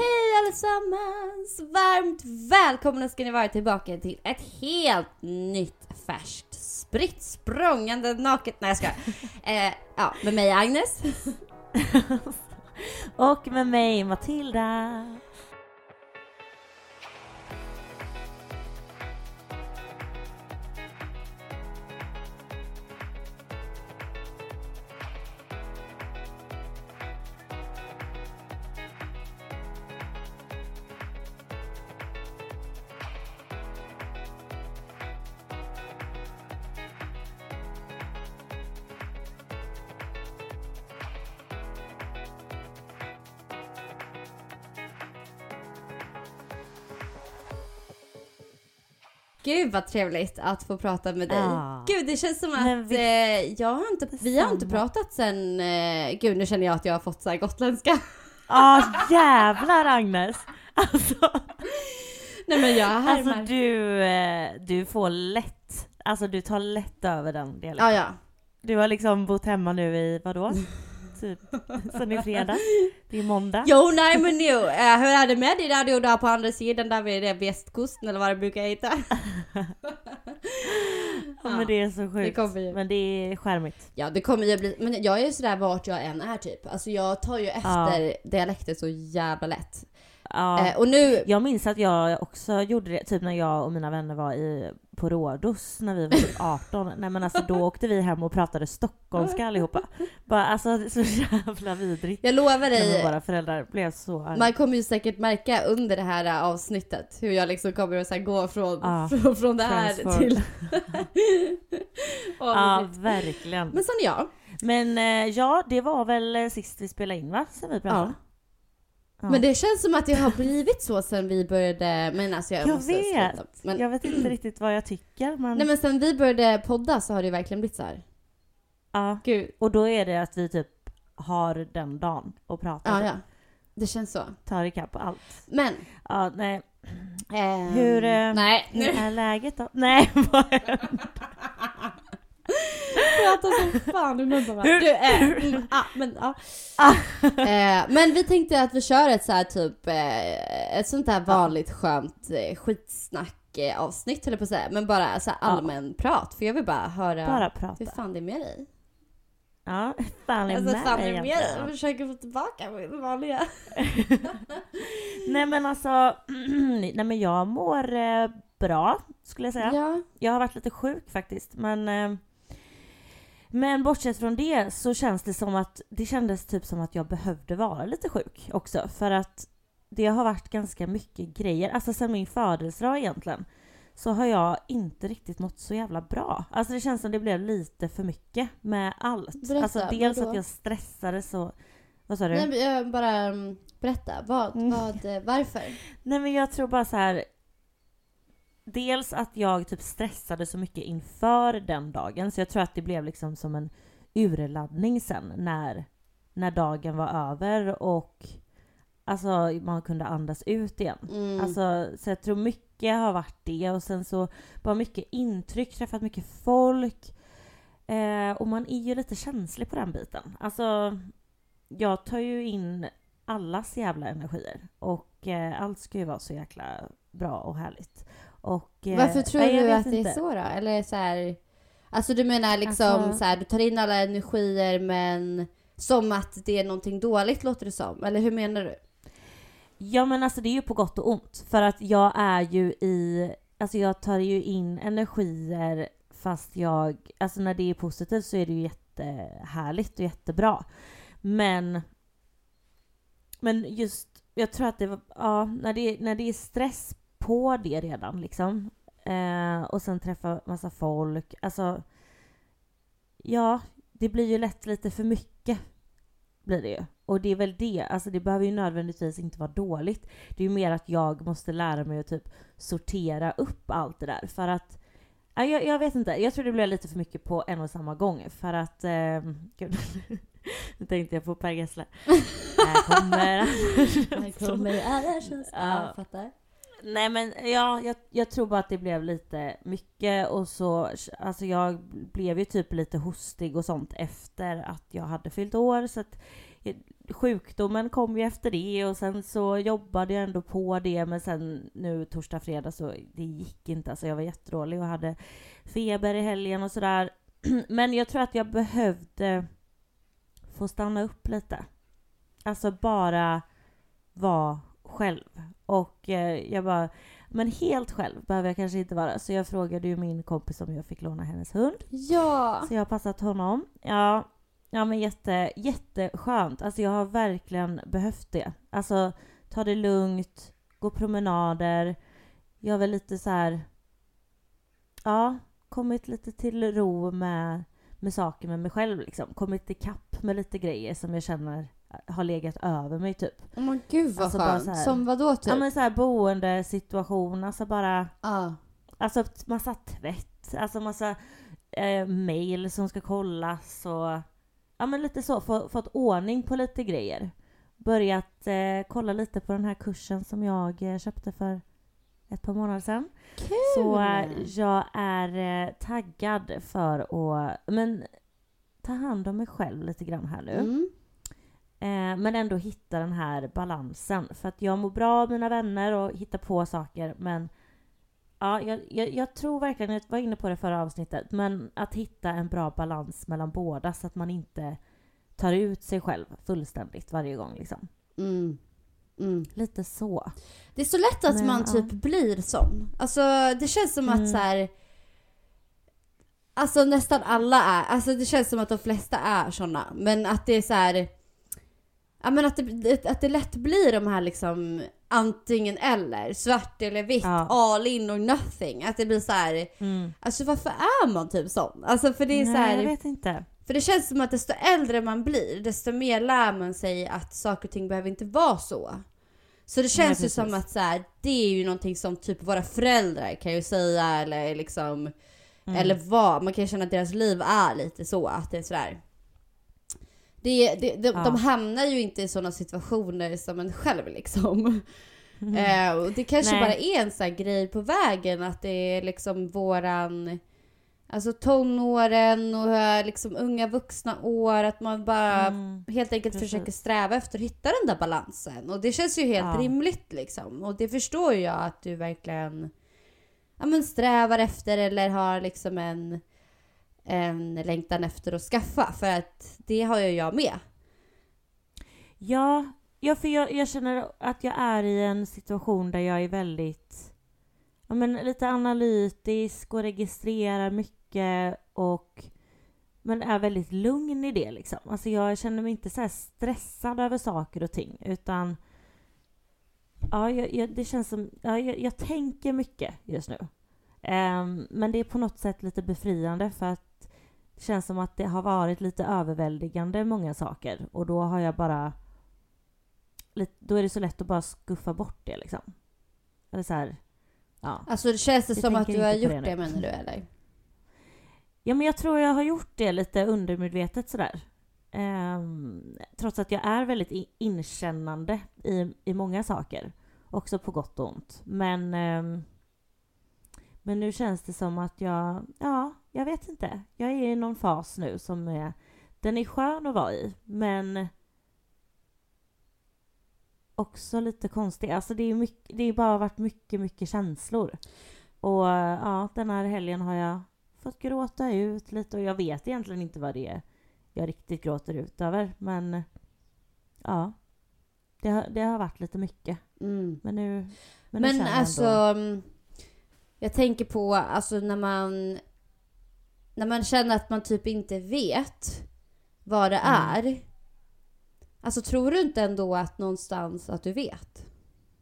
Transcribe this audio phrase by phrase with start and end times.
[0.00, 1.60] Hej allesammans!
[1.72, 8.56] Varmt välkomna ska ni vara tillbaka till ett helt nytt färskt spritt språngande naket...
[8.58, 8.96] Nej jag skojar.
[9.66, 11.02] eh, Ja, med mig Agnes.
[13.16, 15.06] Och med mig Matilda.
[49.70, 51.38] Gud vad trevligt att få prata med dig.
[51.38, 51.84] Ja.
[51.86, 53.00] Gud det känns som att visst.
[53.00, 55.60] eh, jag har inte, vi har inte pratat sen...
[55.60, 57.98] Eh, gud nu känner jag att jag har fått så här gotländska.
[58.48, 60.36] Ja jävlar Agnes!
[60.74, 61.14] Alltså,
[62.46, 63.32] Nej men jag härmar.
[63.32, 67.86] alltså du, eh, du får lätt, alltså du tar lätt över den dialekten.
[67.88, 68.04] Ja ja.
[68.62, 70.52] Du har liksom bott hemma nu i vadå?
[71.20, 71.38] Typ
[71.92, 72.56] sen i fredag?
[73.10, 73.64] Det är måndag.
[73.66, 76.52] Jo nej men nu, eh, hur är det med dig där du där på andra
[76.52, 78.92] sidan där vid det västkusten eller vad det brukar heta?
[81.44, 82.36] Ja, men det är så Det sjukt.
[82.36, 82.72] kommer ju.
[82.72, 83.90] Men det är charmigt.
[83.94, 86.66] Ja det kommer ju bli, men jag är ju sådär vart jag än är typ.
[86.72, 89.84] Alltså jag tar ju efter dialekter så jävla lätt.
[90.34, 90.66] Ja.
[90.66, 93.90] Eh, och nu, Jag minns att jag också gjorde det, typ när jag och mina
[93.90, 96.92] vänner var i, på Rhodos när vi var typ 18.
[96.98, 99.80] Nej men alltså då åkte vi hem och pratade stockholmska allihopa.
[100.24, 102.24] Bara alltså så jävla vidrigt.
[102.24, 106.24] jag lovar dig, våra föräldrar blev så man kommer ju säkert märka under det här
[106.24, 109.94] äh, avsnittet hur jag liksom kommer att så gå från, Ja, från, från det här
[109.94, 110.18] transform.
[110.18, 110.40] till...
[112.40, 112.96] Åh, Ja fint.
[113.04, 113.68] verkligen.
[113.68, 114.28] Men sån är jag.
[114.62, 117.46] Men eh, ja, det var väl sist vi spelade in va?
[117.50, 118.00] Sen vi pratade.
[118.00, 118.12] Ja.
[119.20, 122.68] Men det känns som att det har blivit så sen vi började, men alltså jag,
[122.68, 123.04] Jag måste vet.
[123.34, 123.48] sluta.
[123.62, 125.58] Men, Jag vet inte riktigt vad jag tycker men...
[125.58, 128.02] Nej men sen vi började podda så har det verkligen blivit så här.
[128.92, 129.18] ja.
[129.24, 129.50] Gud.
[129.58, 130.66] Och då är det att vi typ
[131.14, 133.00] har den dagen och pratar.
[133.00, 133.12] Ja, ja.
[133.74, 134.20] Det känns så.
[134.44, 135.18] Tar ikapp allt.
[135.46, 135.74] Men.
[136.08, 136.62] Ja, nej.
[137.34, 138.66] ehm, Hur, eh, Nej.
[138.70, 139.68] Hur är läget då?
[139.72, 140.44] Nej, vad
[143.24, 144.62] pratar som fan du nu bara.
[144.62, 146.34] Hur- Du, eh, mm, ah, men ja.
[146.78, 146.92] Ah.
[147.24, 151.20] eh, men vi tänkte att vi kör ett så här typ, eh, ett sånt här
[151.20, 154.68] vanligt skönt eh, skitsnack eh, avsnitt jag på att säga.
[154.70, 156.34] Men bara så här allmän prat.
[156.38, 157.76] För jag vill bara höra Bara prata.
[157.78, 158.66] hur fan det är med dig.
[159.64, 159.94] Ja,
[160.26, 161.36] fan är Alltså med fan dig med dig.
[161.58, 163.42] Jag försöker få tillbaka min vanliga.
[165.28, 165.88] Nej men alltså,
[166.94, 168.28] nej men jag mår eh,
[168.60, 169.70] bra skulle jag säga.
[169.74, 170.00] Ja.
[170.18, 172.16] Jag har varit lite sjuk faktiskt men eh,
[173.50, 177.06] men bortsett från det så känns det som att det kändes typ som att jag
[177.06, 179.48] behövde vara lite sjuk också för att
[179.90, 183.44] det har varit ganska mycket grejer, alltså sen min födelsedag egentligen
[183.94, 186.44] så har jag inte riktigt mått så jävla bra.
[186.50, 189.48] Alltså det känns som det blev lite för mycket med allt.
[189.48, 190.30] Berätta, alltså dels vadå?
[190.30, 191.52] att jag stressade så...
[192.06, 192.34] Vad sa du?
[192.34, 194.12] Nej, jag bara mm, berätta.
[194.26, 194.70] Vad, Mm.
[194.70, 195.62] vad, eh, varför?
[196.02, 197.24] Nej men jag tror bara så här.
[198.72, 202.82] Dels att jag typ stressade så mycket inför den dagen så jag tror att det
[202.82, 203.70] blev liksom som en
[204.14, 205.84] urladdning sen när,
[206.34, 208.26] när dagen var över och
[209.04, 210.98] alltså man kunde andas ut igen.
[211.10, 211.40] Mm.
[211.40, 214.28] Alltså, så jag tror mycket har varit det och sen så
[214.62, 217.14] bara mycket intryck, träffat mycket folk.
[217.86, 220.36] Eh, och man är ju lite känslig på den biten.
[220.40, 220.98] Alltså,
[221.68, 222.86] jag tar ju in
[223.24, 226.64] allas jävla energier och eh, allt ska ju vara så jäkla
[227.10, 228.04] bra och härligt.
[228.40, 230.12] Och, eh, Varför tror nej, du att det är inte.
[230.12, 230.40] så då?
[230.40, 231.36] Eller så här,
[231.90, 235.46] alltså du menar liksom Alltså- så här, du tar in alla energier men
[235.76, 238.04] som att det är någonting dåligt låter det som.
[238.04, 238.74] Eller hur menar du?
[239.78, 241.44] Ja men alltså det är ju på gott och ont.
[241.50, 247.40] För att jag är ju i, alltså jag tar ju in energier fast jag, alltså
[247.40, 250.64] när det är positivt så är det ju jättehärligt och jättebra.
[251.20, 251.80] Men,
[253.40, 257.56] men just, jag tror att det var, ja, när det, när det är stress på
[257.56, 258.70] det redan liksom.
[259.04, 261.82] Eh, och sen träffa massa folk, alltså
[263.16, 263.60] ja,
[263.92, 265.58] det blir ju lätt lite för mycket
[266.44, 266.84] blir det ju.
[267.06, 270.06] Och det är väl det, alltså det behöver ju nödvändigtvis inte vara dåligt.
[270.28, 274.06] Det är ju mer att jag måste lära mig att typ sortera upp allt det
[274.06, 274.26] där.
[274.26, 274.78] För att,
[275.34, 277.70] ja, jag, jag vet inte, jag tror det blir lite för mycket på en och
[277.70, 278.24] samma gång.
[278.30, 278.90] För att, eh,
[279.56, 279.76] gud,
[280.78, 281.84] nu tänkte jag på Per Gessle.
[282.66, 283.38] Här kommer
[284.22, 285.44] Här kommer alla känslor.
[285.52, 285.86] Ja.
[285.86, 286.30] Ja, fattar.
[286.84, 291.46] Nej men ja, jag, jag tror bara att det blev lite mycket och så, alltså
[291.46, 291.80] jag
[292.12, 296.18] blev ju typ lite hostig och sånt efter att jag hade fyllt år så att
[297.10, 301.70] sjukdomen kom ju efter det och sen så jobbade jag ändå på det men sen
[301.74, 305.16] nu torsdag, fredag så det gick inte alltså jag var jättedålig och hade
[305.64, 307.10] feber i helgen och sådär.
[307.68, 309.46] Men jag tror att jag behövde
[310.54, 311.64] få stanna upp lite.
[312.44, 313.42] Alltså bara
[314.12, 315.24] vara själv.
[315.66, 316.88] Och eh, jag bara,
[317.28, 319.18] men helt själv behöver jag kanske inte vara.
[319.18, 321.84] Så jag frågade ju min kompis om jag fick låna hennes hund.
[321.88, 322.64] Ja.
[322.68, 323.66] Så jag har passat honom.
[323.82, 324.28] Ja,
[324.70, 326.62] ja men jätte, jätteskönt.
[326.62, 328.52] Alltså jag har verkligen behövt det.
[328.70, 329.12] Alltså
[329.48, 331.96] ta det lugnt, gå promenader.
[332.58, 333.60] Jag har väl lite så här.
[335.04, 335.38] Ja,
[335.68, 337.64] kommit lite till ro med,
[337.98, 339.34] med saker med mig själv liksom.
[339.34, 341.68] Kommit ikapp med lite grejer som jag känner
[342.06, 343.56] har legat över mig typ.
[343.56, 344.64] Oh men gud vad Alltså, bara skönt.
[344.64, 345.46] så här- Som vadå typ?
[345.46, 348.54] Ja men så här boendesituation, alltså bara Ja.
[348.98, 351.16] Alltså massa tvätt, alltså massa
[351.70, 354.20] eh, mail som ska kollas och
[354.78, 357.30] ja men lite så, få, fått ordning på lite grejer.
[357.76, 361.60] Börjat eh, kolla lite på den här kursen som jag eh, köpte för
[362.28, 363.08] ett par månader sedan.
[363.36, 363.48] Kul!
[363.74, 368.04] Så eh, jag är eh, taggad för att men,
[368.82, 370.52] ta hand om mig själv lite grann här nu.
[370.58, 370.90] Mm.
[371.82, 374.28] Eh, men ändå hitta den här balansen.
[374.34, 377.48] För att jag mår bra av mina vänner och hittar på saker men
[378.42, 381.94] Ja, jag, jag, jag tror verkligen, jag var inne på det förra avsnittet, men att
[381.94, 384.76] hitta en bra balans mellan båda så att man inte
[385.36, 387.88] tar ut sig själv fullständigt varje gång liksom.
[388.18, 388.58] Mm.
[389.18, 389.44] Mm.
[389.54, 390.32] Lite så.
[390.74, 391.72] Det är så lätt att Men, man ja.
[391.72, 392.90] typ blir sån.
[392.98, 393.20] Alltså
[393.60, 394.22] det känns som Mm.
[394.22, 394.68] att så här.
[396.54, 399.86] Alltså nästan alla är, alltså det känns som att de flesta är såna.
[399.94, 401.08] Men att det är så här.
[402.22, 407.02] Ja men att det, att det lätt blir de här liksom antingen eller, svart eller
[407.02, 407.46] vitt, Ja.
[407.50, 408.84] all in or nothing.
[408.84, 409.66] Att det blir så här.
[409.78, 410.14] Mm.
[410.20, 411.84] alltså varför är man typ sån?
[411.84, 412.76] Alltså för det är så Nej, här.
[412.82, 413.44] jag vet inte.
[413.66, 417.34] För det känns som att desto äldre man blir, desto mer lär man sig att
[417.34, 418.90] saker och ting behöver inte vara så.
[419.66, 422.42] Så det känns Nej, ju som att så här, det är ju någonting som typ
[422.42, 425.10] våra föräldrar kan ju säga eller liksom,
[425.66, 425.80] Mm.
[425.80, 428.62] eller vad, man kan ju känna att deras liv är lite så, att det är
[428.62, 429.00] sådär.
[430.42, 431.24] Det, det, de, Ja.
[431.24, 434.80] de hamnar ju inte i sådana situationer som en själv liksom.
[435.40, 435.56] Mm.
[435.56, 436.60] Eh, och det kanske Nej.
[436.64, 440.38] bara är en sån grej på vägen att det är liksom våran
[441.12, 445.84] Alltså tonåren och eh, liksom unga vuxna år, att man bara Mm.
[445.88, 446.50] helt enkelt precis.
[446.50, 448.70] försöker sträva efter att hitta den där balansen.
[448.70, 449.60] Och det känns ju helt Ja.
[449.60, 450.62] rimligt liksom.
[450.64, 452.70] Och det förstår jag att du verkligen
[453.58, 456.20] ja, men strävar efter eller har liksom en,
[457.10, 458.92] en längtan efter att skaffa.
[458.92, 460.58] För att det har ju jag med.
[462.18, 466.28] Ja, ja för jag, jag känner att jag är i en situation där jag är
[466.28, 467.12] väldigt
[467.86, 472.24] ja, men lite analytisk och registrerar mycket och
[473.02, 474.78] men är väldigt lugn i det liksom.
[474.84, 478.56] Alltså jag känner mig inte så här stressad över saker och ting utan
[480.10, 483.38] ja, jag, jag, det känns som, ja, jag, jag tänker mycket just nu.
[484.02, 486.89] Um, men det är på något sätt lite befriande för att
[487.60, 491.92] känns som att det har varit lite överväldigande många saker och då har jag bara
[493.58, 495.60] då är det så lätt att bara skuffa bort det liksom.
[496.50, 496.96] Eller så här,
[497.60, 497.84] ja.
[497.86, 500.26] Alltså det känns det Jag som att du har gjort det det, menar du eller?
[501.62, 504.40] Ja men jag tror jag har gjort det lite undermedvetet sådär.
[504.90, 509.92] Ehm, trots att jag är väldigt inkännande i, i många saker.
[510.30, 511.42] Också på gott och ont.
[511.44, 512.44] Men, ehm,
[513.90, 516.82] men nu känns det som att jag, ja, jag vet inte.
[516.96, 518.72] Jag är i någon fas nu som är,
[519.20, 521.06] den är skön att vara i, men
[523.74, 524.90] också lite konstig.
[524.90, 527.78] Alltså det är mycket, det har bara varit mycket, mycket känslor.
[528.40, 530.40] Och ja, den här helgen har jag
[530.78, 533.62] fått gråta ut lite och jag vet egentligen inte vad det är
[534.12, 535.54] jag riktigt gråter ut över.
[535.58, 536.02] Men
[537.04, 537.32] ja,
[538.20, 539.58] det har, det har varit lite mycket.
[539.80, 540.20] Mm.
[540.22, 540.66] Men nu,
[541.10, 542.42] men Men, alltså, ändå, mm,
[543.40, 545.38] jag tänker på alltså när man
[546.54, 548.82] när man känner att man typ inte vet
[549.44, 549.94] vad det Mm.
[550.26, 550.40] är.
[551.62, 554.44] Alltså tror du inte ändå att någonstans att du vet?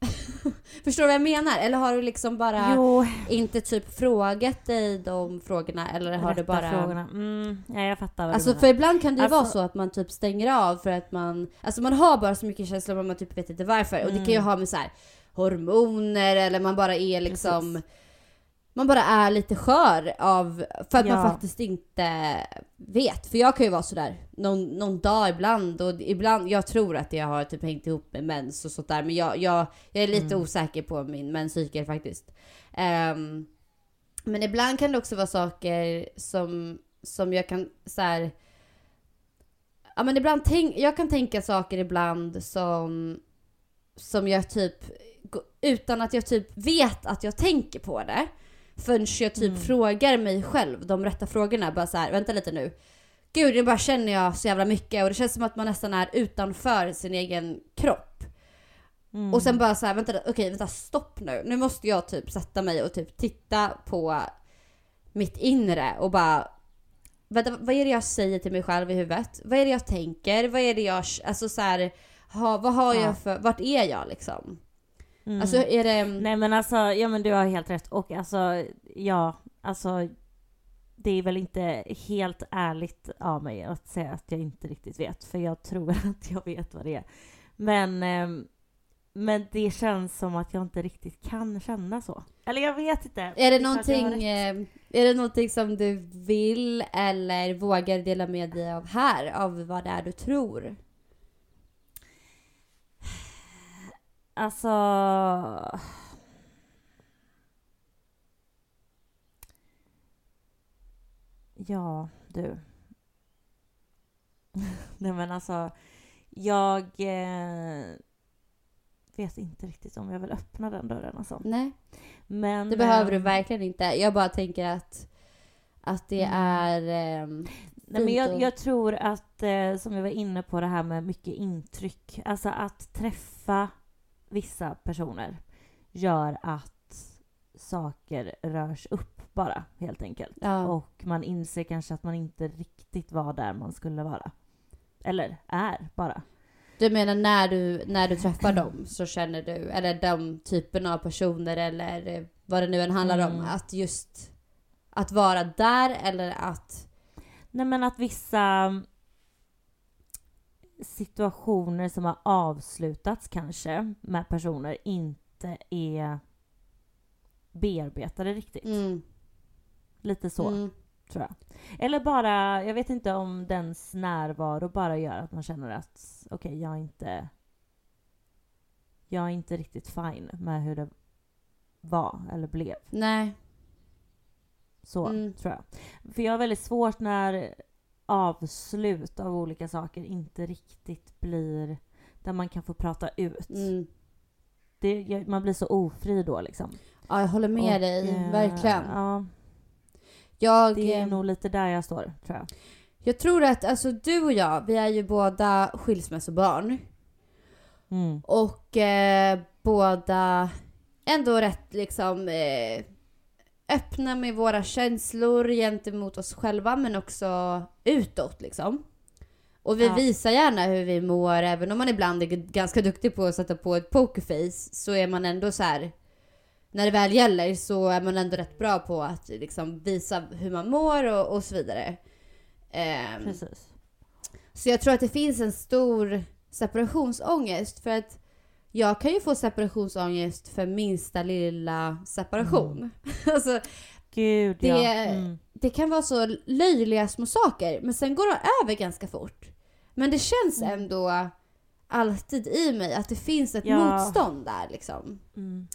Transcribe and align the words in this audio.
Förstår 0.85 1.03
du 1.03 1.07
vad 1.07 1.15
jag 1.15 1.23
menar? 1.23 1.59
Eller 1.59 1.79
har 1.79 1.97
du 1.97 2.03
liksom 2.03 2.39
bara 2.39 2.73
Jo, 2.77 3.07
inte 3.29 3.61
typ 3.61 3.95
frågat 3.99 4.67
dig 4.67 4.99
de 4.99 5.41
frågorna 5.41 5.91
eller 5.91 6.13
har 6.19 6.35
du 6.35 6.41
rätta 6.43 6.53
bara... 6.53 6.71
frågorna. 6.71 7.09
Mm, 7.13 7.63
ja, 7.67 7.81
jag 7.81 7.99
fattar 7.99 8.27
vad 8.27 8.35
Alltså 8.35 8.53
du 8.53 8.59
för 8.59 8.67
menar. 8.67 8.75
ibland 8.75 9.03
kan 9.03 9.15
det 9.15 9.19
ju 9.19 9.23
Alltså- 9.25 9.37
vara 9.39 9.47
så 9.47 9.59
att 9.59 9.75
man 9.75 9.91
typ 9.91 10.11
stänger 10.11 10.53
av 10.53 10.77
för 10.77 10.91
att 10.91 11.13
man, 11.13 11.47
alltså 11.61 11.83
man 11.83 11.93
har 11.93 12.17
bara 12.19 12.35
så 12.35 12.47
mycket 12.47 12.69
känslor 12.69 12.97
men 12.97 13.07
man 13.07 13.17
typ 13.17 13.39
vet 13.39 13.51
inte 13.51 13.65
varför. 13.65 14.05
Och 14.05 14.11
det 14.11 14.17
kan 14.17 14.27
ju 14.27 14.33
Mm. 14.35 14.45
ha 14.45 14.57
med 14.57 14.69
så 14.69 14.77
här 14.77 14.93
hormoner 15.33 16.37
eller 16.37 16.61
man 16.61 16.77
bara 16.77 16.95
är 16.97 17.21
liksom, 17.21 17.75
Precis. 17.75 17.91
Man 18.79 18.87
bara 18.87 19.03
är 19.03 19.31
lite 19.31 19.55
skör 19.55 20.13
av, 20.19 20.65
för 20.91 20.99
att 20.99 21.07
man 21.07 21.17
Ja. 21.17 21.23
faktiskt 21.31 21.61
inte 21.61 22.37
vet. 22.77 23.27
För 23.27 23.39
jag 23.39 23.57
kan 23.57 23.67
ju 23.67 23.71
vara 23.73 23.83
sådär 23.83 24.17
någon, 24.31 24.65
någon 24.65 24.99
dag 24.99 25.29
ibland 25.29 25.81
och 25.81 25.95
ibland, 26.01 26.49
jag 26.49 26.67
tror 26.67 26.97
att 26.97 27.13
jag 27.13 27.27
har 27.27 27.45
typ 27.45 27.63
hängt 27.63 27.87
ihop 27.87 28.13
med 28.13 28.25
mens 28.25 28.65
och 28.65 28.71
sånt 28.71 28.89
där 28.89 29.03
men 29.03 29.15
jag, 29.15 29.37
jag, 29.39 29.67
jag 29.93 30.03
är 30.05 30.09
lite 30.09 30.27
Mm. 30.27 30.41
osäker 30.43 30.83
på 30.83 31.03
min 31.05 31.33
menscykel 31.33 31.85
faktiskt. 31.87 32.31
Ehm, 32.73 33.47
men 34.25 34.43
ibland 34.43 34.79
kan 34.79 34.93
det 34.93 34.99
också 34.99 35.17
vara 35.17 35.27
saker 35.27 36.09
som, 36.17 36.79
som 37.03 37.33
jag 37.33 37.49
kan 37.49 37.69
så 37.87 38.03
här. 38.03 38.31
Ja 39.97 40.03
men 40.03 40.17
ibland 40.17 40.45
tänk, 40.45 40.77
jag 40.79 40.97
kan 40.97 41.09
tänka 41.09 41.43
saker 41.43 41.79
ibland 41.79 42.45
som, 42.45 43.21
som 43.97 44.29
jag 44.29 44.51
typ, 44.51 44.85
utan 45.61 46.01
att 46.03 46.15
jag 46.15 46.27
typ 46.27 46.49
vet 46.55 47.07
att 47.07 47.25
jag 47.25 47.37
tänker 47.37 47.79
på 47.79 47.99
det. 48.05 48.27
Förrän 48.79 49.07
jag 49.21 49.35
typ 49.35 49.45
Mm. 49.51 49.61
frågar 49.61 50.19
mig 50.19 50.43
själv 50.43 50.87
de 50.87 51.05
rätta 51.05 51.27
frågorna. 51.27 51.73
Bara 51.73 51.87
så 51.87 51.97
här, 51.97 52.13
vänta 52.13 52.33
lite 52.33 52.53
nu. 52.53 52.73
Gud, 53.33 53.55
nu 53.55 53.63
bara 53.63 53.79
känner 53.79 54.13
jag 54.13 54.37
så 54.37 54.49
jävla 54.49 54.65
mycket 54.65 55.03
och 55.03 55.09
det 55.09 55.15
känns 55.15 55.35
som 55.35 55.43
att 55.43 55.57
man 55.57 55.67
nästan 55.67 55.95
är 55.95 56.11
utanför 56.13 56.93
sin 56.93 57.15
egen 57.15 57.61
kropp. 57.77 58.25
Mm. 59.15 59.35
Och 59.35 59.43
sen 59.43 59.59
bara 59.59 59.75
så 59.75 59.87
här, 59.87 59.95
vänta, 59.95 60.13
okej, 60.27 60.51
vänta, 60.51 60.67
stopp 60.67 61.21
nu. 61.21 61.43
Nu 61.47 61.57
måste 61.57 61.89
jag 61.89 62.09
typ 62.09 62.31
sätta 62.31 62.63
mig 62.63 62.83
och 62.83 62.93
typ 62.95 63.17
titta 63.17 63.69
på 63.87 64.21
mitt 65.13 65.37
inre 65.37 65.97
och 65.99 66.11
bara 66.11 66.49
Vänta, 67.31 67.57
vad 67.61 67.75
är 67.75 67.85
det 67.85 67.91
jag 67.91 68.05
säger 68.05 68.39
till 68.39 68.53
mig 68.53 68.63
själv 68.63 68.91
i 68.91 68.95
huvudet? 68.95 69.41
Vad 69.45 69.59
är 69.59 69.65
det 69.65 69.71
jag 69.71 69.87
tänker? 69.87 70.49
Vad 70.49 70.61
är 70.61 70.75
det 70.75 70.83
jag, 70.83 71.05
alltså 71.25 71.49
så 71.49 71.61
här, 71.61 71.91
ha, 72.33 72.59
vad 72.59 72.75
har 72.75 72.95
Ja. 72.95 73.01
jag 73.01 73.19
för, 73.19 73.39
vart 73.39 73.61
är 73.61 73.85
jag 73.85 74.09
liksom? 74.09 74.59
Mm. 75.29 75.41
Alltså 75.41 75.57
är 75.57 75.85
det... 75.85 76.05
Nej 76.05 76.37
men 76.37 76.53
alltså, 76.53 76.77
ja 76.77 77.09
men 77.09 77.23
du 77.23 77.33
har 77.33 77.47
helt 77.47 77.71
rätt. 77.71 77.89
Och 77.89 78.11
alltså, 78.11 78.65
ja, 78.95 79.37
alltså 79.61 80.09
det 80.97 81.11
är 81.11 81.23
väl 81.23 81.37
inte 81.37 81.85
helt 82.09 82.43
ärligt 82.51 83.11
av 83.21 83.43
mig 83.43 83.63
att 83.63 83.87
säga 83.89 84.11
att 84.11 84.25
jag 84.29 84.41
inte 84.41 84.69
riktigt 84.69 85.01
vet, 85.01 85.25
för 85.25 85.39
jag 85.39 85.63
tror 85.63 85.91
att 86.11 86.31
jag 86.31 86.45
vet 86.45 86.75
vad 86.75 86.85
det 86.85 86.95
är. 86.95 87.05
Men, 87.57 88.03
ehm, 88.03 88.47
men 89.13 89.47
det 89.53 89.71
känns 89.71 90.19
som 90.19 90.37
att 90.37 90.55
jag 90.55 90.63
inte 90.63 90.83
riktigt 90.83 91.23
kan 91.23 91.61
känna 91.61 92.01
så. 92.01 92.23
Eller 92.47 92.63
jag 92.63 92.75
vet 92.75 93.05
inte. 93.05 93.33
Är 93.37 93.51
det 93.51 93.59
någonting, 93.59 94.25
eh, 94.25 94.57
är 94.89 95.05
det 95.05 95.15
någonting 95.15 95.51
som 95.51 95.77
du 95.77 95.97
vill 96.13 96.85
eller 96.93 97.55
vågar 97.55 97.99
dela 97.99 98.27
med 98.27 98.51
dig 98.51 98.73
av 98.73 98.87
här? 98.87 99.33
Av 99.45 99.67
vad 99.67 99.85
det 99.85 99.91
är 99.91 100.03
du 100.03 100.13
tror? 100.13 100.77
Alltså... 104.39 104.69
Ja, 111.55 112.09
du. 112.29 112.59
Nej 114.99 115.13
men 115.13 115.33
alltså, 115.33 115.71
jag 116.31 116.81
eh, 116.81 117.87
vet 119.17 119.39
inte 119.39 119.67
riktigt 119.67 119.97
om 119.97 120.11
jag 120.11 120.21
vill 120.21 120.33
öppna 120.33 120.71
den 120.71 120.89
dörren 120.89 121.17
alltså. 121.17 121.41
Nej, 121.45 121.73
Men... 122.27 122.71
det 122.71 122.77
behöver 122.77 123.11
du 123.11 123.17
eh, 123.17 123.23
verkligen 123.23 123.63
inte. 123.63 123.85
Jag 123.85 124.15
bara 124.15 124.29
tänker 124.29 124.65
att, 124.67 125.09
att 125.81 126.09
det 126.09 126.23
Mm. 126.25 126.35
är... 126.43 126.83
ehm, 127.23 127.47
Nej, 127.91 128.05
men 128.05 128.15
jag, 128.15 128.41
jag 128.41 128.57
tror 128.57 128.95
att, 128.95 129.43
eh, 129.43 129.77
som 129.77 129.93
jag 129.93 130.03
var 130.03 130.09
inne 130.09 130.43
på 130.43 130.61
det 130.61 130.67
här 130.67 130.83
med 130.83 131.05
mycket 131.05 131.35
intryck, 131.35 132.21
alltså 132.25 132.49
att 132.49 132.93
träffa 132.93 133.69
vissa 134.29 134.75
personer 134.75 135.37
gör 135.93 136.39
att 136.43 136.75
saker 137.55 138.35
rörs 138.43 138.87
upp 138.91 139.23
bara, 139.35 139.65
helt 139.79 140.03
enkelt. 140.03 140.37
ja. 140.41 140.65
Och 140.65 141.03
man 141.05 141.25
inser 141.25 141.65
kanske 141.65 141.95
att 141.95 142.03
man 142.03 142.15
inte 142.15 142.49
riktigt 142.49 143.13
var 143.13 143.33
där 143.33 143.53
man 143.53 143.73
skulle 143.73 144.03
vara. 144.03 144.31
Eller 145.05 145.37
är 145.47 145.89
bara. 145.95 146.23
Du 146.79 146.91
menar 146.91 147.15
när 147.15 147.49
du, 147.49 147.83
när 147.87 148.09
du 148.09 148.17
träffar 148.17 148.53
dem 148.53 148.87
så 148.87 149.07
känner 149.07 149.43
du, 149.43 149.53
eller 149.71 150.01
de 150.01 150.41
typerna 150.45 150.95
av 150.95 150.99
personer 150.99 151.57
eller 151.57 152.29
vad 152.47 152.63
det 152.63 152.67
nu 152.69 152.81
än 152.81 152.91
handlar 152.91 153.27
om, 153.27 153.33
Mm. 153.33 153.45
att 153.47 153.73
just 153.73 154.31
att 154.91 155.13
vara 155.13 155.45
där 155.45 155.97
eller 156.03 156.31
att... 156.39 156.89
Nej 157.51 157.67
men 157.67 157.85
att 157.85 157.99
vissa 157.99 158.73
situationer 160.81 161.89
som 161.89 162.05
har 162.05 162.19
avslutats 162.23 163.29
kanske 163.29 163.95
med 164.01 164.29
personer 164.29 164.77
inte 164.85 165.59
är 165.71 166.19
bearbetade 167.53 168.35
riktigt. 168.35 168.65
Mm, 168.65 169.03
Lite 170.01 170.31
så. 170.31 170.49
mm, 170.49 170.71
tror 171.11 171.25
jag. 171.29 171.35
Eller 171.85 172.01
bara, 172.01 172.65
jag 172.65 172.75
vet 172.75 172.91
inte 172.91 173.15
om 173.15 173.47
dens 173.47 173.95
närvaro 173.95 174.69
bara 174.69 174.99
gör 174.99 175.19
att 175.19 175.33
man 175.33 175.43
känner 175.43 175.71
att 175.71 176.27
okej, 176.31 176.61
jag 176.61 176.73
är 176.73 176.77
inte 176.81 177.29
jag 179.09 179.25
är 179.25 179.29
inte 179.29 179.57
riktigt 179.57 179.89
fine 179.89 180.31
med 180.33 180.63
hur 180.63 180.77
det 180.77 180.89
var 181.81 182.21
eller 182.33 182.47
blev. 182.49 182.77
nej. 182.91 183.33
Så 184.83 185.07
Mm. 185.07 185.33
tror 185.33 185.55
jag. 185.55 185.65
För 186.15 186.23
jag 186.23 186.33
har 186.33 186.39
väldigt 186.39 186.59
svårt 186.59 186.99
när 187.01 187.55
avslut 188.09 189.21
av 189.21 189.37
olika 189.37 189.69
saker 189.69 190.05
inte 190.05 190.47
riktigt 190.47 191.21
blir 191.21 191.77
där 192.23 192.33
man 192.33 192.49
kan 192.49 192.63
få 192.63 192.75
prata 192.75 193.09
ut. 193.17 193.51
Mm. 193.51 193.87
Det, 194.79 195.25
man 195.27 195.43
blir 195.43 195.53
så 195.53 195.67
ofri 195.67 196.23
då 196.23 196.41
liksom. 196.41 196.71
Ja, 197.09 197.21
jag 197.21 197.29
håller 197.29 197.49
med 197.49 197.75
Och, 197.75 197.81
dig, 197.81 198.09
eh, 198.09 198.31
verkligen. 198.33 198.83
Ja, 198.93 199.25
Jag, 200.39 200.75
det 200.75 200.95
är 200.95 201.01
eh, 201.01 201.07
nog 201.07 201.25
lite 201.25 201.49
där 201.49 201.67
jag 201.67 201.85
står, 201.85 202.13
tror 202.27 202.39
jag. 202.39 202.47
jag 202.99 203.19
tror 203.19 203.45
att 203.45 203.65
alltså, 203.65 203.93
du 203.93 204.25
och 204.25 204.33
jag, 204.33 204.67
vi 204.67 204.77
är 204.77 204.89
ju 204.89 205.03
båda 205.03 205.71
skilsmässobarn. 205.75 206.79
Mm. 207.91 208.21
Och 208.27 208.77
eh, 208.77 209.39
båda 209.63 210.51
ändå 211.05 211.41
rätt 211.41 211.75
liksom 211.75 212.29
eh, 212.29 212.85
öppna 213.69 214.15
med 214.15 214.35
våra 214.35 214.63
känslor 214.63 215.49
gentemot 215.49 216.19
oss 216.19 216.35
själva 216.35 216.77
men 216.77 216.97
också 216.97 217.63
utåt 217.85 218.41
liksom. 218.41 218.85
Och 219.63 219.81
vi 219.81 219.87
Ja. 219.87 219.95
visar 219.95 220.31
gärna 220.31 220.65
hur 220.65 220.85
vi 220.85 221.01
mår, 221.01 221.33
även 221.43 221.73
om 221.73 221.79
man 221.79 221.89
ibland 221.89 222.23
är 222.23 222.27
ganska 222.27 222.83
duktig 222.83 223.15
på 223.15 223.25
att 223.25 223.35
sätta 223.35 223.55
på 223.57 223.77
ett 223.77 223.91
pokerface 223.91 224.75
så 224.75 224.93
är 224.93 225.07
man 225.07 225.25
ändå 225.25 225.53
så 225.53 225.63
här. 225.63 225.93
När 226.71 226.85
det 226.85 226.91
väl 226.91 227.13
gäller 227.13 227.55
så 227.55 227.89
är 227.89 228.01
man 228.01 228.17
ändå 228.17 228.37
rätt 228.37 228.59
bra 228.59 228.79
på 228.79 229.03
att 229.03 229.29
liksom 229.29 229.79
visa 229.79 230.21
hur 230.21 230.51
man 230.51 230.71
mår 230.71 231.05
och, 231.05 231.37
och 231.37 231.45
så 231.45 231.55
vidare. 231.55 231.97
Ehm, 232.73 233.25
Precis. 233.25 233.69
så 234.53 234.69
jag 234.69 234.81
tror 234.81 234.95
att 234.95 235.01
det 235.01 235.09
finns 235.09 235.41
en 235.41 235.53
stor 235.53 236.25
separationsångest 236.51 237.81
för 237.83 237.91
att 237.91 238.19
jag 238.79 239.01
kan 239.01 239.13
ju 239.13 239.21
få 239.21 239.35
separationsångest 239.35 240.49
för 240.49 240.67
minsta 240.67 241.23
lilla 241.23 241.99
separation. 242.07 242.91
alltså, 243.27 243.61
Gud 244.15 244.57
Det- 244.61 244.67
ja. 244.69 244.83
Mm. 244.95 245.39
det 245.53 245.71
kan 245.71 245.91
vara 245.91 246.03
så 246.03 246.27
löjliga 246.47 247.09
små 247.09 247.27
saker 247.27 247.81
men 247.81 247.95
sen 247.95 248.15
går 248.15 248.33
det 248.35 248.41
över 248.65 248.75
ganska 248.75 249.07
fort. 249.09 249.47
Men 249.95 250.11
det 250.11 250.19
känns 250.19 250.63
Mm. 250.63 250.81
ändå 250.81 251.29
alltid 251.89 252.47
i 252.47 252.73
mig 252.73 252.95
att 252.95 253.09
det 253.09 253.17
finns 253.17 253.55
ett 253.55 253.65
Ja. 253.65 253.79
motstånd 253.99 254.45
där 254.45 254.69
liksom. 254.71 255.19
Mm. 255.37 255.69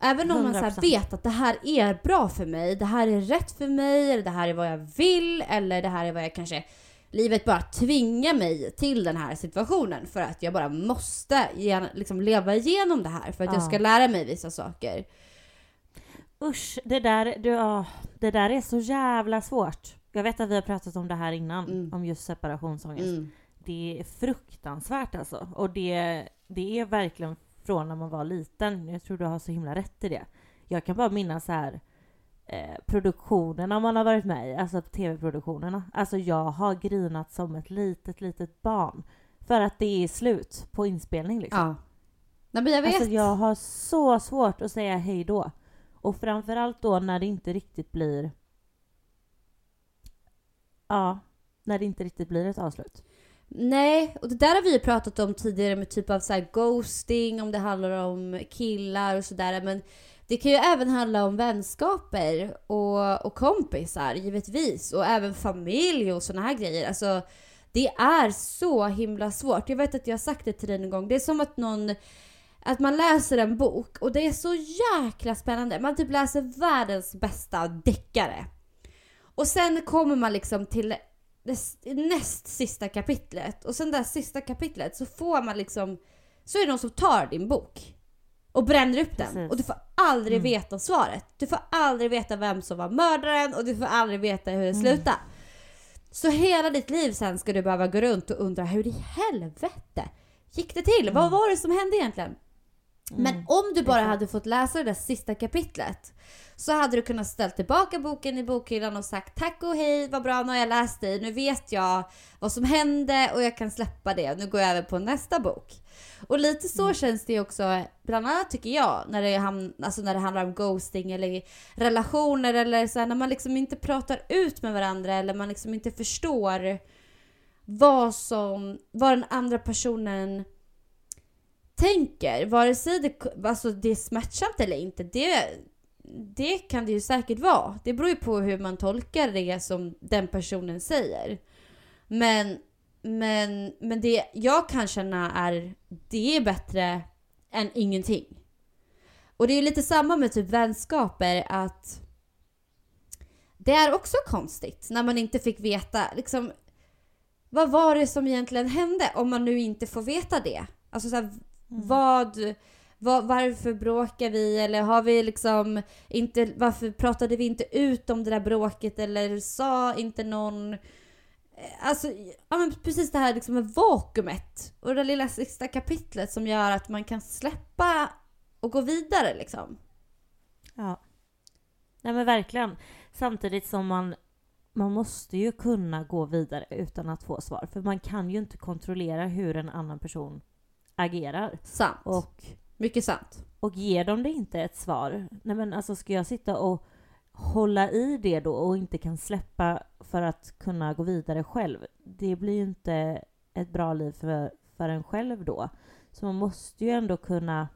Även 0.00 0.30
om 0.30 0.42
man 0.42 0.54
så 0.54 0.60
100%. 0.60 0.82
vet 0.82 1.12
att 1.12 1.22
det 1.22 1.28
här 1.30 1.56
är 1.64 1.98
bra 2.04 2.28
för 2.28 2.46
mig, 2.46 2.76
det 2.76 2.84
här 2.84 3.08
är 3.08 3.20
rätt 3.20 3.52
för 3.52 3.68
mig, 3.68 4.12
eller 4.12 4.22
det 4.22 4.30
här 4.30 4.48
är 4.48 4.52
vad 4.54 4.72
jag 4.72 4.78
vill, 4.96 5.44
eller 5.48 5.82
det 5.82 5.88
här 5.88 6.04
är 6.06 6.12
vad 6.12 6.24
jag 6.24 6.34
kanske... 6.34 6.64
Livet 7.14 7.44
bara 7.44 7.60
tvingar 7.62 8.34
mig 8.34 8.70
till 8.70 9.04
den 9.04 9.16
här 9.16 9.34
situationen 9.34 10.06
för 10.06 10.20
att 10.20 10.42
jag 10.42 10.52
bara 10.52 10.68
måste 10.68 11.48
gen- 11.56 11.88
liksom 11.94 12.20
leva 12.20 12.54
igenom 12.54 13.02
det 13.02 13.08
här 13.08 13.32
för 13.32 13.44
att 13.44 13.52
jag 13.52 13.62
Ja. 13.62 13.66
ska 13.66 13.78
lära 13.78 14.08
mig 14.08 14.24
vissa 14.24 14.50
saker. 14.50 15.04
Usch, 16.42 16.78
det 16.84 17.00
där, 17.00 17.34
du, 17.38 17.60
åh, 17.60 17.86
det 18.18 18.30
där 18.30 18.50
är 18.50 18.60
så 18.60 18.78
jävla 18.78 19.40
svårt. 19.40 19.94
Jag 20.12 20.22
vet 20.22 20.40
att 20.40 20.48
vi 20.48 20.54
har 20.54 20.62
pratat 20.62 20.96
om 20.96 21.08
det 21.08 21.14
här 21.14 21.32
innan, 21.32 21.64
Mm. 21.68 21.90
om 21.92 22.04
just 22.04 22.24
separationsångest. 22.24 23.06
Mm. 23.08 23.30
Det 23.58 23.96
är 24.00 24.04
fruktansvärt 24.04 25.14
alltså. 25.14 25.48
Och 25.54 25.70
det, 25.70 26.28
det 26.46 26.78
är 26.80 26.84
verkligen 26.86 27.36
från 27.64 27.88
när 27.88 27.96
man 27.96 28.10
var 28.10 28.24
liten. 28.24 28.88
Jag 28.88 29.02
tror 29.02 29.18
du 29.18 29.24
har 29.24 29.38
så 29.38 29.52
himla 29.52 29.74
rätt 29.74 30.04
i 30.04 30.08
det. 30.08 30.22
Jag 30.68 30.84
kan 30.84 30.96
bara 30.96 31.08
minnas 31.08 31.44
så 31.44 31.52
här 31.52 31.80
eh, 32.46 32.76
produktionerna 32.86 33.80
man 33.80 33.96
har 33.96 34.04
varit 34.04 34.24
med 34.24 34.50
i, 34.50 34.54
alltså 34.54 34.82
tv-produktionerna. 34.82 35.82
Alltså 35.92 36.18
jag 36.18 36.44
har 36.44 36.74
grinat 36.74 37.32
som 37.32 37.54
ett 37.54 37.70
litet, 37.70 38.20
litet 38.20 38.62
barn. 38.62 39.02
För 39.40 39.60
att 39.60 39.78
det 39.78 40.04
är 40.04 40.08
slut 40.08 40.66
på 40.70 40.86
inspelning 40.86 41.40
liksom. 41.40 41.60
Ja. 41.60 41.76
Nej 42.50 42.62
men 42.62 42.72
jag 42.72 42.82
vet. 42.82 42.94
Alltså 42.94 43.10
jag 43.10 43.34
har 43.34 43.54
så 43.54 44.20
svårt 44.20 44.62
att 44.62 44.72
säga 44.72 44.96
hej 44.96 45.24
då. 45.24 45.50
Och 45.94 46.16
framförallt 46.16 46.82
då 46.82 46.98
när 46.98 47.18
det 47.18 47.26
inte 47.26 47.52
riktigt 47.52 47.92
blir... 47.92 48.30
Ja, 50.88 51.18
när 51.64 51.78
det 51.78 51.84
inte 51.84 52.04
riktigt 52.04 52.28
blir 52.28 52.46
ett 52.46 52.58
avslut. 52.58 53.02
Nej, 53.48 54.16
och 54.22 54.28
det 54.28 54.34
där 54.34 54.54
har 54.54 54.62
vi 54.62 54.72
ju 54.72 54.78
pratat 54.78 55.18
om 55.18 55.34
tidigare 55.34 55.76
med 55.76 55.88
typ 55.88 56.10
av 56.10 56.20
så 56.20 56.32
här 56.32 56.48
ghosting, 56.52 57.42
om 57.42 57.52
det 57.52 57.58
handlar 57.58 58.04
om 58.04 58.40
killar 58.50 59.16
och 59.16 59.24
sådär. 59.24 59.62
Men 59.62 59.82
det 60.26 60.36
kan 60.36 60.50
ju 60.50 60.56
även 60.56 60.88
handla 60.88 61.24
om 61.24 61.36
vänskaper 61.36 62.56
och, 62.66 63.26
och 63.26 63.34
kompisar 63.34 64.14
givetvis. 64.14 64.92
Och 64.92 65.06
även 65.06 65.34
familj 65.34 66.12
och 66.12 66.22
såna 66.22 66.42
här 66.42 66.54
grejer. 66.54 66.88
Alltså, 66.88 67.22
det 67.72 67.86
är 67.86 68.30
så 68.30 68.86
himla 68.86 69.30
svårt. 69.30 69.68
Jag 69.68 69.76
vet 69.76 69.94
att 69.94 70.06
jag 70.06 70.12
har 70.12 70.18
sagt 70.18 70.44
det 70.44 70.52
till 70.52 70.68
dig 70.68 70.82
en 70.82 70.90
gång. 70.90 71.08
Det 71.08 71.14
är 71.14 71.20
som 71.20 71.40
att 71.40 71.56
någon 71.56 71.94
att 72.64 72.78
man 72.78 72.96
läser 72.96 73.38
en 73.38 73.56
bok 73.56 73.98
och 73.98 74.12
det 74.12 74.26
är 74.26 74.32
så 74.32 74.54
jäkla 74.54 75.34
spännande. 75.34 75.80
Man 75.80 75.96
typ 75.96 76.10
läser 76.10 76.60
världens 76.60 77.14
bästa 77.14 77.68
deckare. 77.68 78.46
Och 79.34 79.46
sen 79.46 79.82
kommer 79.82 80.16
man 80.16 80.32
liksom 80.32 80.66
till 80.66 80.94
det 81.44 81.94
näst 81.94 82.46
sista 82.46 82.88
kapitlet 82.88 83.64
och 83.64 83.74
sen 83.74 83.90
det 83.90 84.04
sista 84.04 84.40
kapitlet 84.40 84.96
så 84.96 85.06
får 85.06 85.42
man 85.42 85.58
liksom 85.58 85.98
så 86.44 86.58
är 86.58 86.62
det 86.62 86.68
någon 86.68 86.78
som 86.78 86.90
tar 86.90 87.26
din 87.26 87.48
bok 87.48 87.94
och 88.54 88.64
bränner 88.64 88.98
upp 89.02 89.16
den 89.16 89.26
Precis. 89.26 89.50
och 89.50 89.56
du 89.56 89.62
får 89.62 89.76
aldrig 89.94 90.32
Mm. 90.38 90.42
veta 90.42 90.78
svaret. 90.78 91.24
Du 91.38 91.46
får 91.46 91.58
aldrig 91.70 92.10
veta 92.10 92.36
vem 92.36 92.62
som 92.62 92.78
var 92.78 92.88
mördaren 92.88 93.54
och 93.54 93.64
du 93.64 93.76
får 93.76 93.84
aldrig 93.84 94.20
veta 94.20 94.50
hur 94.50 94.64
det 94.64 94.74
slutar. 94.74 95.14
Så 96.10 96.28
hela 96.30 96.70
ditt 96.70 96.90
liv 96.90 97.12
sen 97.12 97.38
ska 97.38 97.52
du 97.52 97.62
behöva 97.62 97.86
gå 97.86 98.00
runt 98.00 98.30
och 98.30 98.40
undra 98.40 98.64
hur 98.64 98.86
i 98.86 98.90
helvete 99.16 100.08
gick 100.52 100.74
det 100.74 100.82
till? 100.82 101.10
Vad 101.12 101.30
var 101.30 101.50
det 101.50 101.56
som 101.56 101.70
hände 101.70 101.96
egentligen? 101.96 102.34
Men 103.12 103.44
om 103.48 103.72
du 103.74 103.82
bara 103.82 104.00
hade 104.00 104.26
fått 104.26 104.46
läsa 104.46 104.78
det 104.78 104.84
där 104.84 104.94
sista 104.94 105.34
kapitlet 105.34 106.12
så 106.56 106.72
hade 106.72 106.96
du 106.96 107.02
kunnat 107.02 107.26
ställa 107.26 107.50
tillbaka 107.50 107.98
boken 107.98 108.38
i 108.38 108.44
bokhyllan 108.44 108.96
och 108.96 109.04
sagt 109.04 109.38
tack 109.38 109.62
och 109.62 109.76
hej, 109.76 110.08
vad 110.08 110.22
bra, 110.22 110.42
nu 110.42 110.48
har 110.48 110.56
jag 110.56 110.68
läst 110.68 111.00
dig, 111.00 111.20
nu 111.20 111.32
vet 111.32 111.72
jag 111.72 112.04
vad 112.38 112.52
som 112.52 112.64
hände 112.64 113.30
och 113.34 113.42
jag 113.42 113.56
kan 113.56 113.70
släppa 113.70 114.14
det, 114.14 114.34
nu 114.34 114.46
går 114.46 114.60
jag 114.60 114.70
över 114.70 114.82
på 114.82 114.98
nästa 114.98 115.40
bok. 115.40 115.72
Och 116.28 116.38
lite 116.38 116.68
så 116.68 116.92
känns 116.92 117.24
det 117.24 117.40
också, 117.40 117.82
bland 118.02 118.26
annat 118.26 118.50
tycker 118.50 118.70
jag, 118.70 119.04
när 119.08 119.22
det, 119.22 119.38
ham- 119.38 119.72
alltså 119.82 120.02
när 120.02 120.14
det 120.14 120.20
handlar 120.20 120.44
om 120.44 120.54
ghosting 120.54 121.12
eller 121.12 121.42
relationer 121.74 122.54
eller 122.54 122.86
så 122.86 122.98
här, 122.98 123.06
när 123.06 123.14
man 123.14 123.28
liksom 123.28 123.56
inte 123.56 123.76
pratar 123.76 124.20
ut 124.28 124.62
med 124.62 124.72
varandra 124.72 125.14
eller 125.14 125.34
man 125.34 125.48
liksom 125.48 125.74
inte 125.74 125.90
förstår 125.90 126.78
vad 127.64 128.14
som, 128.14 128.78
vad 128.92 129.12
den 129.12 129.24
andra 129.30 129.58
personen 129.58 130.44
tänker, 131.74 132.46
vare 132.46 132.74
sig 132.74 133.00
det, 133.00 133.46
alltså 133.48 133.70
det 133.70 133.88
är 133.88 133.94
smärtsamt 133.94 134.60
eller 134.60 134.76
inte, 134.76 135.02
det, 135.02 135.48
det 136.36 136.58
kan 136.58 136.86
det 136.86 136.92
ju 136.92 137.00
säkert 137.00 137.38
vara. 137.38 137.78
Det 137.84 137.92
beror 137.92 138.08
ju 138.08 138.16
på 138.16 138.38
hur 138.38 138.58
man 138.58 138.76
tolkar 138.76 139.28
det 139.28 139.62
som 139.62 139.94
den 140.00 140.28
personen 140.28 140.80
säger. 140.80 141.38
Men, 142.08 142.58
men, 143.02 143.72
men 143.80 144.00
det 144.00 144.24
jag 144.34 144.68
kan 144.68 144.86
känna 144.86 145.32
är, 145.32 145.74
det 146.08 146.36
är 146.36 146.40
bättre 146.40 147.00
än 147.52 147.70
ingenting. 147.74 148.26
Och 149.36 149.46
det 149.46 149.52
är 149.52 149.56
ju 149.56 149.62
lite 149.62 149.82
samma 149.82 150.16
med 150.16 150.32
typ 150.32 150.48
vänskaper 150.48 151.46
att 151.48 152.00
det 153.58 153.72
är 153.72 153.94
också 153.94 154.16
konstigt 154.26 154.86
när 154.90 155.02
man 155.02 155.18
inte 155.18 155.38
fick 155.38 155.60
veta 155.60 156.02
liksom 156.16 156.52
vad 157.50 157.70
var 157.70 157.94
det 157.94 158.06
som 158.06 158.26
egentligen 158.26 158.68
hände 158.68 159.12
om 159.14 159.30
man 159.30 159.44
nu 159.44 159.58
inte 159.58 159.86
får 159.86 160.02
veta 160.02 160.40
det? 160.40 160.66
Alltså 160.90 161.08
så 161.08 161.16
här, 161.16 161.30
vad, 161.74 162.54
vad, 162.98 163.26
varför 163.26 163.74
bråkar 163.74 164.30
vi 164.30 164.58
eller 164.58 164.82
har 164.82 165.02
vi 165.02 165.22
liksom 165.22 165.82
inte, 166.08 166.52
varför 166.56 166.90
pratade 166.90 167.36
vi 167.36 167.46
inte 167.46 167.78
ut 167.78 168.10
om 168.10 168.24
det 168.24 168.30
där 168.30 168.40
bråket 168.40 168.98
eller 168.98 169.38
sa 169.38 169.94
inte 169.94 170.24
någon 170.24 170.72
eh, 170.72 170.78
Alltså, 171.80 172.08
ja 172.48 172.56
men 172.58 172.74
precis 172.82 173.12
det 173.12 173.18
här 173.18 173.34
liksom 173.34 173.54
med 173.54 173.68
vakuumet 173.68 174.74
och 174.80 174.94
det 174.94 175.04
lilla 175.04 175.28
sista 175.28 175.68
kapitlet 175.68 176.32
som 176.32 176.46
gör 176.46 176.70
att 176.70 176.88
man 176.88 177.04
kan 177.04 177.20
släppa 177.20 178.10
och 178.60 178.72
gå 178.72 178.80
vidare 178.80 179.34
liksom. 179.34 179.78
Ja. 180.74 181.00
Nej 182.02 182.12
men 182.12 182.26
verkligen. 182.26 182.76
Samtidigt 183.12 183.66
som 183.66 183.86
man, 183.86 184.14
man 184.72 184.92
måste 184.92 185.36
ju 185.36 185.52
kunna 185.52 186.04
gå 186.04 186.24
vidare 186.24 186.64
utan 186.70 187.08
att 187.08 187.22
få 187.22 187.40
svar. 187.40 187.68
För 187.72 187.80
man 187.80 188.00
kan 188.00 188.30
ju 188.30 188.38
inte 188.38 188.56
kontrollera 188.56 189.26
hur 189.26 189.56
en 189.56 189.68
annan 189.68 189.98
person 189.98 190.40
agerar. 190.96 191.58
Sant. 191.62 191.98
Och, 192.04 192.44
Mycket 192.76 193.04
sant. 193.04 193.44
och 193.60 193.74
ger 193.76 194.04
de 194.04 194.22
det 194.22 194.30
inte 194.30 194.60
ett 194.60 194.76
svar, 194.76 195.28
nej 195.42 195.56
men 195.56 195.72
alltså 195.72 195.96
ska 195.96 196.12
jag 196.12 196.26
sitta 196.26 196.58
och 196.58 196.84
hålla 197.32 197.90
i 197.90 198.16
det 198.18 198.40
då 198.40 198.54
och 198.54 198.76
inte 198.76 198.98
kan 198.98 199.16
släppa 199.18 199.82
för 200.00 200.22
att 200.22 200.58
kunna 200.58 200.94
gå 200.94 201.02
vidare 201.02 201.44
själv. 201.44 201.78
Det 202.04 202.36
blir 202.36 202.52
ju 202.54 202.62
inte 202.62 203.22
ett 203.54 203.68
bra 203.68 203.92
liv 203.94 204.12
för, 204.12 204.50
för 204.76 204.88
en 204.88 205.02
själv 205.04 205.44
då. 205.44 205.68
Så 206.12 206.24
man 206.26 206.34
måste 206.34 206.84
ju 206.84 206.90
ändå 206.90 207.16
kunna 207.16 207.68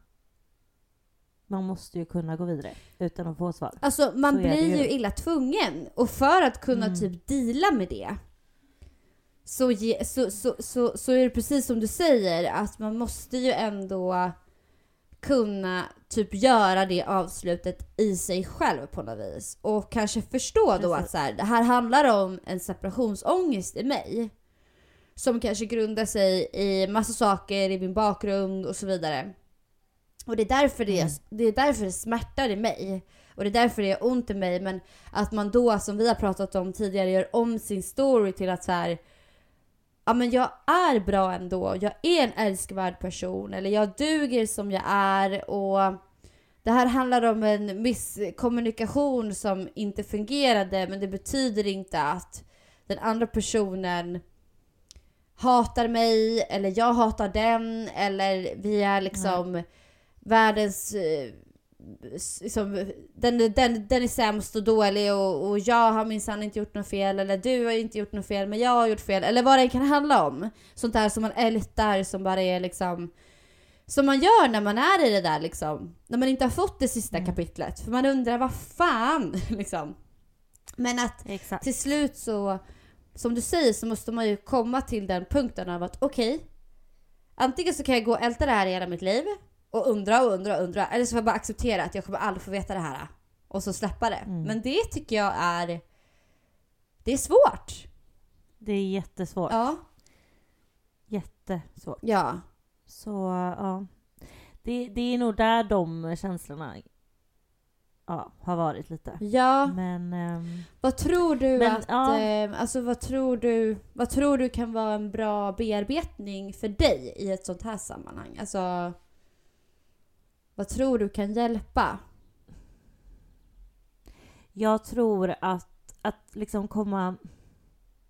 man 1.51 1.65
måste 1.65 1.99
ju 1.99 2.05
kunna 2.05 2.37
gå 2.37 2.45
vidare 2.45 2.73
utan 2.99 3.27
att 3.27 3.39
få 3.39 3.53
svar. 3.53 3.75
Alltså 3.81 4.13
man 4.17 4.35
Så 4.35 4.41
är 4.41 4.43
det 4.43 4.49
blir 4.51 4.77
ju 4.77 4.77
ju. 4.83 4.89
illa 4.89 5.11
tvungen 5.11 5.89
och 5.95 6.11
för 6.11 6.43
att 6.43 6.61
kunna 6.61 6.87
Mm. 6.87 6.99
typ 6.99 7.27
deala 7.27 7.71
med 7.73 7.89
det 7.89 8.17
så, 9.49 9.71
ge, 9.71 10.05
så, 10.05 10.31
så, 10.31 10.55
så, 10.59 10.97
så 10.97 11.13
är 11.13 11.25
det 11.25 11.31
precis 11.31 11.67
som 11.67 11.81
du 11.81 11.87
säger 11.87 12.53
att 12.53 12.79
man 12.79 12.99
måste 12.99 13.37
ju 13.39 13.53
ändå 13.53 14.33
kunna 15.21 15.85
typ 16.09 16.35
göra 16.35 16.87
det 16.87 17.03
avslutet 17.03 17.95
i 17.97 18.17
sig 18.17 18.45
själv 18.45 18.87
på 18.87 19.03
något 19.03 19.19
vis. 19.19 19.59
Och 19.61 19.93
kanske 19.93 20.23
förstå 20.23 20.79
då 20.83 20.95
att 20.95 21.11
så 21.11 21.19
här, 21.19 21.33
det 21.33 21.43
här 21.43 21.63
handlar 21.63 22.25
om 22.25 22.41
en 22.45 22.61
separationsångest 22.61 23.77
i 23.77 23.85
mig. 23.85 24.31
Som 25.15 25.41
kanske 25.41 25.67
grundar 25.67 26.05
sig 26.05 26.49
i 26.53 26.87
massa 26.87 27.13
saker 27.13 27.71
i 27.71 27.81
min 27.81 27.95
bakgrund 27.95 28.67
och 28.67 28.77
så 28.77 28.87
vidare. 28.87 29.35
Och 30.27 30.37
det 30.37 30.43
är 30.43 30.63
därför 30.63 30.85
det, 30.85 31.01
Mm. 31.01 31.13
det, 31.31 31.45
är 31.45 31.53
därför 31.53 31.85
det 31.85 31.93
smärtar 31.93 32.49
i 32.49 32.57
mig. 32.57 33.07
Och 33.35 33.45
det 33.45 33.51
är 33.51 33.63
därför 33.63 33.83
det 33.83 33.89
gör 33.89 34.05
ont 34.05 34.31
i 34.31 34.35
mig. 34.35 34.61
Men 34.61 34.81
att 35.13 35.33
man 35.33 35.51
då, 35.51 35.79
som 35.79 35.97
vi 35.97 36.09
har 36.09 36.15
pratat 36.15 36.55
om 36.55 36.73
tidigare, 36.73 37.11
gör 37.11 37.29
om 37.33 37.59
sin 37.59 37.83
story 37.83 38.33
till 38.33 38.51
att 38.51 38.65
så 38.65 38.73
här. 38.73 38.99
Ja 40.09 40.15
men 40.15 40.31
jag 40.31 40.51
är 40.67 41.01
bra 41.01 41.33
ändå. 41.33 41.77
Jag 41.81 41.93
är 42.03 42.25
en 42.25 42.33
älskvärd 42.37 43.01
person. 43.01 43.55
Eller 43.55 43.71
jag 43.71 43.97
duger 43.97 44.47
som 44.47 44.71
jag 44.71 44.83
är. 44.87 45.51
Och 45.51 45.95
det 46.63 46.71
här 46.71 46.87
handlar 46.87 47.23
om 47.23 47.43
en 47.43 47.83
misskommunikation 47.83 49.35
som 49.35 49.69
inte 49.75 50.05
fungerade. 50.05 50.87
Men 50.89 51.01
det 51.01 51.09
betyder 51.09 51.67
inte 51.67 52.03
att 52.03 52.45
den 52.87 52.99
andra 52.99 53.27
personen 53.27 54.21
hatar 55.37 55.89
mig 55.89 56.41
eller 56.51 56.79
jag 56.79 56.93
hatar 56.93 57.29
den 57.29 57.89
eller 57.89 58.57
vi 58.57 58.83
är 58.83 59.01
liksom 59.01 59.63
världens 60.21 60.95
eh, 60.95 61.31
liksom, 62.41 62.93
den, 63.15 63.39
den, 63.39 63.87
den 63.89 64.03
är 64.03 64.09
sämst 64.09 64.57
och 64.57 64.65
dålig 64.65 65.13
och, 65.13 65.49
och 65.49 65.59
jag 65.59 65.93
har 65.93 66.05
minsann 66.05 66.43
inte 66.43 66.59
gjort 66.59 66.75
något 66.75 66.89
fel 66.89 67.19
eller 67.19 67.37
du 67.37 67.65
har 67.65 67.73
inte 67.73 67.99
gjort 67.99 68.13
något 68.13 68.27
fel 68.27 68.49
men 68.49 68.59
jag 68.59 68.71
har 68.71 68.87
gjort 68.87 69.01
fel 69.01 69.25
eller 69.25 69.43
vad 69.43 69.59
det 69.59 69.69
kan 69.69 69.87
handla 69.87 70.27
om. 70.27 70.51
Sånt 70.75 70.93
där 70.93 71.09
som 71.09 71.23
man 71.23 71.33
ältar 71.33 72.03
som 72.03 72.25
bara 72.25 72.43
är 72.43 72.61
liksom 72.61 73.11
som 73.89 74.07
man 74.07 74.21
gör 74.21 74.49
när 74.49 74.61
man 74.61 74.79
är 74.79 75.07
i 75.07 75.11
det 75.11 75.21
där 75.21 75.41
liksom. 75.41 75.95
När 76.07 76.19
man 76.19 76.29
inte 76.29 76.45
har 76.45 76.51
fått 76.51 76.79
det 76.79 76.89
sista 76.89 77.25
kapitlet. 77.25 77.81
För 77.81 77.91
man 77.91 78.07
undrar 78.07 78.39
vad 78.39 78.55
fan 78.55 79.35
liksom. 79.49 79.97
Men 80.77 80.99
att 80.99 81.23
Exakt. 81.27 81.65
till 81.65 81.75
slut 81.75 82.17
så, 82.17 82.59
som 83.15 83.35
du 83.35 83.41
säger, 83.41 83.73
så 83.73 83.87
måste 83.87 84.13
man 84.13 84.29
ju 84.29 84.37
komma 84.37 84.81
till 84.81 85.07
den 85.07 85.25
punkten 85.25 85.69
av 85.69 85.83
att 85.83 86.03
okej, 86.03 86.41
antingen 87.35 87.75
så 87.75 87.83
kan 87.83 87.95
jag 87.95 88.05
gå 88.05 88.13
och 88.13 88.23
älta 88.23 88.47
det 88.47 88.53
här 88.53 88.67
i 88.67 88.73
hela 88.73 88.87
mitt 88.87 89.03
liv 89.03 89.25
och 89.71 89.87
undra 89.87 90.23
och 90.23 90.33
undra 90.33 90.57
och 90.57 90.65
undra, 90.65 90.87
eller 90.87 91.05
så 91.05 91.11
får 91.11 91.17
jag 91.17 91.25
bara 91.25 91.37
acceptera 91.37 91.85
att 91.85 91.95
jag 91.95 92.05
kommer 92.05 92.19
aldrig 92.19 92.43
få 92.43 92.51
veta 92.51 92.75
det 92.75 92.81
här 92.81 93.09
och 93.49 93.63
så 93.63 93.73
släppa 93.73 94.11
det. 94.11 94.17
Mm. 94.17 94.43
Men 94.43 94.63
det 94.63 94.85
tycker 94.93 95.17
jag 95.17 95.35
är, 95.37 95.81
det 97.05 97.13
är 97.13 97.19
svårt. 97.19 97.87
Det 98.59 98.73
är 98.73 98.89
jättesvårt. 98.89 99.53
Ja. 99.53 99.77
Jättesvårt. 101.07 101.99
Ja. 102.03 102.41
Så 102.87 103.11
ja. 103.59 103.87
Det, 104.63 104.89
det 104.89 105.15
är 105.15 105.19
nog 105.19 105.37
där 105.37 105.65
de 105.65 106.17
känslorna 106.17 106.77
ja, 108.07 108.33
har 108.41 108.57
varit 108.57 108.91
lite. 108.91 109.19
Ja. 109.21 109.67
Men 109.67 110.13
ehm, 110.13 110.63
Vad 110.81 110.97
tror 110.97 111.37
du 111.37 111.59
Men, 111.59 111.77
att, 111.77 111.85
ja. 111.89 112.19
eh, 112.19 112.61
alltså 112.61 112.81
vad 112.81 113.01
tror 113.01 113.37
du, 113.37 113.79
vad 113.93 114.11
tror 114.11 114.39
du 114.39 114.49
kan 114.49 114.73
vara 114.73 114.95
en 114.95 115.11
bra 115.11 115.53
bearbetning 115.53 116.53
för 116.53 116.69
dig 116.69 117.15
i 117.17 117.31
ett 117.31 117.47
sånt 117.47 117.63
här 117.63 117.77
sammanhang? 117.77 118.37
Alltså, 118.41 118.93
vad 120.59 120.69
tror 120.69 120.99
du 120.99 121.09
kan 121.09 121.33
hjälpa? 121.33 121.99
jag 124.59 124.85
tror 124.85 125.35
att, 125.41 125.99
att 126.03 126.37
liksom 126.37 126.69
komma 126.69 127.17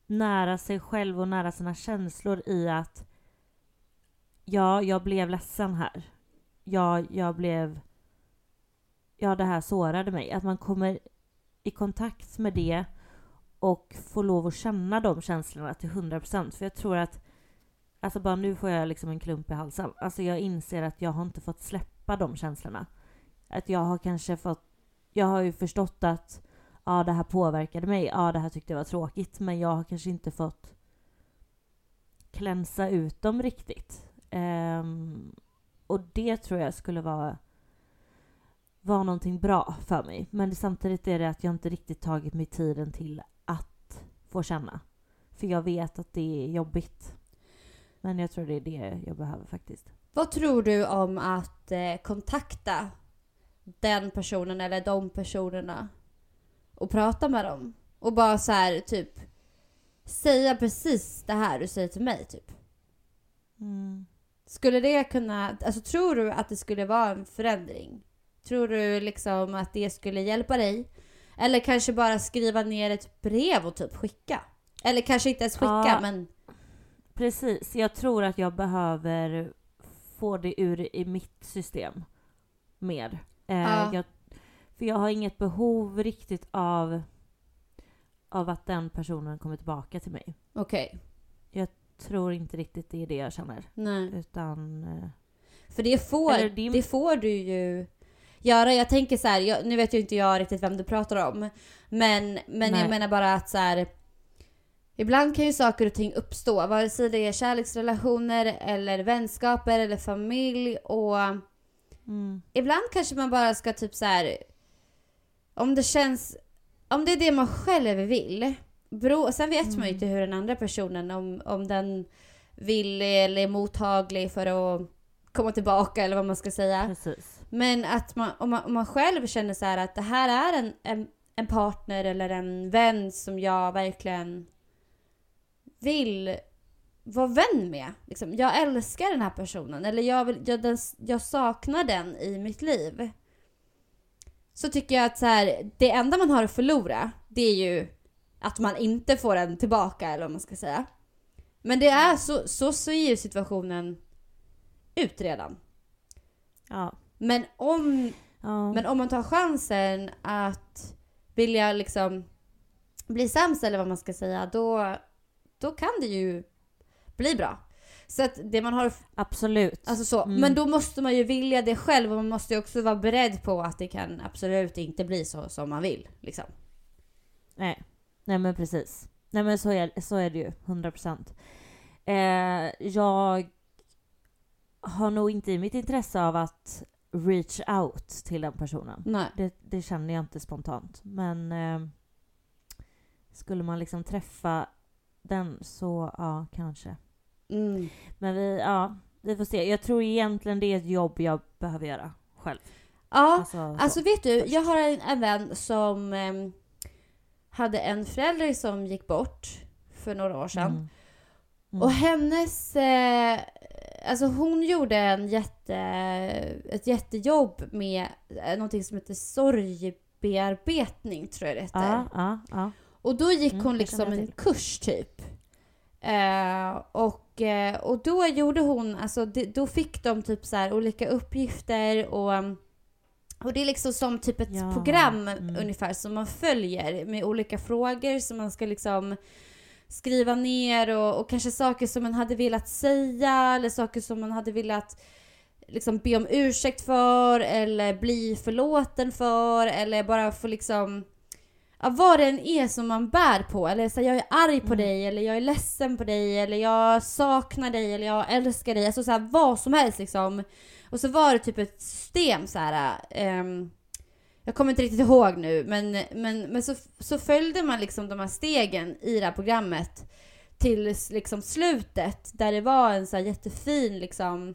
nära 0.06 0.58
sig 0.58 0.80
själv 0.80 1.20
och 1.20 1.28
nära 1.28 1.52
sina 1.52 1.74
känslor 1.74 2.42
i 2.46 2.68
att 2.68 3.08
ja, 4.44 4.82
jag 4.82 5.02
blev 5.02 5.30
ledsen 5.30 5.74
här. 5.74 6.02
ja, 6.64 7.00
jag 7.00 7.37
blev... 7.37 7.80
Ja, 9.16 9.34
det 9.37 9.44
här 9.44 9.61
sårade 9.61 10.11
mig. 10.11 10.32
Att 10.32 10.42
man 10.42 10.56
kommer 10.56 10.98
i 11.62 11.70
kontakt 11.70 12.38
med 12.38 12.54
det 12.54 12.84
och 13.58 13.96
får 14.08 14.24
lov 14.24 14.46
att 14.46 14.54
känna 14.54 15.00
de 15.00 15.22
känslorna 15.22 15.74
till 15.74 15.90
100%. 15.90 16.50
För 16.50 16.64
jag 16.64 16.74
tror 16.74 16.96
att, 16.96 17.24
alltså 18.00 18.20
bara 18.20 18.37
nu 18.37 18.56
får 18.56 18.70
jag 18.70 18.88
liksom 18.88 19.11
en 19.11 19.20
klump 19.20 19.50
i 19.50 19.54
halsen. 19.54 19.92
Alltså 19.96 20.22
jag 20.22 20.40
inser 20.40 20.82
att 20.82 21.02
jag 21.02 21.11
har 21.11 21.22
inte 21.22 21.40
fått 21.40 21.61
släppa 21.61 21.97
de 22.16 22.37
känslorna. 22.37 22.87
Att 23.49 23.68
jag 23.68 23.81
har 23.81 23.99
kanske 23.99 24.37
fått, 24.37 24.64
jag 25.12 25.27
har 25.27 25.40
ju 25.40 25.53
förstått 25.53 26.05
att 26.05 26.42
ja, 26.85 27.05
det 27.05 27.12
här 27.12 27.25
påverkade 27.25 27.87
mig, 27.87 28.05
ja, 28.05 28.33
det 28.33 28.38
här 28.38 28.49
tyckte 28.49 28.73
jag 28.73 28.79
var 28.79 28.85
tråkigt, 28.85 29.40
men 29.40 29.59
jag 29.59 29.77
har 29.77 29.85
kanske 29.85 30.11
inte 30.11 30.31
fått 30.31 30.75
klänsa 32.31 32.88
ut 32.88 33.23
dem 33.23 33.42
riktigt. 33.42 34.09
Um, 34.31 35.35
och 35.87 36.01
det 36.12 36.37
tror 36.37 36.61
jag 36.61 36.75
skulle 36.75 37.01
vara, 37.01 37.38
var 38.81 39.05
någonting 39.05 39.38
bra 39.38 39.77
för 39.87 40.05
mig. 40.05 40.29
Men 40.31 40.55
samtidigt 40.55 41.09
är 41.09 41.18
det 41.18 41.29
att 41.29 41.44
jag 41.44 41.55
inte 41.55 41.68
riktigt 41.68 42.01
tagit 42.01 42.35
mig 42.35 42.47
tiden 42.47 42.92
till 42.92 43.23
att 43.44 44.05
få 44.29 44.42
känna. 44.42 44.81
För 45.31 45.47
jag 45.47 45.62
vet 45.62 45.99
att 45.99 46.12
det 46.12 46.44
är 46.44 46.49
jobbigt. 46.49 47.14
Men 48.01 48.18
jag 48.18 48.31
tror 48.31 48.47
det 48.47 48.55
är 48.55 48.61
det 48.61 49.01
jag 49.07 49.16
behöver 49.16 49.47
faktiskt. 49.47 49.92
Vad 50.12 50.31
tror 50.31 50.62
du 50.62 50.87
om 50.87 51.18
att 51.18 51.73
eh, 51.73 51.97
kontakta 52.03 52.90
den 53.64 54.11
personen 54.11 54.61
eller 54.61 54.81
de 54.81 55.11
personerna 55.11 55.88
och 56.75 56.90
prata 56.90 57.29
med 57.29 57.44
dem? 57.44 57.75
Och 57.99 58.12
bara 58.12 58.38
så 58.38 58.53
här, 58.53 58.81
typ 58.81 59.21
säga 60.05 60.57
precis 60.57 61.23
det 61.27 61.33
här 61.33 61.59
du 61.59 61.68
säger 61.68 61.88
till 61.88 62.03
mig, 62.03 62.25
typ. 62.25 62.53
Mm. 63.61 64.07
Skulle 64.47 64.81
det 64.81 65.05
kunna, 65.05 65.57
alltså 65.64 65.81
tror 65.81 66.14
du 66.14 66.31
att 66.31 66.49
det 66.49 66.57
skulle 66.57 66.85
vara 66.85 67.11
en 67.11 67.25
förändring? 67.25 68.03
Tror 68.44 68.68
du 68.68 69.01
liksom 69.01 69.55
att 69.55 69.73
det 69.73 69.90
skulle 69.90 70.21
hjälpa 70.21 70.57
dig? 70.57 70.88
Eller 71.38 71.61
kanske 71.61 71.92
bara 71.92 72.18
skriva 72.18 72.62
ner 72.62 72.90
ett 72.90 73.21
brev 73.23 73.66
och 73.66 73.75
typ 73.77 73.97
skicka? 73.97 74.40
Eller 74.85 75.01
kanske 75.01 75.29
inte 75.29 75.44
ens 75.44 75.57
skicka, 75.57 75.85
Ja. 75.87 75.99
men 76.01 76.27
Precis, 77.14 77.75
jag 77.77 77.94
tror 77.94 78.25
att 78.25 78.38
jag 78.38 78.55
behöver 78.55 79.53
få 80.18 80.37
det 80.37 80.61
ur 80.61 80.96
i 80.96 81.04
mitt 81.04 81.44
system 81.44 82.04
mer. 82.78 83.18
Eh, 83.46 83.59
Ja. 83.61 83.90
jag, 83.94 84.04
för 84.76 84.85
jag 84.87 84.96
har 84.96 85.09
inget 85.09 85.38
behov 85.38 86.02
riktigt 86.02 86.48
av, 86.50 87.02
av 88.28 88.48
att 88.48 88.66
den 88.66 88.90
personen 88.90 89.38
kommer 89.38 89.57
tillbaka 89.57 90.00
till 90.00 90.12
mig. 90.12 90.35
okej. 90.52 90.98
Tror 92.00 92.33
inte 92.33 92.57
riktigt 92.57 92.90
det 92.90 93.02
är 93.02 93.07
det 93.07 93.16
jag 93.16 93.33
känner. 93.33 93.68
Nej. 93.74 94.11
Utan... 94.14 94.85
Eh, 94.85 95.09
För 95.68 95.83
det 95.83 96.09
får, 96.11 96.48
din- 96.48 96.72
det 96.72 96.83
får 96.83 97.16
du 97.16 97.28
ju 97.31 97.87
göra. 98.38 98.74
Jag 98.74 98.88
tänker 98.88 99.16
så 99.16 99.28
här, 99.28 99.40
jag, 99.40 99.66
nu 99.66 99.76
vet 99.76 99.94
ju 99.94 100.00
inte 100.00 100.16
jag 100.16 100.40
riktigt 100.40 100.62
vem 100.62 100.76
du 100.76 100.85
pratar 100.85 101.28
om. 101.28 101.50
Men, 101.88 102.38
men 102.46 102.74
jag 102.74 102.90
menar 102.90 103.09
bara 103.09 103.35
att 103.35 103.48
så 103.48 103.59
här. 103.59 103.87
Ibland 105.00 105.37
kan 105.37 105.44
ju 105.46 105.52
saker 105.52 105.87
och 105.87 105.94
ting 105.94 106.14
uppstå, 106.14 106.66
vare 106.66 106.90
sig 106.90 107.08
det 107.11 107.18
är 107.18 107.32
kärleksrelationer 107.32 108.58
eller 108.61 108.98
vänskaper 108.98 109.78
eller 109.78 109.96
familj 109.96 110.76
och 110.76 111.18
mm, 112.06 112.42
ibland 112.52 112.82
kanske 112.92 113.14
man 113.14 113.30
bara 113.30 113.54
ska 113.54 113.72
typ 113.72 113.94
så 113.94 114.04
här. 114.04 114.37
Om 115.54 115.74
det 115.74 115.82
känns, 115.82 116.37
om 116.88 117.04
det 117.04 117.12
är 117.12 117.16
det 117.16 117.32
man 117.32 117.46
själv 117.46 117.98
vill. 117.98 118.54
Bero, 118.90 119.32
sen 119.32 119.50
vet 119.50 119.66
man 119.66 119.74
ju 119.74 119.78
Mm. 119.82 119.94
inte 119.94 120.06
hur 120.06 120.20
den 120.20 120.32
andra 120.32 120.56
personen, 120.56 121.11
om, 121.11 121.42
om 121.44 121.68
den 121.68 122.04
vill 122.56 123.02
eller 123.02 123.42
är 123.42 123.48
mottaglig 123.48 124.32
för 124.32 124.46
att 124.46 124.90
komma 125.32 125.52
tillbaka 125.52 126.04
eller 126.04 126.16
vad 126.16 126.26
man 126.26 126.37
ska 126.37 126.50
säga. 126.50 126.84
precis. 126.88 127.40
Men 127.50 127.84
att 127.84 128.16
man 128.16 128.30
om, 128.38 128.50
man, 128.50 128.64
om 128.64 128.74
man 128.74 128.87
själv 128.87 129.26
känner 129.26 129.54
så 129.54 129.66
att 129.66 129.94
det 129.94 130.02
här 130.02 130.52
är 130.54 130.58
en, 130.58 130.72
en, 130.82 131.06
en 131.37 131.46
partner 131.46 132.04
eller 132.04 132.28
en 132.30 132.70
vän 132.70 133.12
som 133.12 133.38
jag 133.38 133.72
verkligen 133.72 134.46
vill 135.79 136.37
vara 137.03 137.27
vän 137.27 137.71
med. 137.71 137.93
Liksom, 138.07 138.35
jag 138.35 138.62
älskar 138.62 139.11
den 139.11 139.23
här 139.23 139.31
personen 139.31 139.85
eller 139.85 140.03
jag, 140.03 140.25
vill, 140.25 140.43
jag, 140.47 140.62
den, 140.62 140.79
jag 140.99 141.23
saknar 141.23 141.85
den 141.85 142.17
i 142.17 142.38
mitt 142.38 142.62
liv. 142.62 143.11
Så 144.55 144.69
tycker 144.69 144.95
jag 144.95 145.05
att 145.05 145.19
så 145.19 145.27
här, 145.27 145.71
det 145.79 145.91
enda 145.91 146.19
man 146.19 146.31
har 146.31 146.45
att 146.45 146.53
förlora 146.53 147.11
det 147.29 147.43
är 147.43 147.55
ju 147.55 147.88
att 148.41 148.59
man 148.59 148.77
inte 148.77 149.17
får 149.17 149.35
den 149.35 149.57
tillbaka 149.57 150.09
eller 150.09 150.25
vad 150.25 150.31
man 150.31 150.41
ska 150.41 150.57
säga. 150.57 150.87
Men 151.62 151.81
det 151.81 151.88
är 151.88 152.17
så, 152.17 152.49
så 152.49 152.73
ser 152.73 152.93
ju 152.93 153.17
situationen 153.17 153.97
ut 154.95 155.21
redan. 155.21 155.57
Ja. 156.69 156.93
Men 157.19 157.45
om 157.57 158.12
ja. 158.43 158.73
men 158.73 158.87
om 158.87 158.99
man 158.99 159.09
tar 159.09 159.23
chansen 159.23 160.11
att 160.23 160.95
vilja 161.35 161.73
liksom 161.73 162.25
bli 163.07 163.29
sams 163.29 163.62
eller 163.62 163.79
vad 163.79 163.88
man 163.88 163.97
ska 163.97 164.12
säga, 164.12 164.51
då, 164.53 164.97
då 165.59 165.71
kan 165.73 165.88
det 166.01 166.07
ju 166.07 166.42
bli 167.16 167.35
bra. 167.35 167.59
Så 168.07 168.23
att 168.25 168.38
det 168.44 168.62
man 168.62 168.73
har, 168.75 168.92
Absolut. 169.14 169.88
alltså 169.88 170.05
så, 170.05 170.23
Mm. 170.25 170.40
men 170.40 170.55
då 170.55 170.66
måste 170.66 171.03
man 171.03 171.16
ju 171.16 171.25
vilja 171.25 171.62
det 171.62 171.77
själv 171.77 172.11
och 172.11 172.16
man 172.16 172.29
måste 172.29 172.55
ju 172.55 172.61
också 172.61 172.83
vara 172.83 172.97
beredd 172.97 173.42
på 173.42 173.61
att 173.62 173.79
det 173.79 173.88
kan 173.88 174.21
absolut 174.21 174.79
inte 174.79 175.05
bli 175.05 175.25
så 175.25 175.49
som 175.49 175.71
man 175.71 175.83
vill. 175.83 176.09
Liksom. 176.21 176.44
Nej. 177.55 177.83
Nej 178.25 178.38
men 178.38 178.55
precis. 178.55 179.09
Nej 179.31 179.42
men 179.42 179.59
så 179.59 179.71
är, 179.71 180.01
så 180.01 180.16
är 180.16 180.31
det 180.31 180.38
ju. 180.38 180.53
100 180.64 180.90
procent. 180.90 181.35
Eh, 182.05 182.14
jag 182.87 183.49
har 184.81 185.11
nog 185.11 185.31
inte 185.31 185.53
i 185.53 185.59
mitt 185.59 185.75
intresse 185.75 186.23
av 186.23 186.37
att 186.37 186.83
reach 187.11 187.61
out 187.68 188.09
till 188.09 188.40
den 188.40 188.53
personen. 188.53 189.03
Nej. 189.07 189.27
Det, 189.37 189.55
det 189.61 189.83
känner 189.83 190.14
jag 190.14 190.23
inte 190.23 190.40
spontant. 190.40 191.01
Men 191.05 191.53
eh, 191.53 191.88
skulle 193.33 193.62
man 193.62 193.79
liksom 193.79 194.05
träffa 194.05 194.68
den 195.29 195.59
så 195.61 196.14
ja, 196.19 196.47
kanske. 196.53 196.97
Mm. 197.49 197.88
Men 198.19 198.35
vi, 198.35 198.59
ja, 198.59 198.97
vi 199.21 199.37
får 199.37 199.45
se. 199.45 199.71
Jag 199.71 199.83
tror 199.83 200.03
egentligen 200.03 200.61
det 200.61 200.67
är 200.67 200.77
ett 200.77 200.87
jobb 200.87 201.21
jag 201.21 201.41
behöver 201.59 201.87
göra 201.87 202.12
själv. 202.37 202.59
Ja, 203.11 203.37
Alltså, 203.38 203.57
så. 203.57 203.77
Alltså 203.79 204.03
vet 204.03 204.23
du, 204.23 204.45
jag 204.47 204.62
har 204.62 204.77
en, 204.77 205.01
en 205.01 205.21
vän 205.21 205.57
som 205.57 206.12
ehm, 206.12 206.53
hade 207.51 207.79
en 207.79 208.05
förälder 208.05 208.53
som 208.53 208.87
gick 208.87 209.07
bort 209.07 209.47
för 209.95 210.14
några 210.14 210.38
år 210.38 210.49
sedan. 210.49 210.71
Mm. 210.71 210.88
Mm. 211.73 211.83
Och 211.83 211.91
hennes... 211.91 212.77
Eh, 212.77 213.38
alltså 214.07 214.27
hon 214.27 214.62
gjorde 214.62 214.97
en 214.97 215.29
jätte, 215.29 215.75
ett 216.64 216.87
jättejobb 216.87 217.62
med 217.73 218.07
eh, 218.29 218.53
någonting 218.57 218.85
som 218.85 218.97
heter 218.97 219.14
sorgbearbetning, 219.14 221.29
tror 221.29 221.49
jag 221.49 221.57
det 221.57 221.61
heter. 221.62 221.81
Ja, 221.81 222.05
ja, 222.14 222.38
ja. 222.51 222.71
Och 223.02 223.16
då 223.16 223.32
gick 223.32 223.52
Mm, 223.52 223.64
hon 223.64 223.78
liksom 223.78 224.12
en 224.12 224.26
kurs 224.26 224.78
typ. 224.78 225.22
Eh, 226.00 226.82
och, 226.92 227.40
eh, 227.42 227.80
och 227.80 228.02
då 228.02 228.26
gjorde 228.26 228.61
hon, 228.61 228.94
alltså 228.94 229.26
det, 229.26 229.44
då 229.44 229.66
fick 229.66 230.02
de 230.02 230.22
typ 230.22 230.46
så 230.46 230.56
här 230.56 230.72
olika 230.72 231.08
uppgifter 231.08 232.06
och 232.06 232.32
och 233.44 233.52
det 233.52 233.61
är 233.61 233.64
liksom 233.66 233.92
som 233.92 234.18
typ 234.18 234.40
ett 234.40 234.54
Ja, 234.54 234.72
program 234.72 235.28
mm. 235.28 235.56
ungefär 235.56 235.92
som 235.92 236.14
man 236.14 236.26
följer 236.26 237.04
med 237.04 237.24
olika 237.24 237.58
frågor 237.58 238.18
som 238.18 238.37
man 238.37 238.50
ska 238.50 238.66
liksom 238.66 239.16
skriva 239.88 240.34
ner 240.34 240.96
och, 240.96 241.20
och 241.20 241.30
kanske 241.30 241.50
saker 241.50 241.87
som 241.87 242.02
man 242.02 242.14
hade 242.14 242.34
velat 242.34 242.68
säga 242.68 243.54
eller 243.56 243.70
saker 243.70 244.00
som 244.00 244.20
man 244.20 244.32
hade 244.32 244.52
velat 244.52 245.00
liksom 245.68 245.98
be 245.98 246.16
om 246.16 246.26
ursäkt 246.30 246.80
för 246.80 247.40
eller 247.40 247.94
bli 247.94 248.37
förlåten 248.44 249.12
för 249.12 249.66
eller 249.66 250.04
bara 250.04 250.32
få 250.32 250.46
liksom 250.46 251.04
Ja, 251.81 251.91
vad 251.91 252.19
det 252.21 252.25
än 252.27 252.38
är 252.38 252.69
som 252.69 252.87
man 252.88 253.09
bär 253.09 253.43
på. 253.43 253.69
Eller 253.69 253.88
så 253.88 254.01
här, 254.01 254.07
jag 254.09 254.17
är 254.17 254.25
arg 254.31 254.61
på 254.61 254.67
Mm. 254.75 254.79
dig, 254.79 255.07
eller 255.07 255.23
jag 255.23 255.37
är 255.37 255.41
ledsen 255.41 255.97
på 255.97 256.05
dig, 256.05 256.38
eller 256.38 256.57
jag 256.57 257.03
saknar 257.03 257.71
dig, 257.71 257.95
eller 257.95 258.07
jag 258.07 258.33
älskar 258.33 258.75
dig. 258.75 258.87
Alltså 258.87 259.03
så 259.05 259.11
här, 259.11 259.29
vad 259.33 259.61
som 259.61 259.73
helst 259.73 259.99
liksom. 259.99 260.43
Och 260.91 261.01
så 261.01 261.09
var 261.09 261.33
det 261.33 261.38
typ 261.38 261.59
ett 261.59 261.83
system 261.83 262.47
så 262.47 262.59
här. 262.59 262.99
ehm, 263.11 263.71
jag 264.45 264.55
kommer 264.55 264.71
inte 264.71 264.83
riktigt 264.83 265.01
ihåg 265.01 265.37
nu, 265.37 265.64
men, 265.64 265.93
men, 266.14 266.41
men 266.41 266.62
så, 266.62 266.75
så 266.99 267.19
följde 267.19 267.62
man 267.62 267.81
liksom 267.81 268.09
de 268.09 268.21
här 268.21 268.27
stegen 268.27 268.97
i 269.03 269.21
det 269.21 269.25
här 269.25 269.33
programmet 269.33 270.05
till 270.59 270.97
liksom 271.11 271.43
slutet 271.43 272.31
där 272.33 272.53
det 272.53 272.61
var 272.61 272.93
en 272.93 273.07
så 273.07 273.17
här 273.17 273.25
jättefin 273.25 273.99
liksom 273.99 274.55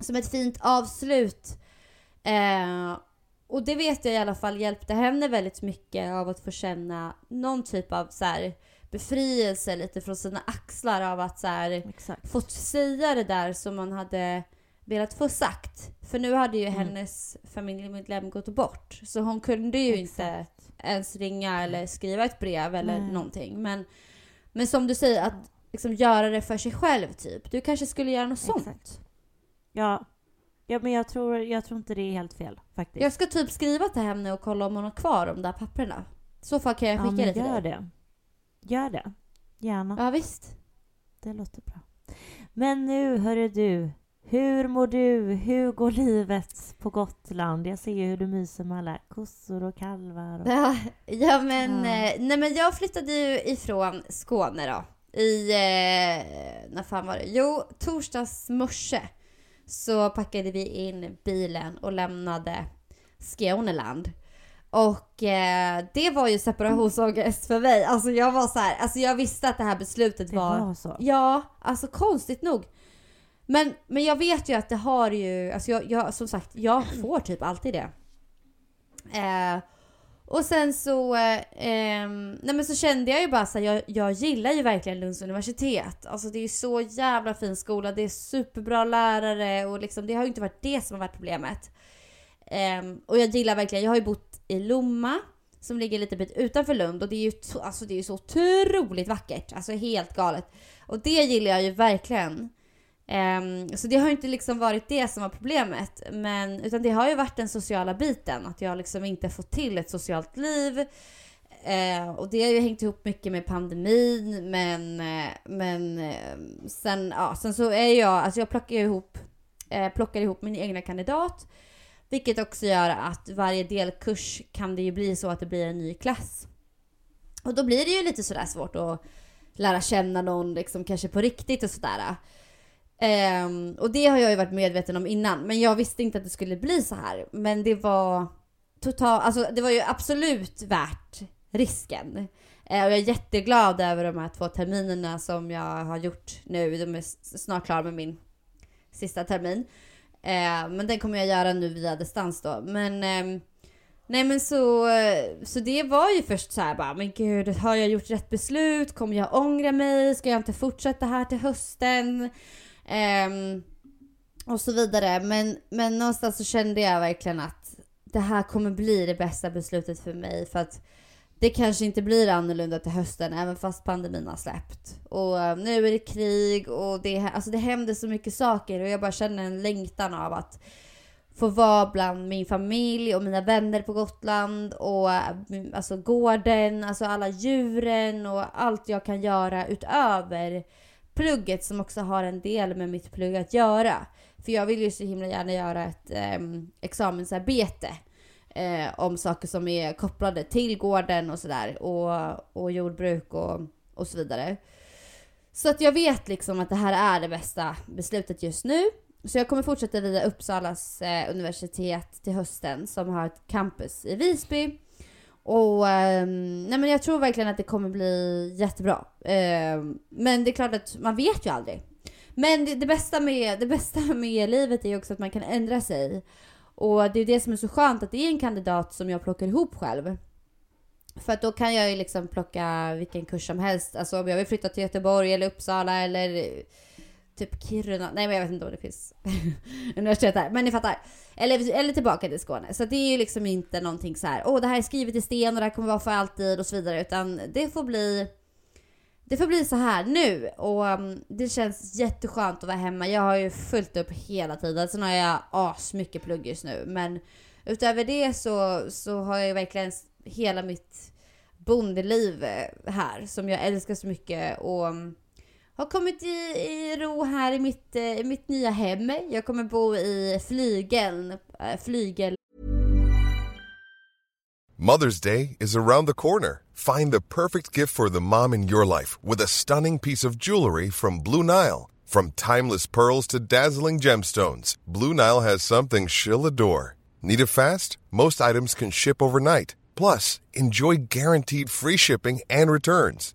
som 0.00 0.16
ett 0.16 0.30
fint 0.30 0.58
avslut. 0.60 1.48
Eh, 2.22 2.96
och 3.50 3.64
det 3.64 3.74
vet 3.74 4.04
jag 4.04 4.14
i 4.14 4.16
alla 4.16 4.34
fall 4.34 4.60
hjälpte 4.60 4.94
henne 4.94 5.28
väldigt 5.28 5.62
mycket 5.62 6.12
av 6.12 6.28
att 6.28 6.40
få 6.40 6.50
känna 6.50 7.16
någon 7.28 7.62
typ 7.64 7.92
av 7.92 8.06
så 8.10 8.24
här 8.24 8.54
befrielse 8.90 9.76
lite 9.76 10.00
från 10.00 10.16
sina 10.16 10.40
axlar 10.46 11.02
av 11.02 11.20
att 11.20 11.38
så 11.38 11.46
här 11.46 11.82
fått 12.26 12.50
säga 12.50 13.14
det 13.14 13.24
där 13.24 13.52
som 13.52 13.76
man 13.76 13.92
hade 13.92 14.42
velat 14.84 15.14
få 15.14 15.28
sagt. 15.28 15.90
För 16.10 16.18
nu 16.18 16.34
hade 16.34 16.58
ju 16.58 16.66
Mm. 16.66 16.78
hennes 16.78 17.36
familjemedlem 17.54 18.30
gått 18.30 18.48
bort. 18.48 19.00
Så 19.06 19.20
hon 19.20 19.40
kunde 19.40 19.78
ju 19.78 19.96
inte 19.96 20.24
Exakt. 20.24 20.68
ens 20.78 21.16
ringa 21.16 21.62
eller 21.62 21.86
skriva 21.86 22.24
ett 22.24 22.38
brev 22.38 22.74
eller 22.74 22.98
Nej. 23.00 23.12
någonting. 23.12 23.62
Men, 23.62 23.84
men 24.52 24.66
som 24.66 24.86
du 24.86 24.94
säger, 24.94 25.22
att 25.22 25.50
liksom 25.72 25.94
göra 25.94 26.28
det 26.30 26.42
för 26.42 26.56
sig 26.56 26.72
själv 26.72 27.12
typ. 27.12 27.50
Du 27.50 27.60
kanske 27.60 27.86
skulle 27.86 28.10
göra 28.10 28.26
något 28.26 28.38
sånt. 28.38 28.66
Exakt. 28.66 29.00
Ja, 29.72 30.04
Ja, 30.70 30.78
men 30.82 30.92
jag 30.92 31.08
tror, 31.08 31.38
jag 31.38 31.64
tror 31.64 31.78
inte 31.78 31.94
det 31.94 32.02
är 32.02 32.12
helt 32.12 32.32
fel 32.34 32.60
faktiskt. 32.74 33.02
Jag 33.02 33.12
ska 33.12 33.26
typ 33.26 33.50
skriva 33.50 33.88
till 33.88 34.02
henne 34.02 34.32
och 34.32 34.40
kolla 34.40 34.66
om 34.66 34.74
hon 34.74 34.84
har 34.84 34.90
kvar 34.90 35.26
de 35.26 35.42
där 35.42 35.52
papperna. 35.52 36.04
I 36.42 36.44
så 36.44 36.60
fall 36.60 36.74
kan 36.74 36.88
jag 36.88 36.96
ja, 36.98 37.02
skicka 37.02 37.14
men 37.16 37.26
det 37.26 37.32
till 37.32 37.42
gör 37.42 37.60
dig. 37.60 37.72
det. 37.72 37.88
Gör 38.74 38.90
det. 38.90 39.12
Gärna. 39.58 39.96
Ja, 39.98 40.10
visst. 40.10 40.54
Det 41.20 41.32
låter 41.32 41.62
bra. 41.62 41.80
Men 42.52 42.86
nu, 42.86 43.18
hörru 43.18 43.48
du. 43.48 43.90
Hur 44.22 44.68
mår 44.68 44.86
du? 44.86 45.32
Hur 45.34 45.72
går 45.72 45.90
livet 45.90 46.74
på 46.78 46.90
Gotland? 46.90 47.66
Jag 47.66 47.78
ser 47.78 47.92
ju 47.92 48.04
hur 48.06 48.16
du 48.16 48.26
myser 48.26 48.64
med 48.64 48.78
alla 48.78 48.98
kossor 49.08 49.62
och 49.62 49.76
kalvar. 49.76 50.40
Och... 50.40 50.46
Ja, 50.50 50.76
ja 51.06 51.42
men, 51.42 51.84
Ja. 51.84 51.90
eh, 51.90 52.20
nej 52.20 52.36
men 52.38 52.54
jag 52.54 52.74
flyttade 52.74 53.12
ju 53.12 53.40
ifrån 53.52 54.02
Skåne 54.08 54.66
då. 54.66 54.84
I, 55.20 55.50
eh, 55.50 56.24
när 56.70 56.82
fan 56.82 57.06
var 57.06 57.14
det? 57.16 57.24
Jo, 57.26 57.62
torsdags 57.78 58.48
morse 58.50 59.00
så 59.70 60.10
packade 60.10 60.50
vi 60.50 60.64
in 60.64 61.16
bilen 61.24 61.78
och 61.78 61.92
lämnade 61.92 62.64
Skåneland. 63.18 64.12
Och 64.70 65.22
eh, 65.22 65.84
det 65.94 66.10
var 66.10 66.28
ju 66.28 66.38
separationsångest 66.38 67.46
för 67.46 67.60
mig. 67.60 67.84
Alltså 67.84 68.10
jag 68.10 68.32
var 68.32 68.46
så 68.46 68.58
här, 68.58 68.76
alltså 68.80 68.98
jag 68.98 69.14
visste 69.14 69.48
att 69.48 69.58
det 69.58 69.64
här 69.64 69.76
beslutet 69.76 70.30
Det 70.30 70.36
var... 70.36 70.58
var 70.58 70.74
så. 70.74 70.96
Ja, 70.98 71.42
alltså 71.60 71.86
konstigt 71.86 72.42
nog. 72.42 72.64
Men, 73.46 73.74
men 73.86 74.04
jag 74.04 74.16
vet 74.16 74.48
ju 74.48 74.54
att 74.54 74.68
det 74.68 74.76
har 74.76 75.10
ju, 75.10 75.52
alltså 75.52 75.70
jag, 75.70 75.90
jag, 75.90 76.14
som 76.14 76.28
sagt, 76.28 76.50
jag 76.52 76.84
får 77.00 77.20
typ 77.20 77.42
alltid 77.42 77.74
det. 77.74 77.88
Eh, 79.18 79.58
och 80.30 80.44
sen 80.44 80.74
så, 80.74 81.14
eh, 81.14 82.08
nej 82.42 82.54
men 82.54 82.64
så 82.64 82.74
kände 82.74 83.10
jag 83.10 83.20
ju 83.20 83.28
bara 83.28 83.40
att 83.40 83.62
jag, 83.62 83.82
jag 83.86 84.12
gillar 84.12 84.52
ju 84.52 84.62
verkligen 84.62 85.00
Lunds 85.00 85.22
universitet. 85.22 86.06
Alltså 86.06 86.28
det 86.28 86.38
är 86.38 86.42
ju 86.42 86.48
så 86.48 86.80
jävla 86.80 87.34
fin 87.34 87.56
skola, 87.56 87.92
det 87.92 88.02
är 88.02 88.08
superbra 88.08 88.84
lärare 88.84 89.66
och 89.66 89.80
liksom, 89.80 90.06
det 90.06 90.14
har 90.14 90.22
ju 90.22 90.28
inte 90.28 90.40
varit 90.40 90.62
det 90.62 90.80
som 90.84 90.94
har 90.94 90.98
varit 91.06 91.16
problemet. 91.16 91.70
Eh, 92.46 92.96
och 93.06 93.18
jag 93.18 93.28
gillar 93.28 93.56
verkligen, 93.56 93.84
jag 93.84 93.90
har 93.90 93.96
ju 93.96 94.02
bott 94.02 94.42
i 94.48 94.58
Lomma 94.58 95.18
som 95.60 95.78
ligger 95.78 95.98
lite 95.98 96.16
bit 96.16 96.32
utanför 96.36 96.74
Lund 96.74 97.02
och 97.02 97.08
det 97.08 97.16
är 97.16 97.30
ju 97.30 97.32
alltså 97.62 97.84
det 97.84 97.94
är 97.94 97.96
ju 97.96 98.02
så 98.02 98.14
otroligt 98.14 99.08
vackert, 99.08 99.52
alltså 99.52 99.72
helt 99.72 100.16
galet. 100.16 100.52
Och 100.86 100.98
det 100.98 101.10
gillar 101.10 101.50
jag 101.50 101.62
ju 101.62 101.70
verkligen. 101.70 102.50
Um, 103.10 103.76
så 103.76 103.86
det 103.86 103.96
har 103.96 104.10
inte 104.10 104.26
liksom 104.26 104.58
varit 104.58 104.88
det 104.88 105.08
som 105.08 105.22
var 105.22 105.30
problemet, 105.30 106.02
men, 106.12 106.60
utan 106.60 106.82
det 106.82 106.90
har 106.90 107.08
ju 107.08 107.14
varit 107.14 107.36
den 107.36 107.48
sociala 107.48 107.94
biten, 107.94 108.46
att 108.46 108.60
jag 108.60 108.78
liksom 108.78 109.04
inte 109.04 109.30
fått 109.30 109.50
till 109.50 109.78
ett 109.78 109.90
socialt 109.90 110.36
liv. 110.36 110.78
Uh, 110.78 112.10
och 112.10 112.30
det 112.30 112.42
har 112.42 112.50
ju 112.50 112.60
hängt 112.60 112.82
ihop 112.82 113.04
mycket 113.04 113.32
med 113.32 113.46
pandemin, 113.46 114.50
men, 114.50 115.00
uh, 115.00 115.30
men 115.44 115.98
uh, 115.98 116.66
sen, 116.68 117.14
ja, 117.16 117.36
sen 117.42 117.54
så 117.54 117.70
är 117.70 118.00
jag, 118.00 118.24
alltså 118.24 118.40
jag 118.40 118.48
plockar 118.48 118.76
ihop, 118.76 119.18
eh, 119.70 119.92
plockar 119.92 120.20
ihop 120.20 120.42
min 120.42 120.56
egna 120.56 120.80
kandidat, 120.80 121.46
vilket 122.08 122.38
också 122.38 122.66
gör 122.66 122.90
att 122.90 123.28
varje 123.28 123.64
delkurs 123.64 124.42
kan 124.52 124.76
det 124.76 124.82
ju 124.82 124.92
bli 124.92 125.16
så 125.16 125.28
att 125.28 125.40
det 125.40 125.46
blir 125.46 125.66
en 125.66 125.78
ny 125.78 125.94
klass. 125.94 126.46
Och 127.42 127.54
då 127.54 127.64
blir 127.64 127.84
det 127.84 127.90
ju 127.90 128.02
lite 128.02 128.22
sådär 128.22 128.46
svårt 128.46 128.76
att 128.76 129.02
lära 129.54 129.80
känna 129.80 130.22
någon 130.22 130.54
liksom 130.54 130.84
kanske 130.84 131.08
på 131.08 131.20
riktigt 131.20 131.62
och 131.62 131.70
sådär. 131.70 132.16
Um, 133.02 133.74
och 133.78 133.90
det 133.90 134.06
har 134.06 134.18
jag 134.18 134.30
ju 134.30 134.36
varit 134.36 134.52
medveten 134.52 134.96
om 134.96 135.06
innan, 135.06 135.46
men 135.46 135.60
jag 135.60 135.76
visste 135.76 136.02
inte 136.02 136.18
att 136.18 136.24
det 136.24 136.30
skulle 136.30 136.56
bli 136.56 136.82
så 136.82 136.94
här. 136.94 137.26
Men 137.32 137.62
det 137.62 137.74
var 137.74 138.26
total, 138.80 139.20
alltså 139.20 139.46
det 139.52 139.62
var 139.62 139.70
ju 139.70 139.80
absolut 139.80 140.62
värt 140.62 141.20
risken. 141.50 142.16
Uh, 142.16 142.84
och 142.84 142.90
jag 142.90 142.92
är 142.92 143.08
jätteglad 143.08 143.80
över 143.80 144.04
de 144.04 144.18
här 144.18 144.28
två 144.28 144.48
terminerna 144.48 145.18
som 145.18 145.50
jag 145.50 145.84
har 145.84 145.96
gjort 145.96 146.40
nu. 146.44 146.76
De 146.76 146.94
är 146.94 147.04
snart 147.38 147.66
klara 147.66 147.82
med 147.82 147.94
min 147.94 148.18
sista 148.92 149.24
termin. 149.24 149.58
Uh, 149.58 150.74
men 150.76 150.86
den 150.86 150.98
kommer 150.98 151.18
jag 151.18 151.26
göra 151.26 151.52
nu 151.52 151.68
via 151.68 151.96
distans 151.96 152.42
då. 152.42 152.62
Men 152.66 153.04
ehm, 153.04 153.40
Nej 154.06 154.24
men 154.24 154.40
så, 154.40 154.88
så 155.42 155.60
det 155.60 155.82
var 155.82 156.10
ju 156.10 156.22
först 156.22 156.52
så 156.52 156.60
här 156.60 156.74
bara, 156.74 156.94
men 156.94 157.10
gud, 157.10 157.48
har 157.48 157.76
jag 157.76 157.88
gjort 157.88 158.10
rätt 158.10 158.30
beslut? 158.30 158.94
Kommer 158.94 159.16
jag 159.16 159.34
ångra 159.34 159.72
mig? 159.72 160.14
Ska 160.14 160.28
jag 160.28 160.38
inte 160.38 160.52
fortsätta 160.52 161.06
här 161.06 161.24
till 161.24 161.38
hösten? 161.38 162.30
Ehm, 162.90 163.62
och 164.46 164.60
så 164.60 164.72
vidare. 164.72 165.20
Men, 165.20 165.56
men 165.70 165.98
någonstans 165.98 166.36
så 166.36 166.44
kände 166.44 166.80
jag 166.80 167.00
verkligen 167.00 167.40
att 167.40 167.74
det 168.04 168.20
här 168.20 168.42
kommer 168.42 168.70
bli 168.70 169.06
det 169.06 169.14
bästa 169.14 169.50
beslutet 169.50 170.00
för 170.00 170.14
mig. 170.14 170.46
För 170.46 170.58
att 170.58 170.80
det 171.38 171.50
kanske 171.50 171.84
inte 171.84 172.02
blir 172.02 172.28
annorlunda 172.28 172.78
till 172.78 172.92
hösten 172.92 173.32
även 173.32 173.56
fast 173.56 173.84
pandemin 173.84 174.26
har 174.26 174.36
släppt. 174.36 174.98
Och 175.08 175.40
eh, 175.40 175.56
nu 175.56 175.86
är 175.86 175.92
det 175.92 175.98
krig 175.98 176.68
och 176.68 177.02
det, 177.02 177.18
alltså 177.34 177.50
det 177.50 177.58
händer 177.58 177.94
så 177.94 178.08
mycket 178.08 178.34
saker 178.34 178.80
och 178.80 178.88
jag 178.88 179.00
bara 179.00 179.12
känner 179.12 179.44
en 179.44 179.62
längtan 179.62 180.14
av 180.14 180.32
att 180.32 180.62
få 181.34 181.48
vara 181.48 181.90
bland 181.90 182.28
min 182.28 182.46
familj 182.46 183.14
och 183.14 183.22
mina 183.22 183.40
vänner 183.40 183.82
på 183.82 183.92
Gotland 183.92 184.74
och 184.74 185.12
eh, 185.12 185.22
alltså 185.74 185.96
gården, 185.96 186.84
alltså 186.84 187.04
alla 187.04 187.28
djuren 187.28 188.26
och 188.26 188.44
allt 188.52 188.88
jag 188.88 189.04
kan 189.04 189.20
göra 189.20 189.66
utöver 189.66 190.64
plugget 191.20 191.64
som 191.64 191.80
också 191.80 192.00
har 192.00 192.24
en 192.24 192.40
del 192.40 192.76
med 192.76 192.88
mitt 192.88 193.12
plugg 193.12 193.36
att 193.36 193.54
göra. 193.54 194.06
För 194.44 194.52
jag 194.52 194.66
vill 194.66 194.80
ju 194.80 194.90
så 194.90 195.04
himla 195.04 195.26
gärna 195.26 195.52
göra 195.52 195.84
ett 195.84 196.10
eh, 196.10 196.38
examensarbete 196.80 197.88
eh, 198.54 198.98
om 199.00 199.16
saker 199.16 199.48
som 199.48 199.68
är 199.68 199.92
kopplade 199.92 200.44
till 200.44 200.78
gården 200.78 201.30
och 201.30 201.38
sådär 201.38 201.82
och, 201.82 202.62
och 202.62 202.72
jordbruk 202.72 203.34
och, 203.34 203.60
och 203.94 204.06
så 204.06 204.16
vidare. 204.18 204.56
Så 205.52 205.70
att 205.70 205.80
jag 205.80 205.92
vet 205.92 206.28
liksom 206.28 206.60
att 206.60 206.68
det 206.68 206.74
här 206.74 207.16
är 207.16 207.20
det 207.20 207.28
bästa 207.28 207.76
beslutet 207.86 208.42
just 208.42 208.64
nu. 208.64 208.82
Så 209.24 209.38
jag 209.38 209.48
kommer 209.48 209.62
fortsätta 209.62 210.00
via 210.00 210.24
Uppsalas 210.24 211.02
eh, 211.02 211.30
universitet 211.30 212.22
till 212.22 212.32
hösten 212.32 212.86
som 212.86 213.08
har 213.08 213.26
ett 213.26 213.42
campus 213.46 214.04
i 214.04 214.16
Visby. 214.16 214.78
Och 215.42 215.88
ehm, 215.88 216.64
nej 216.64 216.78
men 216.78 216.90
jag 216.90 217.02
tror 217.02 217.18
verkligen 217.18 217.48
att 217.48 217.56
det 217.56 217.62
kommer 217.62 217.88
bli 217.88 218.54
jättebra. 218.56 219.04
Ehm, 219.24 219.98
men 220.08 220.44
det 220.44 220.50
är 220.50 220.52
klart 220.52 220.74
att 220.74 220.96
man 220.98 221.16
vet 221.16 221.46
ju 221.46 221.50
aldrig. 221.50 221.82
Men 222.34 222.64
det, 222.64 222.74
det, 222.74 222.86
bästa 222.86 223.20
med, 223.20 223.60
det 223.60 223.66
bästa 223.66 224.00
med 224.14 224.50
livet 224.50 224.84
är 224.84 224.88
ju 224.88 224.96
också 224.96 225.12
att 225.12 225.18
man 225.18 225.30
kan 225.30 225.42
ändra 225.42 225.80
sig. 225.80 226.22
Och 226.74 227.12
det 227.12 227.20
är 227.20 227.26
det 227.26 227.40
som 227.40 227.52
är 227.52 227.56
så 227.56 227.68
skönt 227.68 228.02
att 228.02 228.10
det 228.10 228.24
är 228.24 228.28
en 228.28 228.38
kandidat 228.38 228.94
som 228.94 229.10
jag 229.10 229.22
plockar 229.22 229.46
ihop 229.46 229.74
själv. 229.74 230.16
För 231.16 231.32
att 231.32 231.42
då 231.42 231.52
kan 231.52 231.74
jag 231.74 231.90
ju 231.90 231.96
liksom 231.96 232.28
plocka 232.28 232.94
vilken 232.94 233.24
kurs 233.24 233.46
som 233.46 233.58
helst. 233.58 233.96
Alltså 233.96 234.20
om 234.20 234.28
jag 234.28 234.36
vill 234.36 234.46
flytta 234.46 234.68
till 234.68 234.82
Göteborg 234.82 235.34
eller 235.34 235.46
Uppsala 235.46 236.02
eller 236.02 236.52
typ 237.46 237.62
Kiruna. 237.62 238.10
Nej 238.14 238.26
men 238.26 238.36
jag 238.36 238.42
vet 238.42 238.52
inte 238.52 238.64
om 238.64 238.70
det 238.70 238.76
finns 238.76 239.14
universitet 239.96 240.34
där. 240.34 240.50
Men 240.50 240.64
ni 240.64 240.70
fattar. 240.70 240.98
Eller, 241.36 241.74
eller 241.74 241.92
tillbaka 241.92 242.28
till 242.28 242.40
Skåne. 242.40 242.74
Så 242.74 242.84
det 242.84 242.96
är 242.96 243.10
ju 243.10 243.18
liksom 243.18 243.46
inte 243.46 243.80
någonting 243.80 244.16
så 244.16 244.26
här. 244.26 244.42
åh 244.46 244.60
det 244.60 244.66
här 244.66 244.78
är 244.78 244.82
skrivet 244.82 245.14
i 245.14 245.20
sten 245.20 245.54
och 245.54 245.60
det 245.60 245.64
här 245.64 245.74
kommer 245.74 245.88
vara 245.88 246.00
för 246.00 246.10
alltid 246.10 246.58
och 246.60 246.66
så 246.66 246.76
vidare. 246.76 247.00
Utan 247.00 247.40
det 247.52 247.72
får 247.72 247.84
bli 247.84 248.26
det 249.24 249.36
får 249.36 249.46
bli 249.46 249.64
så 249.64 249.76
här 249.76 250.04
nu 250.04 250.48
och 250.58 250.84
um, 250.84 251.24
det 251.28 251.48
känns 251.48 251.94
jätteskönt 251.94 252.58
att 252.58 252.66
vara 252.66 252.76
hemma. 252.76 253.08
Jag 253.08 253.22
har 253.22 253.36
ju 253.36 253.50
fullt 253.50 253.96
upp 253.96 254.10
hela 254.10 254.56
tiden. 254.56 254.88
Sen 254.88 255.02
har 255.02 255.10
jag 255.10 255.38
as 255.50 255.94
mycket 255.94 256.22
plugg 256.22 256.46
just 256.46 256.64
nu. 256.64 256.84
Men 256.86 257.20
utöver 257.64 258.04
det 258.04 258.36
så, 258.36 258.84
så 258.90 259.22
har 259.22 259.38
jag 259.38 259.46
ju 259.46 259.52
verkligen 259.52 259.92
hela 260.24 260.62
mitt 260.62 261.12
bondeliv 261.58 262.44
eh, 262.44 262.92
här 262.92 263.26
som 263.26 263.48
jag 263.48 263.64
älskar 263.64 263.94
så 263.94 264.06
mycket 264.06 264.58
och 264.58 264.86
um, 264.86 265.14
har 265.80 265.86
kommit 265.86 266.22
i, 266.22 266.26
i 266.58 266.96
ro 266.96 267.24
här 267.24 267.52
i 267.52 267.58
mitt, 267.58 267.96
eh, 267.96 268.02
i 268.02 268.24
mitt 268.24 268.48
nya 268.48 268.70
hem. 268.70 269.12
Jag 269.30 269.44
kommer 269.44 269.64
bo 269.64 269.96
i 269.96 270.40
flygeln, 270.48 271.30
eh, 271.60 271.80
flygel 271.84 272.34
Mother's 274.78 275.20
Day 275.20 275.56
is 275.60 275.76
around 275.76 276.06
the 276.06 276.14
corner. 276.14 276.62
Find 276.74 277.12
the 277.12 277.20
perfect 277.20 277.76
gift 277.76 277.94
for 277.94 278.08
the 278.10 278.20
mom 278.20 278.54
in 278.54 278.68
your 278.68 278.86
life 278.98 279.18
with 279.22 279.40
a 279.40 279.46
stunning 279.46 279.98
piece 279.98 280.26
of 280.28 280.36
jewelry 280.38 280.90
from 280.90 281.18
Blue 281.18 281.42
Nile. 281.42 281.90
From 282.06 282.32
timeless 282.32 282.86
pearls 282.86 283.26
to 283.26 283.38
dazzling 283.38 284.00
gemstones, 284.00 284.76
Blue 284.86 285.14
Nile 285.14 285.40
has 285.40 285.62
something 285.62 286.08
she'll 286.08 286.46
adore. 286.46 286.96
Need 287.22 287.40
it 287.40 287.46
fast? 287.46 287.98
Most 288.10 288.40
items 288.40 288.74
can 288.74 288.90
ship 288.90 289.22
overnight. 289.22 289.76
Plus, 289.94 290.40
enjoy 290.52 290.96
guaranteed 291.08 291.70
free 291.70 291.98
shipping 291.98 292.40
and 292.48 292.70
returns. 292.70 293.34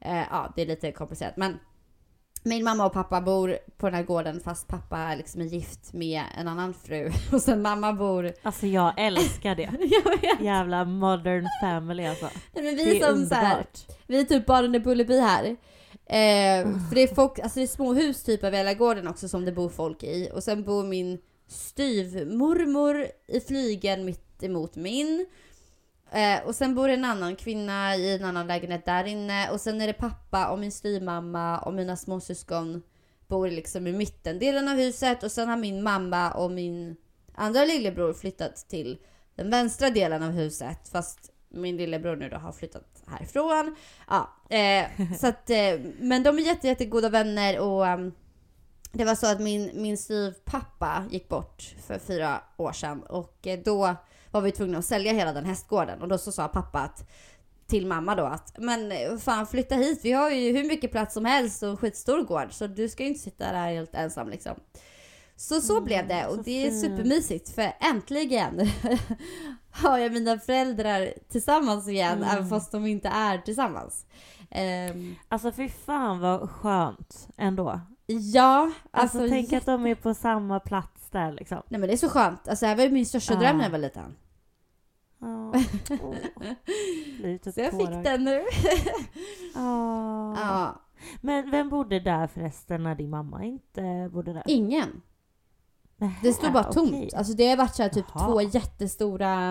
Eh, 0.00 0.22
ja, 0.30 0.52
det 0.56 0.62
är 0.62 0.66
lite 0.66 0.92
komplicerat 0.92 1.36
men 1.36 1.58
min 2.42 2.64
mamma 2.64 2.86
och 2.86 2.92
pappa 2.92 3.20
bor 3.20 3.58
på 3.76 3.86
den 3.86 3.94
här 3.94 4.02
gården 4.02 4.40
fast 4.40 4.68
pappa 4.68 4.98
är 4.98 5.16
liksom 5.16 5.40
gift 5.42 5.92
med 5.92 6.22
en 6.38 6.48
annan 6.48 6.74
fru 6.74 7.10
och 7.32 7.42
sen 7.42 7.62
mamma 7.62 7.92
bor... 7.92 8.32
Alltså 8.42 8.66
jag 8.66 8.94
älskar 8.96 9.54
det. 9.54 9.70
Jag! 10.22 10.42
Jävla 10.44 10.84
modern 10.84 11.46
family 11.60 12.06
alltså. 12.06 12.28
Nej, 12.52 12.64
men 12.64 12.76
vi 12.76 12.84
Det 12.84 12.98
är 13.00 13.12
som 13.12 13.26
så 13.26 13.34
här, 13.34 13.44
underbart. 13.44 13.86
vi 14.06 14.20
är 14.20 14.24
typ 14.24 14.46
barnen 14.46 14.74
i 14.74 14.80
Bullerby 14.80 15.18
här. 15.20 15.44
Eh, 16.06 16.68
för 16.88 16.94
det 16.94 17.02
är 17.02 17.14
folk, 17.14 17.38
alltså 17.38 17.58
det 17.58 17.64
är 17.64 17.66
småhus 17.66 18.22
typ 18.22 18.44
över 18.44 18.58
hela 18.58 18.74
gården 18.74 19.08
också 19.08 19.28
som 19.28 19.44
det 19.44 19.52
bor 19.52 19.68
folk 19.68 20.02
i. 20.02 20.30
Och 20.32 20.42
sen 20.42 20.64
bor 20.64 20.84
min 20.84 21.18
styvmormor 21.48 23.06
i 23.26 23.40
flygen 23.40 24.04
mitt 24.04 24.42
emot 24.42 24.76
min. 24.76 25.26
Eh, 26.12 26.46
och 26.46 26.54
sen 26.54 26.74
bor 26.74 26.88
en 26.88 27.04
annan 27.04 27.36
kvinna 27.36 27.96
i 27.96 28.14
en 28.14 28.24
annan 28.24 28.46
lägenhet 28.46 28.84
där 28.84 29.04
inne. 29.04 29.50
Och 29.50 29.60
sen 29.60 29.80
är 29.80 29.86
det 29.86 29.92
pappa 29.92 30.48
och 30.48 30.58
min 30.58 30.72
styvmamma 30.72 31.58
och 31.58 31.74
mina 31.74 31.96
småsyskon 31.96 32.82
bor 33.26 33.48
liksom 33.48 33.86
i 33.86 33.92
mittendelen 33.92 34.68
av 34.68 34.76
huset. 34.76 35.22
Och 35.22 35.32
sen 35.32 35.48
har 35.48 35.56
min 35.56 35.82
mamma 35.82 36.30
och 36.30 36.50
min 36.50 36.96
andra 37.34 37.64
lillebror 37.64 38.12
flyttat 38.12 38.56
till 38.56 38.98
den 39.34 39.50
vänstra 39.50 39.90
delen 39.90 40.22
av 40.22 40.30
huset. 40.30 40.88
Fast 40.88 41.32
min 41.48 41.76
lillebror 41.76 42.16
nu 42.16 42.28
då 42.28 42.36
har 42.36 42.52
flyttat 42.52 43.02
härifrån. 43.06 43.76
Ja, 44.08 44.30
eh, 44.56 44.86
så 45.20 45.26
att, 45.26 45.50
eh, 45.50 45.80
men 46.00 46.22
de 46.22 46.38
är 46.38 46.42
jätte, 46.42 46.68
jättegoda 46.68 47.08
vänner 47.08 47.58
och 47.58 47.86
um, 47.86 48.12
det 48.92 49.04
var 49.04 49.14
så 49.14 49.26
att 49.26 49.40
min, 49.40 49.70
min 49.74 49.98
styvpappa 49.98 51.04
gick 51.10 51.28
bort 51.28 51.74
för 51.86 51.98
fyra 51.98 52.40
år 52.56 52.72
sedan 52.72 53.02
och 53.02 53.46
eh, 53.46 53.58
då 53.64 53.96
var 54.30 54.40
vi 54.40 54.52
tvungna 54.52 54.78
att 54.78 54.84
sälja 54.84 55.12
hela 55.12 55.32
den 55.32 55.44
hästgården 55.44 56.02
och 56.02 56.08
då 56.08 56.18
så 56.18 56.32
sa 56.32 56.48
pappa 56.48 56.78
att 56.78 57.08
till 57.66 57.86
mamma 57.86 58.14
då 58.14 58.24
att 58.24 58.54
men 58.58 58.92
fan 59.20 59.46
flytta 59.46 59.74
hit, 59.74 60.00
vi 60.02 60.12
har 60.12 60.30
ju 60.30 60.56
hur 60.56 60.64
mycket 60.68 60.92
plats 60.92 61.14
som 61.14 61.24
helst 61.24 61.62
och 61.62 61.68
en 61.68 61.76
skitstor 61.76 62.22
gård 62.22 62.52
så 62.52 62.66
du 62.66 62.88
ska 62.88 63.02
ju 63.02 63.08
inte 63.08 63.20
sitta 63.20 63.52
där 63.52 63.72
helt 63.74 63.94
ensam 63.94 64.28
liksom. 64.28 64.54
Så 65.36 65.60
så 65.60 65.80
blev 65.80 66.08
det 66.08 66.26
och 66.26 66.44
det 66.44 66.66
är 66.66 66.70
supermysigt 66.70 67.48
för 67.48 67.72
äntligen 67.80 68.70
har 69.70 69.98
jag 69.98 70.12
mina 70.12 70.38
föräldrar 70.38 71.12
tillsammans 71.28 71.88
igen 71.88 72.22
även 72.22 72.48
fast 72.48 72.72
de 72.72 72.86
inte 72.86 73.08
är 73.08 73.38
tillsammans. 73.38 74.06
Ehm, 74.50 75.14
Alltså 75.28 75.52
fy 75.52 75.68
fan 75.68 76.20
vad 76.20 76.50
skönt 76.50 77.28
ändå. 77.36 77.80
ja, 78.06 78.70
Alltså, 78.90 79.18
alltså, 79.18 79.34
tänk 79.34 79.52
att 79.52 79.66
de 79.66 79.86
är 79.86 79.94
på 79.94 80.14
samma 80.14 80.60
plats 80.60 80.97
där 81.12 81.32
liksom. 81.32 81.62
Nej 81.68 81.80
men 81.80 81.88
det 81.88 81.94
är 81.94 81.96
så 81.96 82.08
skönt. 82.08 82.48
Alltså 82.48 82.64
det 82.64 82.68
här 82.68 82.76
var 82.76 82.84
ju 82.84 82.90
min 82.90 83.06
största 83.06 83.34
Ja. 83.34 83.40
dröm 83.40 83.56
när 83.56 83.64
jag 83.64 83.70
var 83.70 83.78
liten. 83.78 84.16
Blir 87.20 87.38
typ 87.38 87.54
Så 87.54 87.60
jag 87.60 87.70
tårar. 87.70 87.92
fick 87.94 88.04
den 88.04 88.24
nu. 88.24 88.44
Ja. 89.54 90.34
ja, 90.40 90.82
Men 91.20 91.50
vem 91.50 91.68
bodde 91.68 92.00
där 92.00 92.26
förresten 92.26 92.82
när 92.82 92.94
din 92.94 93.10
mamma 93.10 93.44
inte 93.44 94.10
bodde 94.12 94.32
där? 94.32 94.42
ingen. 94.46 95.02
Det 96.22 96.32
stod 96.32 96.52
bara 96.52 96.64
tomt. 96.72 96.90
okej. 96.90 97.10
Alltså 97.16 97.32
det 97.32 97.48
har 97.48 97.56
varit 97.56 97.74
så 97.74 97.82
här 97.82 97.90
typ 97.90 98.04
Jaha. 98.14 98.26
två 98.26 98.40
jättestora, 98.42 99.50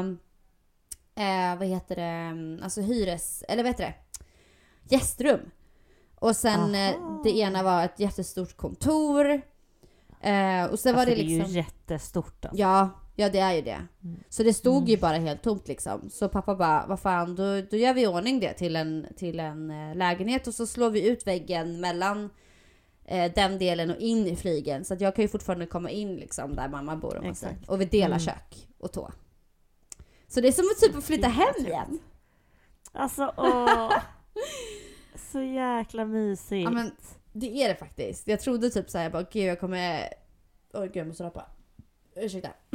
eh, 1.16 1.58
vad 1.60 1.68
heter 1.68 1.96
det, 1.96 2.64
alltså 2.64 2.82
hyres, 2.82 3.44
eller 3.48 3.64
vad 3.64 3.70
heter 3.72 3.84
det? 3.86 3.94
Gästrum. 4.96 5.40
Och 6.16 6.36
sen 6.36 6.76
eh, 6.76 6.96
Aha. 6.96 7.22
det 7.24 7.38
ena 7.38 7.64
var 7.64 7.84
ett 7.86 8.00
jättestort 8.00 8.58
kontor. 8.58 9.42
Eh, 10.22 10.66
och 10.66 10.80
sen 10.80 10.96
var 10.96 11.02
alltså, 11.02 11.16
det 11.16 11.22
det 11.22 11.34
är 11.34 11.38
liksom... 11.38 11.52
ju 11.52 11.58
jättestort 11.58 12.46
alltså. 12.46 12.62
Ja, 12.62 12.90
ja 13.16 13.30
det 13.30 13.40
är 13.40 13.54
ju 13.54 13.62
det. 13.62 13.88
Mm. 14.04 14.20
Så 14.30 14.44
det 14.44 14.54
stod 14.54 14.90
ju 14.90 14.98
bara 14.98 15.18
helt 15.18 15.42
tomt 15.44 15.68
liksom. 15.68 16.10
Så 16.10 16.30
pappa 16.30 16.56
bara, 16.56 16.86
vad 16.88 17.00
fan, 17.00 17.36
då, 17.36 17.62
då 17.62 17.78
gör 17.78 17.94
vi 17.94 18.02
i 18.02 18.08
ordning 18.08 18.40
det 18.40 18.54
till 18.54 18.76
en, 18.76 19.08
till 19.18 19.40
en 19.40 19.72
eh, 19.72 19.96
lägenhet 19.96 20.48
och 20.48 20.54
så 20.54 20.68
slår 20.68 20.90
vi 20.90 21.08
ut 21.08 21.28
väggen 21.28 21.80
mellan 21.80 22.30
eh, 23.06 23.32
den 23.36 23.60
delen 23.60 23.90
och 23.92 23.98
in 23.98 24.28
i 24.28 24.36
flygen. 24.36 24.86
Så 24.86 24.94
att 24.94 25.02
jag 25.02 25.16
kan 25.16 25.22
ju 25.22 25.30
fortfarande 25.30 25.66
komma 25.66 25.90
in 25.90 26.16
liksom 26.16 26.56
där 26.56 26.70
mamma 26.70 26.96
bor 26.96 27.18
om 27.18 27.26
man 27.26 27.36
säger. 27.36 27.54
Exakt. 27.54 27.70
Och 27.70 27.82
vi 27.82 27.86
delar 27.86 28.08
Mm. 28.08 28.20
kök 28.20 28.68
och 28.80 28.92
tå. 28.92 29.12
Så 30.28 30.42
det 30.42 30.48
är 30.48 30.52
som 30.52 30.66
att 30.72 30.82
typ 30.82 30.98
att 30.98 31.06
flytta 31.06 31.28
hem 31.28 31.66
igen. 31.66 32.00
Alltså 32.92 33.34
åh. 33.38 33.92
Så 35.32 35.42
jäkla 35.42 36.06
mysigt. 36.06 36.64
Ja 36.64 36.70
men 36.72 36.92
det 37.40 37.64
är 37.64 37.68
det 37.70 37.76
faktiskt. 37.76 38.28
Jag 38.28 38.40
trodde 38.40 38.70
typ 38.70 38.90
såhär, 38.90 39.06
jag 39.06 39.12
bara 39.12 39.24
gud 39.32 39.44
jag 39.44 39.60
kommer... 39.60 40.08
Oj 40.74 40.88
gud 40.88 40.96
jag 40.96 41.08
måste 41.08 41.24
rapa. 41.24 41.46
Ursäkta. 42.16 42.50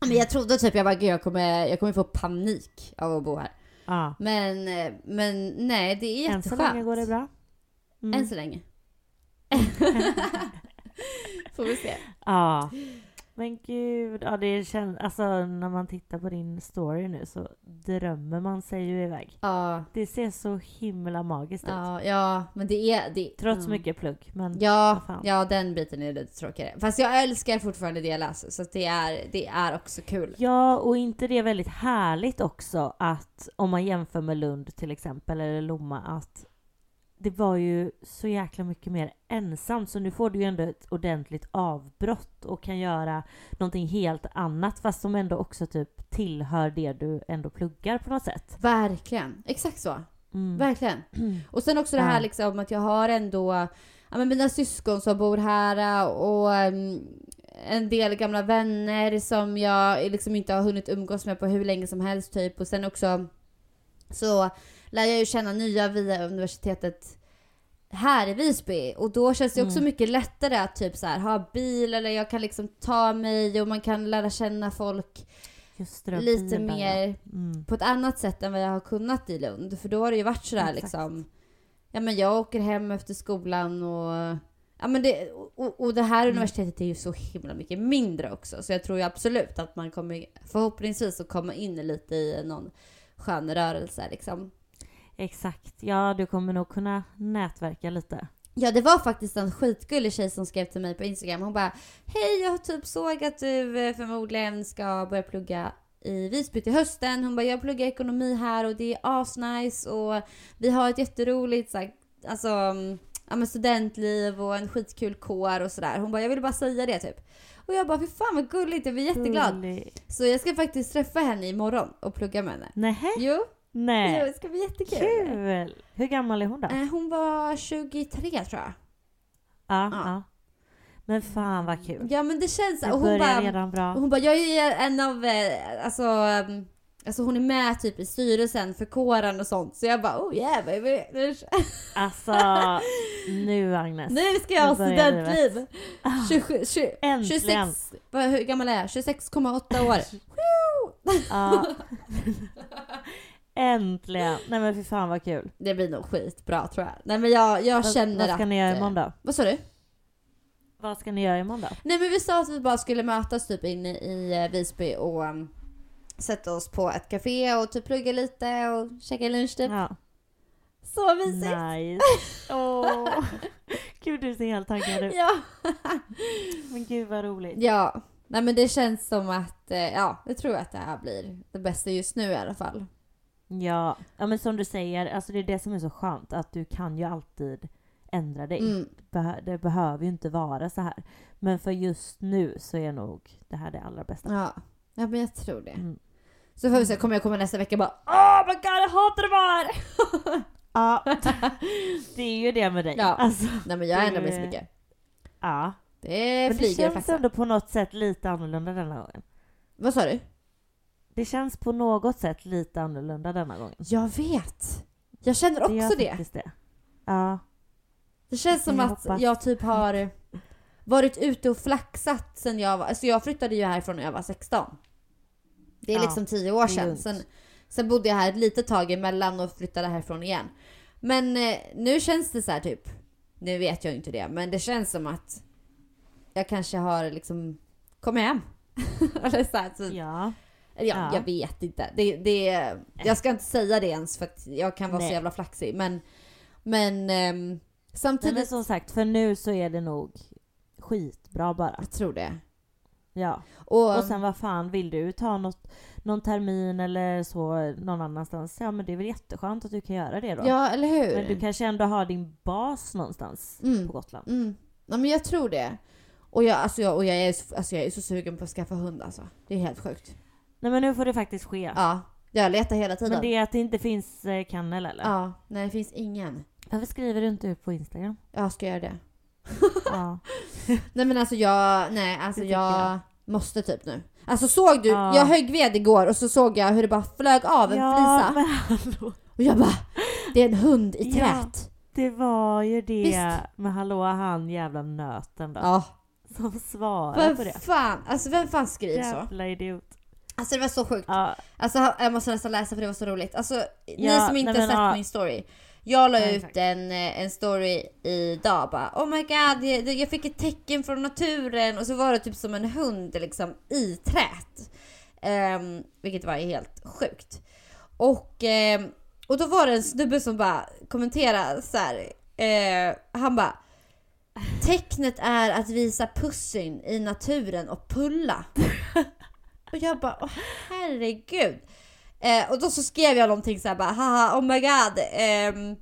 Men 0.00 0.16
jag 0.16 0.30
trodde 0.30 0.58
typ, 0.58 0.74
jag 0.74 0.84
bara 0.84 0.94
gud 0.94 1.08
jag 1.10 1.22
kommer, 1.22 1.66
jag 1.66 1.80
kommer 1.80 1.92
få 1.92 2.04
panik 2.04 2.94
av 2.98 3.16
att 3.16 3.24
bo 3.24 3.36
här. 3.36 3.52
ja. 3.86 4.14
Men, 4.18 4.64
men 5.04 5.48
nej 5.48 5.96
det 5.96 6.06
är 6.06 6.30
Än 6.34 6.42
så 6.42 6.48
jätteskönt. 6.48 6.74
länge 6.74 6.84
går 6.84 6.96
det 6.96 7.06
bra. 7.06 7.28
Mm. 8.02 8.20
Än 8.20 8.28
så 8.28 8.34
länge. 8.34 8.60
Får 11.56 11.64
vi 11.64 11.76
se. 11.76 11.94
Ja. 12.26 12.70
Men 13.34 13.58
gud, 13.66 14.22
ja 14.22 14.36
det 14.36 14.64
känns, 14.64 14.98
alltså 14.98 15.22
när 15.46 15.68
man 15.68 15.86
tittar 15.86 16.18
på 16.18 16.28
din 16.28 16.60
story 16.60 17.08
nu 17.08 17.26
så 17.26 17.48
drömmer 17.62 18.40
man 18.40 18.62
sig 18.62 18.84
ju 18.84 19.04
iväg. 19.04 19.38
Ja, 19.40 19.84
Det 19.92 20.06
ser 20.06 20.30
så 20.30 20.60
himla 20.78 21.22
magiskt 21.22 21.64
ut. 21.64 21.70
ja, 21.70 22.02
ja 22.02 22.44
men 22.54 22.66
det 22.66 22.92
är... 22.92 23.10
Det, 23.14 23.30
Trots 23.38 23.64
ja. 23.64 23.70
mycket 23.70 23.96
plugg. 23.96 24.30
Men 24.32 24.58
Ja, 24.60 25.00
ja, 25.24 25.44
den 25.44 25.74
biten 25.74 26.02
är 26.02 26.12
lite 26.12 26.34
tråkigare. 26.34 26.74
Fast 26.80 26.98
jag 26.98 27.22
älskar 27.22 27.58
fortfarande 27.58 28.00
det 28.00 28.08
jag 28.08 28.20
läser 28.20 28.50
så 28.50 28.64
det, 28.72 28.84
är, 28.84 29.28
det 29.32 29.46
är 29.46 29.74
också 29.74 30.00
kul. 30.06 30.34
Ja, 30.38 30.78
och 30.78 30.96
inte 30.96 31.26
det 31.26 31.38
är 31.38 31.42
väldigt 31.42 31.68
härligt 31.68 32.40
också 32.40 32.94
att 32.98 33.48
om 33.56 33.70
man 33.70 33.84
jämför 33.84 34.20
med 34.20 34.36
Lund 34.36 34.76
till 34.76 34.90
exempel, 34.90 35.40
eller 35.40 35.60
Lomma, 35.60 36.00
att 36.00 36.46
det 37.22 37.30
var 37.30 37.56
ju 37.56 37.90
så 38.02 38.28
jäkla 38.28 38.64
mycket 38.64 38.92
mer 38.92 39.12
ensamt 39.28 39.90
så 39.90 39.98
nu 39.98 40.10
får 40.10 40.30
du 40.30 40.38
ju 40.38 40.44
ändå 40.44 40.62
ett 40.62 40.86
ordentligt 40.90 41.48
avbrott 41.50 42.44
och 42.44 42.62
kan 42.62 42.78
göra 42.78 43.22
någonting 43.50 43.86
helt 43.86 44.26
annat 44.34 44.78
fast 44.78 45.00
som 45.00 45.14
ändå 45.14 45.36
också 45.36 45.66
typ 45.66 46.10
tillhör 46.10 46.70
det 46.70 46.92
du 46.92 47.20
ändå 47.28 47.50
pluggar 47.50 47.98
på 47.98 48.10
något 48.10 48.24
sätt. 48.24 48.56
Verkligen, 48.60 49.42
exakt 49.46 49.78
så. 49.78 49.94
Mm. 50.34 50.58
Verkligen. 50.58 51.02
Och 51.50 51.62
sen 51.62 51.78
också 51.78 51.96
det 51.96 52.02
här 52.02 52.20
liksom 52.20 52.58
att 52.58 52.70
jag 52.70 52.80
har 52.80 53.08
ändå 53.08 53.52
ja, 54.10 54.18
men 54.18 54.28
mina 54.28 54.48
syskon 54.48 55.00
som 55.00 55.18
bor 55.18 55.36
här 55.36 56.08
och 56.08 56.54
mm, 56.54 57.00
en 57.68 57.88
del 57.88 58.14
gamla 58.14 58.42
vänner 58.42 59.18
som 59.18 59.58
jag 59.58 60.10
liksom 60.10 60.36
inte 60.36 60.54
har 60.54 60.62
hunnit 60.62 60.88
umgås 60.88 61.26
med 61.26 61.38
på 61.38 61.46
hur 61.46 61.64
länge 61.64 61.86
som 61.86 62.00
helst 62.00 62.32
typ. 62.32 62.60
Och 62.60 62.68
sen 62.68 62.84
också 62.84 63.26
så 64.10 64.50
lär 64.92 65.04
jag 65.04 65.18
ju 65.18 65.26
känna 65.26 65.52
nya 65.52 65.88
via 65.88 66.24
universitetet 66.26 67.18
här 67.90 68.28
i 68.28 68.34
Visby 68.34 68.94
och 68.96 69.10
då 69.12 69.34
känns 69.34 69.54
det 69.54 69.62
också 69.62 69.78
Mm. 69.78 69.84
mycket 69.84 70.08
lättare 70.08 70.56
att 70.56 70.76
typ 70.76 70.96
så 70.96 71.06
här 71.06 71.18
ha 71.18 71.50
bil 71.52 71.94
eller 71.94 72.10
jag 72.10 72.30
kan 72.30 72.40
liksom 72.40 72.68
ta 72.68 73.12
mig 73.12 73.62
och 73.62 73.68
man 73.68 73.80
kan 73.80 74.10
lära 74.10 74.30
känna 74.30 74.70
folk 74.70 75.26
det, 76.04 76.20
lite 76.20 76.42
bilen 76.44 76.66
mer 76.66 77.06
ja. 77.08 77.14
Mm. 77.32 77.64
på 77.64 77.74
ett 77.74 77.82
annat 77.82 78.18
sätt 78.18 78.42
än 78.42 78.52
vad 78.52 78.62
jag 78.62 78.68
har 78.70 78.80
kunnat 78.80 79.30
i 79.30 79.38
Lund. 79.38 79.78
För 79.78 79.88
då 79.88 80.04
har 80.04 80.10
det 80.10 80.16
ju 80.16 80.22
varit 80.22 80.44
sådär 80.44 80.62
Exakt. 80.62 80.82
liksom. 80.82 81.24
Ja 81.92 82.00
men 82.00 82.16
jag 82.16 82.38
åker 82.40 82.60
hem 82.60 82.90
efter 82.90 83.14
skolan 83.14 83.82
och 83.82 84.36
Ja 84.80 84.88
men 84.88 85.02
det, 85.02 85.30
och, 85.32 85.80
och 85.80 85.94
det 85.94 86.02
här 86.02 86.22
Mm. 86.22 86.32
universitetet 86.36 86.80
är 86.80 86.84
ju 86.84 86.94
så 86.94 87.12
himla 87.12 87.54
mycket 87.54 87.78
mindre 87.78 88.32
också. 88.32 88.62
Så 88.62 88.72
jag 88.72 88.84
tror 88.84 88.98
ju 88.98 89.04
absolut 89.04 89.58
att 89.58 89.76
man 89.76 89.90
kommer 89.90 90.26
förhoppningsvis 90.52 91.20
att 91.20 91.28
komma 91.28 91.54
in 91.54 91.74
lite 91.86 92.14
i 92.14 92.42
någon 92.44 92.70
skön 93.16 93.54
rörelse 93.54 94.08
liksom. 94.10 94.50
Exakt. 95.16 95.74
Ja, 95.80 96.14
du 96.18 96.26
kommer 96.26 96.52
nog 96.52 96.68
kunna 96.68 97.04
nätverka 97.16 97.90
lite. 97.90 98.28
Ja 98.54 98.72
det 98.72 98.80
var 98.80 98.98
faktiskt 98.98 99.36
en 99.36 99.50
skitgullig 99.50 100.12
tjej 100.12 100.30
som 100.30 100.46
skrev 100.46 100.64
till 100.64 100.80
mig 100.80 100.94
på 100.94 101.04
Instagram. 101.04 101.42
Hon 101.42 101.52
bara 101.52 101.72
Hej 102.06 102.40
jag 102.42 102.64
typ 102.64 102.86
såg 102.86 103.24
att 103.24 103.38
du 103.38 103.78
eh, 103.78 103.96
förmodligen 103.96 104.64
ska 104.64 105.06
börja 105.10 105.22
plugga 105.22 105.72
i 106.04 106.28
Visby 106.28 106.60
till 106.60 106.72
hösten. 106.72 107.24
Hon 107.24 107.36
bara 107.36 107.46
jag 107.46 107.60
pluggar 107.60 107.86
ekonomi 107.86 108.34
här 108.34 108.64
och 108.64 108.76
det 108.76 108.94
är 108.94 108.98
asnice 109.02 109.90
och 109.90 110.22
vi 110.58 110.70
har 110.70 110.90
ett 110.90 110.98
jätteroligt 110.98 111.70
så 111.70 111.78
här, 111.78 111.90
alltså, 112.26 112.48
ja, 113.28 113.36
men 113.36 113.46
studentliv 113.46 114.42
och 114.42 114.56
en 114.56 114.68
skitkul 114.68 115.14
kår 115.14 115.60
och 115.60 115.72
sådär. 115.72 115.98
Hon 115.98 116.12
bara 116.12 116.22
jag 116.22 116.28
vill 116.28 116.42
bara 116.42 116.52
säga 116.52 116.86
det 116.86 116.98
typ. 116.98 117.20
Och 117.66 117.74
jag 117.74 117.86
bara 117.86 117.98
fy 117.98 118.06
fan 118.06 118.34
vad 118.34 118.50
gulligt, 118.50 118.86
jag 118.86 118.94
blir 118.94 119.04
jätteglad. 119.04 119.54
Gulligt. 119.54 120.12
Så 120.12 120.24
jag 120.24 120.40
ska 120.40 120.54
faktiskt 120.54 120.92
träffa 120.92 121.20
henne 121.20 121.48
imorgon 121.48 121.88
och 122.00 122.14
plugga 122.14 122.42
med 122.42 122.52
henne. 122.52 122.70
Nähä? 122.74 123.08
Jo, 123.18 123.44
Nej. 123.72 124.20
Det 124.26 124.32
ska 124.36 124.48
bli 124.48 124.58
jättekul. 124.62 124.98
Kul! 124.98 125.74
Hur 125.94 126.06
gammal 126.06 126.42
är 126.42 126.46
hon 126.46 126.60
då? 126.60 126.68
Eh, 126.68 126.88
Hon 126.90 127.08
var 127.10 127.56
23 127.56 128.44
tror 128.44 128.62
jag. 128.62 128.72
Ja, 129.66 129.88
ja. 129.92 130.02
ja. 130.04 130.22
Men 131.04 131.22
fan 131.22 131.66
vad 131.66 131.86
kul. 131.86 132.06
Ja 132.10 132.22
men 132.22 132.40
det 132.40 132.48
känns... 132.48 132.80
Det 132.80 132.92
Och 132.92 132.98
hon 133.00 133.18
bara, 133.18 133.40
redan 133.40 133.70
bra. 133.70 133.92
hon 133.92 134.10
bara, 134.10 134.20
jag 134.20 134.36
är 134.36 134.86
en 134.86 135.00
av, 135.00 135.24
eh, 135.24 135.84
alltså, 135.84 136.02
um, 136.02 136.66
alltså 137.06 137.22
hon 137.22 137.36
är 137.36 137.40
med 137.40 137.80
typ 137.80 137.98
i 138.00 138.06
styrelsen 138.06 138.74
för 138.74 138.84
kåren 138.84 139.40
och 139.40 139.46
sånt. 139.46 139.76
Så 139.76 139.86
jag 139.86 140.02
bara, 140.02 140.18
oh 140.18 140.34
yeah 140.36 140.64
baby. 140.64 141.04
Nu, 141.12 141.34
Alltså, 141.94 142.32
nu 143.28 143.76
Agnes. 143.76 144.10
nu 144.12 144.20
ska 144.44 144.54
jag 144.54 144.66
ha 144.66 144.74
studentliv. 144.74 145.66
Ah, 146.02 146.10
27, 146.28 146.64
20, 146.64 146.94
Äntligen. 147.02 147.66
26, 147.66 147.92
vad, 148.10 148.24
hur 148.24 148.44
gammal 148.44 148.68
är 148.68 148.76
jag? 148.76 148.86
26,8 148.86 149.88
år. 149.88 149.96
Ja. 151.30 151.64
Äntligen! 153.62 154.38
Nej 154.48 154.60
men 154.60 154.74
fy 154.74 154.84
fan 154.84 155.08
vad 155.08 155.22
kul. 155.24 155.50
Det 155.58 155.74
blir 155.74 155.88
nog 155.88 156.04
skitbra 156.04 156.68
tror 156.68 156.86
jag. 156.86 156.94
Nej 157.04 157.18
men 157.18 157.30
jag, 157.30 157.66
jag 157.66 157.82
Vad, 157.82 157.92
känner 157.92 158.16
vad 158.26 158.34
ska 158.34 158.42
att... 158.42 158.48
ni 158.48 158.58
göra 158.58 158.70
eh, 158.70 158.76
imorgon 158.76 158.94
då? 158.94 159.12
Vad 159.22 159.34
sa 159.34 159.44
du? 159.44 159.58
Vad 160.80 160.98
ska 160.98 161.12
ni 161.12 161.22
göra 161.24 161.38
imorgon 161.38 161.60
då? 161.60 161.68
Nej 161.82 161.98
men 161.98 162.10
vi 162.10 162.20
sa 162.20 162.40
att 162.40 162.48
vi 162.48 162.60
bara 162.60 162.78
skulle 162.78 163.02
mötas 163.02 163.46
typ 163.46 163.64
inne 163.64 163.88
i 163.98 164.44
eh, 164.44 164.50
Visby 164.50 164.94
och 164.98 165.22
um, 165.22 165.48
sätta 166.18 166.52
oss 166.52 166.68
på 166.68 166.90
ett 166.90 167.08
café 167.08 167.54
och 167.54 167.72
typ 167.72 167.84
plugga 167.84 168.12
lite 168.12 168.68
och 168.68 169.02
käka 169.02 169.28
lunch 169.28 169.56
typ. 169.56 169.70
Ja. 169.70 169.96
Så 170.82 171.14
mysigt! 171.14 171.56
Nice. 171.56 172.02
Åh. 172.54 173.24
Gud 174.04 174.20
du 174.20 174.34
ser 174.34 174.46
helt 174.46 174.68
taggad 174.68 175.04
ut. 175.04 175.14
Ja. 175.14 175.30
Men 176.70 176.84
gud 176.84 177.08
vad 177.08 177.24
roligt. 177.24 177.54
ja. 177.58 178.02
Nej 178.26 178.42
men 178.42 178.54
det 178.54 178.68
känns 178.68 179.08
som 179.08 179.30
att, 179.30 179.70
eh, 179.70 179.92
ja, 179.92 180.22
jag 180.26 180.36
tror 180.36 180.54
att 180.54 180.72
det 180.72 180.78
här 180.78 180.98
blir 180.98 181.38
det 181.52 181.58
bästa 181.58 181.90
just 181.90 182.16
nu 182.16 182.22
i 182.22 182.34
alla 182.34 182.54
fall. 182.54 182.86
Ja. 183.60 183.96
ja 184.16 184.26
men 184.26 184.38
som 184.38 184.56
du 184.56 184.64
säger, 184.64 185.06
alltså 185.14 185.32
det 185.32 185.38
är 185.38 185.42
det 185.42 185.58
som 185.58 185.72
är 185.72 185.78
så 185.78 185.90
skönt 185.90 186.32
att 186.32 186.52
du 186.52 186.64
kan 186.64 186.98
ju 186.98 187.04
alltid 187.04 187.68
ändra 188.12 188.46
dig. 188.46 188.58
Mm. 188.58 188.88
Det 189.44 189.58
behöver 189.58 190.04
ju 190.04 190.08
inte 190.08 190.28
vara 190.28 190.70
så 190.70 190.80
här. 190.80 191.02
Men 191.38 191.58
för 191.58 191.70
just 191.70 192.20
nu 192.20 192.54
så 192.58 192.76
är 192.76 192.92
nog 192.92 193.40
det 193.48 193.56
här 193.56 193.70
det 193.70 193.80
allra 193.80 194.04
bästa. 194.04 194.32
Ja. 194.32 194.52
ja, 194.94 195.06
men 195.06 195.20
jag 195.20 195.34
tror 195.34 195.60
det. 195.60 195.70
Mm. 195.70 195.98
Så 196.54 196.70
får 196.70 196.78
vi 196.78 196.86
se, 196.86 196.96
kommer 196.96 197.14
jag 197.14 197.22
komma 197.22 197.36
nästa 197.36 197.58
vecka 197.58 197.74
och 197.74 197.78
bara 197.78 197.94
Oh 198.06 198.46
my 198.48 198.54
god, 198.54 198.64
jag 198.64 198.88
hatar 198.88 199.28
det 199.28 199.36
här! 199.36 200.42
Ja, 200.74 201.04
det 202.16 202.22
är 202.22 202.36
ju 202.38 202.52
det 202.52 202.70
med 202.70 202.84
dig. 202.84 202.94
Ja. 202.98 203.04
Alltså, 203.14 203.46
Nej 203.66 203.76
men 203.76 203.88
jag 203.88 204.06
ändrar 204.06 204.22
mig 204.22 204.32
så 204.32 204.38
Det- 204.38 204.44
mycket. 204.46 204.68
ja. 205.40 205.72
Det 206.00 206.08
Men 206.48 206.48
det 206.52 206.58
flyger 206.58 206.86
och 206.88 206.92
känns 206.92 207.08
ändå 207.08 207.30
på 207.30 207.44
något 207.44 207.70
sätt 207.70 207.92
lite 207.92 208.30
annorlunda 208.30 208.72
denna 208.72 208.94
gången. 209.00 209.22
Vad 209.76 209.94
sa 209.94 210.04
du? 210.04 210.18
Det 211.14 211.24
känns 211.24 211.56
på 211.56 211.72
något 211.72 212.18
sätt 212.18 212.44
lite 212.44 212.82
annorlunda 212.82 213.32
denna 213.32 213.58
gången. 213.58 213.74
Jag 213.78 214.08
vet! 214.08 214.84
Jag 215.24 215.36
känner 215.36 215.60
Det 215.60 215.64
också 215.86 215.98
det. 215.98 216.08
faktiskt 216.08 216.32
det. 216.32 216.50
Ja. 217.04 217.38
Det 218.28 218.36
känns 218.36 218.64
som 218.64 218.76
Jag 218.76 218.84
att 218.84 218.90
hoppas. 219.04 219.20
jag 219.20 219.40
typ 219.40 219.62
har 219.62 220.08
varit 220.84 221.18
ute 221.18 221.50
och 221.50 221.56
flaxat 221.56 222.38
sen 222.38 222.58
jag 222.58 222.78
var... 222.78 222.86
Alltså 222.86 223.06
jag 223.06 223.24
flyttade 223.24 223.54
ju 223.54 223.64
härifrån 223.64 223.96
när 223.96 224.02
jag 224.02 224.12
var 224.12 224.22
16. 224.22 224.76
Det 225.80 225.92
är 225.92 225.96
Ja, 225.96 226.02
liksom 226.02 226.26
10 226.26 226.52
år 226.52 226.62
det 226.62 226.68
sedan. 226.68 226.96
Sen, 226.96 227.16
sen 227.68 227.88
bodde 227.88 228.08
jag 228.08 228.16
här 228.16 228.28
ett 228.28 228.36
litet 228.36 228.66
tag 228.66 228.90
emellan 228.90 229.40
och 229.40 229.52
flyttade 229.56 229.88
härifrån 229.88 230.22
igen. 230.22 230.46
Men 231.00 231.36
eh, 231.36 231.58
nu 231.74 232.00
känns 232.00 232.30
det 232.32 232.42
så 232.42 232.50
här 232.50 232.60
typ... 232.60 232.88
Nu 233.38 233.58
vet 233.58 233.84
jag 233.84 233.94
inte 233.94 234.10
det, 234.10 234.28
men 234.28 234.50
det 234.50 234.58
känns 234.58 234.90
som 234.90 235.06
att 235.06 235.42
jag 236.34 236.48
kanske 236.48 236.78
har 236.78 237.10
liksom 237.10 237.58
kommit 238.00 238.22
hem. 238.24 238.40
Eller 239.22 239.44
så 239.44 239.56
här, 239.56 239.68
typ. 239.70 239.92
Ja. 239.92 240.32
Ja, 240.76 240.84
Ja. 240.84 241.10
jag 241.14 241.22
vet 241.24 241.62
inte. 241.62 241.90
Det, 241.96 242.16
det, 242.16 242.74
jag 243.04 243.16
ska 243.18 243.30
inte 243.30 243.44
säga 243.44 243.80
det 243.80 243.86
ens 243.88 244.18
för 244.18 244.24
att 244.24 244.46
jag 244.46 244.76
kan 244.76 244.90
vara 244.90 245.00
så 245.00 245.04
Nej. 245.04 245.12
jävla 245.14 245.30
flaxig. 245.30 245.74
Men, 245.74 246.00
men 246.62 247.06
Nej, 247.06 247.58
samtidigt... 247.92 248.34
men 248.38 248.46
som 248.46 248.64
sagt, 248.64 248.90
för 248.90 249.04
nu 249.04 249.36
så 249.36 249.50
är 249.50 249.70
det 249.70 249.80
nog 249.80 250.10
skitbra 250.78 251.54
bara. 251.54 251.74
Jag 251.78 251.90
tror 251.90 252.12
det. 252.12 252.38
Ja. 253.12 253.42
Och, 253.56 253.96
Och 253.98 254.04
sen 254.04 254.20
vad 254.20 254.36
fan, 254.36 254.70
vill 254.70 254.90
du 254.90 255.12
ta 255.12 255.38
något, 255.38 255.70
någon 256.02 256.20
termin 256.20 256.80
eller 256.80 257.22
så 257.22 257.72
någon 257.84 258.00
annanstans? 258.00 258.56
Ja 258.60 258.70
men 258.70 258.86
det 258.86 258.92
är 258.92 258.96
väl 258.96 259.06
jätteskönt 259.06 259.64
att 259.64 259.70
du 259.70 259.80
kan 259.80 259.96
göra 259.96 260.20
det 260.20 260.34
då. 260.34 260.42
ja, 260.46 260.70
eller 260.70 260.88
hur? 260.88 261.14
Men 261.16 261.26
du 261.26 261.40
kanske 261.40 261.66
ändå 261.66 261.84
har 261.84 262.04
din 262.06 262.36
bas 262.42 262.94
någonstans 262.94 263.60
Mm. 263.62 263.86
på 263.86 263.92
Gotland. 263.92 264.28
Mm. 264.28 264.54
Ja, 264.86 264.96
men 264.96 265.10
jag 265.10 265.24
tror 265.24 265.48
det. 265.48 265.76
Och 266.30 266.44
jag, 266.44 266.56
alltså 266.56 266.82
jag, 266.82 266.96
och 266.96 267.04
jag, 267.04 267.16
är, 267.16 267.32
så- 267.32 267.56
alltså 267.56 267.76
jag 267.76 267.84
är 267.84 267.90
så 267.90 268.00
sugen 268.02 268.36
på 268.36 268.44
att 268.44 268.50
skaffa 268.50 268.74
hund 268.74 269.02
alltså. 269.02 269.22
Det 269.46 269.54
är 269.54 269.58
helt 269.58 269.78
sjukt. 269.80 270.14
Nej 270.62 270.72
men 270.72 270.82
nu 270.82 270.94
får 270.94 271.04
det 271.04 271.12
faktiskt 271.12 271.44
ske. 271.44 271.72
Ja, 271.76 272.00
jag 272.30 272.52
letar 272.52 272.76
hela 272.76 272.96
tiden. 272.96 273.12
men 273.12 273.20
det 273.22 273.36
är 273.36 273.42
att 273.42 273.52
det 273.52 273.58
inte 273.58 273.78
finns 273.78 274.24
eh, 274.24 274.44
kennel 274.44 274.86
eller? 274.86 275.04
Ja, 275.04 275.32
nej 275.48 275.64
det 275.64 275.70
finns 275.70 275.92
ingen. 275.92 276.44
Varför 276.70 276.86
skriver 276.86 277.20
du 277.20 277.28
inte 277.28 277.46
ut 277.46 277.64
på 277.64 277.72
Instagram? 277.72 278.16
Jag 278.32 278.52
ska 278.52 278.66
göra 278.66 278.80
det. 278.80 278.96
ja. 279.84 280.18
Nej 280.92 281.06
men 281.06 281.16
alltså 281.18 281.34
jag, 281.34 281.92
nej 281.92 282.18
alltså 282.22 282.44
jag, 282.44 282.72
jag. 282.72 282.98
måste 283.24 283.62
typ 283.62 283.84
nu. 283.86 284.02
Alltså 284.24 284.48
såg 284.48 284.82
du? 284.82 284.88
Ja. 284.88 285.16
Jag 285.16 285.26
högg 285.26 285.50
ved 285.52 285.76
igår 285.76 286.06
och 286.06 286.16
så 286.16 286.28
såg 286.28 286.58
jag 286.58 286.72
hur 286.72 286.82
det 286.82 286.88
bara 286.88 287.02
flög 287.18 287.46
av 287.46 287.72
en 287.72 287.78
ja, 287.78 287.94
flisa. 287.96 288.32
men 288.34 288.44
hallå. 288.44 289.12
Och 289.36 289.42
jag 289.42 289.58
bara, 289.58 289.74
det 290.34 290.40
är 290.40 290.44
en 290.48 290.54
hund 290.54 290.94
i 290.96 291.10
Ja. 291.18 291.26
trät. 291.26 291.70
Det 291.94 292.10
var 292.10 292.62
ju 292.62 292.80
det 292.80 293.02
Visst. 293.02 293.18
med 293.56 293.72
hallå 293.74 294.02
han 294.04 294.50
jävla 294.50 294.82
nöten 294.82 295.52
då. 295.52 295.60
Ja. 295.60 295.84
Som 296.36 296.52
svarade 296.52 297.34
på 297.34 297.42
Vem 297.42 297.52
det. 297.52 297.60
fan, 297.60 297.98
alltså 298.08 298.30
vem 298.30 298.48
fan 298.48 298.66
skriver 298.66 299.02
så? 299.02 299.16
Jävla 299.16 299.48
idiot. 299.48 299.91
Alltså 300.34 300.54
det 300.54 300.60
var 300.60 300.68
så 300.68 300.84
sjukt. 300.84 301.04
Ja, 301.08 301.36
Alltså 301.56 301.94
jag 301.98 302.12
måste 302.12 302.30
nästan 302.30 302.52
läsa 302.52 302.74
för 302.74 302.80
det 302.80 302.86
var 302.86 302.94
så 302.94 303.06
roligt. 303.06 303.34
Alltså 303.34 303.54
ni 303.86 303.94
Ja, 303.98 304.26
som 304.26 304.36
inte 304.36 304.52
har 304.60 304.66
sett 304.66 304.76
ja. 304.76 304.94
min 304.94 305.04
story. 305.04 305.42
Jag 305.84 306.10
la 306.10 306.30
ut 306.30 306.56
en, 306.56 306.92
eh, 306.92 307.20
en 307.20 307.30
story 307.30 307.82
idag 308.02 308.68
bara 308.70 308.92
Oh 308.96 309.06
my 309.06 309.22
god, 309.22 309.64
jag, 309.64 309.94
jag 309.94 310.08
fick 310.08 310.24
ett 310.24 310.38
tecken 310.38 310.82
från 310.82 311.02
naturen 311.02 311.78
och 311.78 311.86
så 311.86 311.94
var 311.94 312.12
det 312.12 312.18
typ 312.18 312.36
som 312.36 312.54
en 312.54 312.64
hund 312.64 313.14
liksom 313.20 313.54
i 313.70 313.96
trät. 313.96 314.70
Ehm, 315.22 315.82
vilket 316.02 316.24
var 316.24 316.34
helt 316.34 316.82
sjukt. 316.84 317.40
Och, 317.96 318.36
ehm, 318.42 318.90
och 319.28 319.38
då 319.38 319.46
var 319.46 319.66
det 319.66 319.72
en 319.72 319.82
snubbe 319.82 320.20
som 320.20 320.36
bara 320.36 320.68
kommenterade 320.88 321.62
så 321.62 321.76
här. 321.78 322.12
eh, 322.36 322.96
han 323.12 323.36
bara 323.36 323.58
Tecknet 324.62 325.14
är 325.18 325.50
att 325.50 325.68
visa 325.70 326.08
pussin 326.14 326.80
i 326.84 326.98
naturen 326.98 327.68
och 327.68 327.88
pulla. 327.88 328.44
och 329.72 329.78
jag 329.78 330.00
bara, 330.00 330.16
åh 330.20 330.30
herregud. 330.68 331.58
Eh, 332.20 332.50
och 332.50 332.60
då 332.60 332.70
så 332.70 332.82
skrev 332.82 333.16
jag 333.16 333.28
någonting 333.28 333.60
så 333.60 333.68
här 333.68 333.74
bara, 333.74 333.92
haha, 333.92 334.38
oh 334.38 334.42
my 334.42 334.60
god. 334.60 334.98
ehm, 335.12 335.76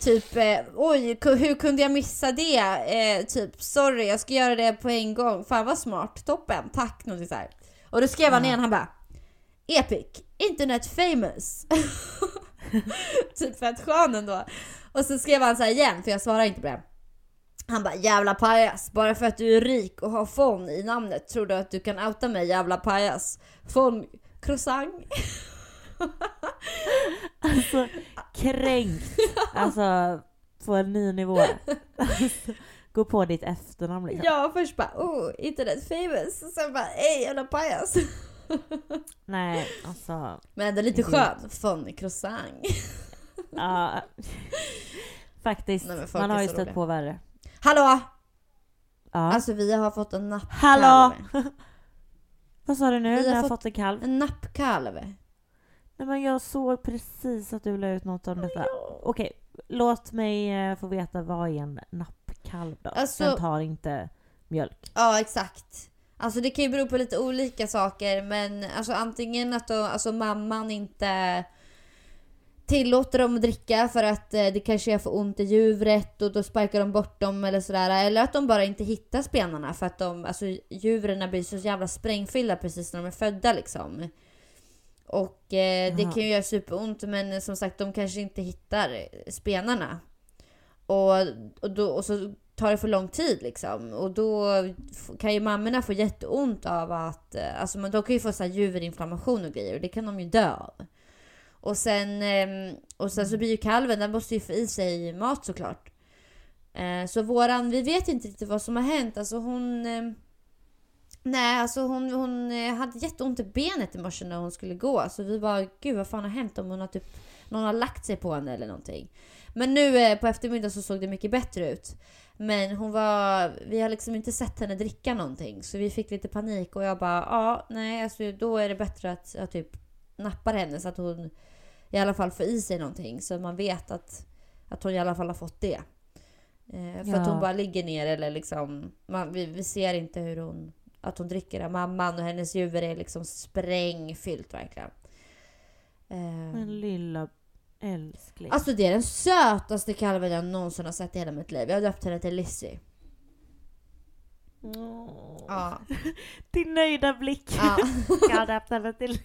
typ, 0.00 0.36
eh, 0.36 0.58
oj, 0.76 1.18
hur 1.24 1.54
kunde 1.54 1.82
jag 1.82 1.90
missa 1.90 2.32
det? 2.32 2.58
Eh, 2.58 3.26
typ, 3.26 3.62
sorry, 3.62 4.06
jag 4.06 4.20
ska 4.20 4.34
göra 4.34 4.56
det 4.56 4.72
på 4.72 4.90
en 4.90 5.14
gång. 5.14 5.44
Fan 5.44 5.66
vad 5.66 5.78
smart, 5.78 6.26
toppen, 6.26 6.70
tack. 6.72 7.06
Någonting 7.06 7.28
så 7.28 7.34
här. 7.34 7.50
Och 7.90 8.00
då 8.00 8.08
skrev 8.08 8.32
han 8.32 8.42
Ja. 8.42 8.48
igen, 8.48 8.60
han 8.60 8.70
bara, 8.70 8.88
epic, 9.66 10.06
internet 10.38 10.86
famous. 10.86 11.66
typ 13.34 13.58
fett 13.58 13.80
skön 13.84 14.14
ändå. 14.14 14.44
Och 14.92 15.04
så 15.04 15.18
skrev 15.18 15.42
han 15.42 15.56
så 15.56 15.64
igen, 15.64 16.02
för 16.02 16.10
jag 16.10 16.20
svarar 16.20 16.44
inte 16.44 16.60
på 16.60 16.66
det. 16.66 16.82
Han 17.68 17.82
bara 17.82 17.94
jävla 17.94 18.34
pajas, 18.34 18.92
bara 18.92 19.14
för 19.14 19.26
att 19.26 19.36
du 19.36 19.56
är 19.56 19.60
rik 19.60 20.02
och 20.02 20.10
har 20.10 20.26
fon 20.26 20.68
i 20.68 20.82
namnet 20.82 21.28
tror 21.28 21.46
du 21.46 21.54
att 21.54 21.70
du 21.70 21.80
kan 21.80 21.98
outa 21.98 22.28
mig 22.28 22.46
jävla 22.46 22.76
pajas. 22.76 23.38
Fon 23.68 24.06
croissant. 24.40 24.94
alltså 27.40 27.88
kränkt. 28.34 29.18
Alltså 29.54 30.20
på 30.64 30.74
en 30.74 30.92
ny 30.92 31.12
nivå. 31.12 31.40
Alltså, 31.96 32.52
gå 32.92 33.04
på 33.04 33.24
ditt 33.24 33.42
efternamn 33.42 34.06
liksom. 34.06 34.24
Ja, 34.24 34.50
först 34.52 34.76
bara 34.76 34.92
oh, 34.96 35.32
internet 35.38 35.88
famous. 35.88 36.42
Och 36.42 36.50
sen 36.50 36.72
bara 36.72 36.88
ey 36.88 37.22
jävla 37.22 37.44
pajas. 37.44 37.96
Nej, 39.24 39.68
alltså. 39.84 40.40
Men 40.54 40.66
ändå 40.66 40.82
lite 40.82 41.02
Gud. 41.02 41.14
skön. 41.14 41.50
Fon 41.50 41.92
croissant. 41.92 42.66
Ja. 43.50 44.02
Faktiskt. 45.42 45.86
Nej, 45.86 46.06
Man 46.12 46.30
är 46.30 46.34
har 46.34 46.42
ju 46.42 46.48
stött 46.48 46.74
på 46.74 46.86
värre. 46.86 47.18
Hallå! 47.60 48.00
Ja. 49.12 49.18
Alltså 49.32 49.52
vi 49.52 49.72
har 49.72 49.90
fått 49.90 50.12
en 50.12 50.28
nappkalv. 50.28 50.82
Hallå! 50.82 51.14
Vad 52.64 52.76
sa 52.76 52.90
du 52.90 53.00
nu? 53.00 53.16
Vi 53.16 53.28
har 53.28 53.34
jag 53.34 53.42
fått- 53.42 53.48
fått 53.48 53.64
en 53.64 53.72
kalv? 53.72 54.02
En 54.04 54.18
nappkalv. 54.18 54.94
Nej 55.96 56.08
men 56.08 56.22
jag 56.22 56.40
såg 56.40 56.82
precis 56.82 57.52
att 57.52 57.64
du 57.64 57.76
la 57.78 57.88
ut 57.88 58.04
något 58.04 58.28
om 58.28 58.40
detta. 58.40 58.66
Okej, 59.02 59.32
låt 59.68 60.12
mig 60.12 60.50
eh, 60.70 60.76
få 60.78 60.86
veta 60.86 61.22
vad 61.22 61.48
är 61.48 61.52
en 61.62 61.80
nappkalv 61.90 62.76
då? 62.82 62.90
Alltså- 62.90 63.24
Den 63.24 63.36
tar 63.36 63.60
inte 63.60 64.08
mjölk. 64.48 64.90
Ja, 64.94 65.20
exakt. 65.20 65.90
Alltså 66.16 66.40
det 66.40 66.50
kan 66.50 66.64
ju 66.64 66.70
bero 66.70 66.86
på 66.88 66.96
lite 66.96 67.18
olika 67.18 67.66
saker 67.66 68.22
men 68.22 68.64
alltså 68.76 68.92
antingen 68.92 69.52
att 69.52 69.68
då, 69.68 69.84
alltså 69.84 70.12
mamman 70.12 70.70
inte 70.70 71.44
tillåter 72.66 73.18
dem 73.18 73.34
att 73.34 73.42
dricka 73.42 73.88
för 73.88 74.02
att 74.04 74.34
eh, 74.34 74.46
det 74.46 74.60
kanske 74.60 74.92
är 74.92 74.98
för 74.98 75.16
ont 75.16 75.40
i 75.40 75.44
djuret 75.44 76.22
och 76.22 76.32
då 76.32 76.42
sparkar 76.42 76.80
de 76.80 76.92
bort 76.92 77.20
dem 77.20 77.44
eller 77.44 77.60
sådär. 77.60 78.06
Eller 78.06 78.22
att 78.22 78.32
de 78.32 78.46
bara 78.46 78.64
inte 78.64 78.84
hittar 78.84 79.22
spenarna 79.22 79.74
för 79.74 79.86
att 79.86 79.98
de, 79.98 80.24
alltså 80.24 80.44
djuren 80.68 81.30
blir 81.30 81.42
så 81.42 81.56
jävla 81.56 81.88
sprängfyllda 81.88 82.56
precis 82.56 82.92
när 82.92 83.00
de 83.00 83.06
är 83.06 83.10
födda 83.10 83.52
liksom. 83.52 84.08
Och 85.06 85.54
eh, 85.54 85.96
det 85.96 86.02
kan 86.02 86.22
ju 86.22 86.28
göra 86.28 86.42
superont 86.42 87.02
men 87.02 87.32
eh, 87.32 87.40
som 87.40 87.56
sagt 87.56 87.78
de 87.78 87.92
kanske 87.92 88.20
inte 88.20 88.42
hittar 88.42 88.90
eh, 88.90 89.32
spenarna. 89.32 90.00
Och, 90.86 91.12
och, 91.60 91.70
då, 91.70 91.90
och 91.90 92.04
så 92.04 92.34
tar 92.54 92.70
det 92.70 92.76
för 92.76 92.88
lång 92.88 93.08
tid 93.08 93.38
liksom. 93.42 93.92
Och 93.92 94.10
då 94.10 94.46
kan 95.18 95.34
ju 95.34 95.40
mammorna 95.40 95.82
få 95.82 95.92
jätteont 95.92 96.66
av 96.66 96.92
att, 96.92 97.34
eh, 97.34 97.60
alltså 97.60 97.78
men 97.78 97.90
de 97.90 98.02
kan 98.02 98.12
ju 98.12 98.20
få 98.20 98.32
så 98.32 98.42
här 98.42 98.50
juverinflammation 98.50 99.44
och 99.44 99.52
grejer 99.52 99.74
och 99.74 99.80
det 99.80 99.88
kan 99.88 100.06
de 100.06 100.20
ju 100.20 100.28
dö 100.28 100.52
av. 100.52 100.74
Och 101.66 101.76
sen, 101.76 102.22
eh, 102.22 102.74
och 102.96 103.12
sen 103.12 103.28
så 103.28 103.38
blir 103.38 103.50
ju 103.50 103.56
kalven, 103.56 103.98
den 103.98 104.12
måste 104.12 104.34
ju 104.34 104.40
få 104.40 104.52
i 104.52 104.66
sig 104.66 105.12
mat 105.12 105.44
såklart. 105.44 105.90
Eh, 106.72 107.06
så 107.06 107.22
våran, 107.22 107.70
vi 107.70 107.82
vet 107.82 108.08
inte 108.08 108.28
riktigt 108.28 108.48
vad 108.48 108.62
som 108.62 108.76
har 108.76 108.82
hänt. 108.82 109.18
Alltså 109.18 109.36
hon... 109.36 109.86
Eh, 109.86 110.02
nej, 111.22 111.60
alltså 111.60 111.80
hon, 111.80 112.10
hon 112.12 112.52
eh, 112.52 112.74
hade 112.74 112.98
jätteont 112.98 113.40
i 113.40 113.44
benet 113.44 113.94
i 113.94 113.98
morse 113.98 114.24
när 114.24 114.36
hon 114.36 114.52
skulle 114.52 114.74
gå. 114.74 115.08
Så 115.10 115.22
vi 115.22 115.38
bara, 115.38 115.66
gud 115.80 115.96
vad 115.96 116.06
fan 116.06 116.22
har 116.22 116.30
hänt 116.30 116.58
om 116.58 116.70
hon 116.70 116.80
har 116.80 116.86
typ... 116.86 117.04
Någon 117.48 117.62
har 117.62 117.72
lagt 117.72 118.06
sig 118.06 118.16
på 118.16 118.34
henne 118.34 118.54
eller 118.54 118.66
någonting. 118.66 119.08
Men 119.54 119.74
nu 119.74 119.98
eh, 119.98 120.18
på 120.18 120.26
eftermiddagen 120.26 120.70
så 120.70 120.82
såg 120.82 121.00
det 121.00 121.08
mycket 121.08 121.30
bättre 121.30 121.72
ut. 121.72 121.96
Men 122.36 122.76
hon 122.76 122.92
var... 122.92 123.52
Vi 123.66 123.80
har 123.80 123.88
liksom 123.88 124.14
inte 124.14 124.32
sett 124.32 124.60
henne 124.60 124.74
dricka 124.74 125.14
någonting. 125.14 125.62
Så 125.62 125.78
vi 125.78 125.90
fick 125.90 126.10
lite 126.10 126.28
panik 126.28 126.76
och 126.76 126.84
jag 126.84 126.98
bara, 126.98 127.20
ja 127.30 127.66
nej 127.70 128.02
alltså 128.02 128.32
då 128.32 128.56
är 128.56 128.68
det 128.68 128.74
bättre 128.74 129.12
att 129.12 129.34
jag 129.38 129.50
typ 129.50 129.76
nappar 130.16 130.54
henne 130.54 130.80
så 130.80 130.88
att 130.88 130.96
hon 130.96 131.30
i 131.90 131.98
alla 131.98 132.14
fall 132.14 132.30
får 132.30 132.46
i 132.46 132.60
sig 132.60 132.78
någonting. 132.78 133.20
Så 133.22 133.38
man 133.38 133.56
vet 133.56 133.90
att, 133.90 134.26
att 134.68 134.82
hon 134.82 134.92
i 134.92 134.98
alla 134.98 135.14
fall 135.14 135.26
har 135.26 135.34
fått 135.34 135.60
det. 135.60 135.80
Eh, 136.72 136.92
för 136.94 137.00
att 137.00 137.06
Ja. 137.26 137.32
hon 137.32 137.40
bara 137.40 137.52
ligger 137.52 137.84
ner 137.84 138.06
eller 138.06 138.30
liksom, 138.30 138.92
man, 139.06 139.32
vi, 139.32 139.46
vi 139.46 139.64
ser 139.64 139.94
inte 139.94 140.20
hur 140.20 140.36
hon, 140.36 140.72
att 141.00 141.18
hon 141.18 141.28
dricker 141.28 141.58
det. 141.60 141.68
Mamman 141.68 142.14
och 142.14 142.24
hennes 142.24 142.56
huvud 142.56 142.84
är 142.84 142.96
liksom 142.96 143.24
sprängfyllt 143.24 144.54
verkligen. 144.54 144.90
Eh, 146.08 146.18
Men 146.52 146.80
lilla 146.80 147.28
älskling. 147.80 148.50
alltså 148.52 148.72
det 148.72 148.86
är 148.86 148.90
den 148.92 149.02
sötaste 149.02 149.92
kalven 149.92 150.32
jag 150.32 150.44
någonsin 150.44 150.84
har 150.84 150.92
sett 150.92 151.16
i 151.16 151.18
hela 151.18 151.32
mitt 151.32 151.50
liv. 151.50 151.68
Jag 151.68 151.76
har 151.76 151.80
döpt 151.82 152.04
henne 152.04 152.18
till 152.18 152.34
Lizzie. 152.34 152.80
Åh. 154.62 155.44
Ja. 155.48 155.78
Din 156.50 156.74
nöjda 156.74 157.14
blick. 157.14 157.50
ja. 157.58 157.76
Jag 158.30 158.36
hade 158.36 158.52
haft 158.52 158.70
henne 158.70 158.92
till 158.92 159.18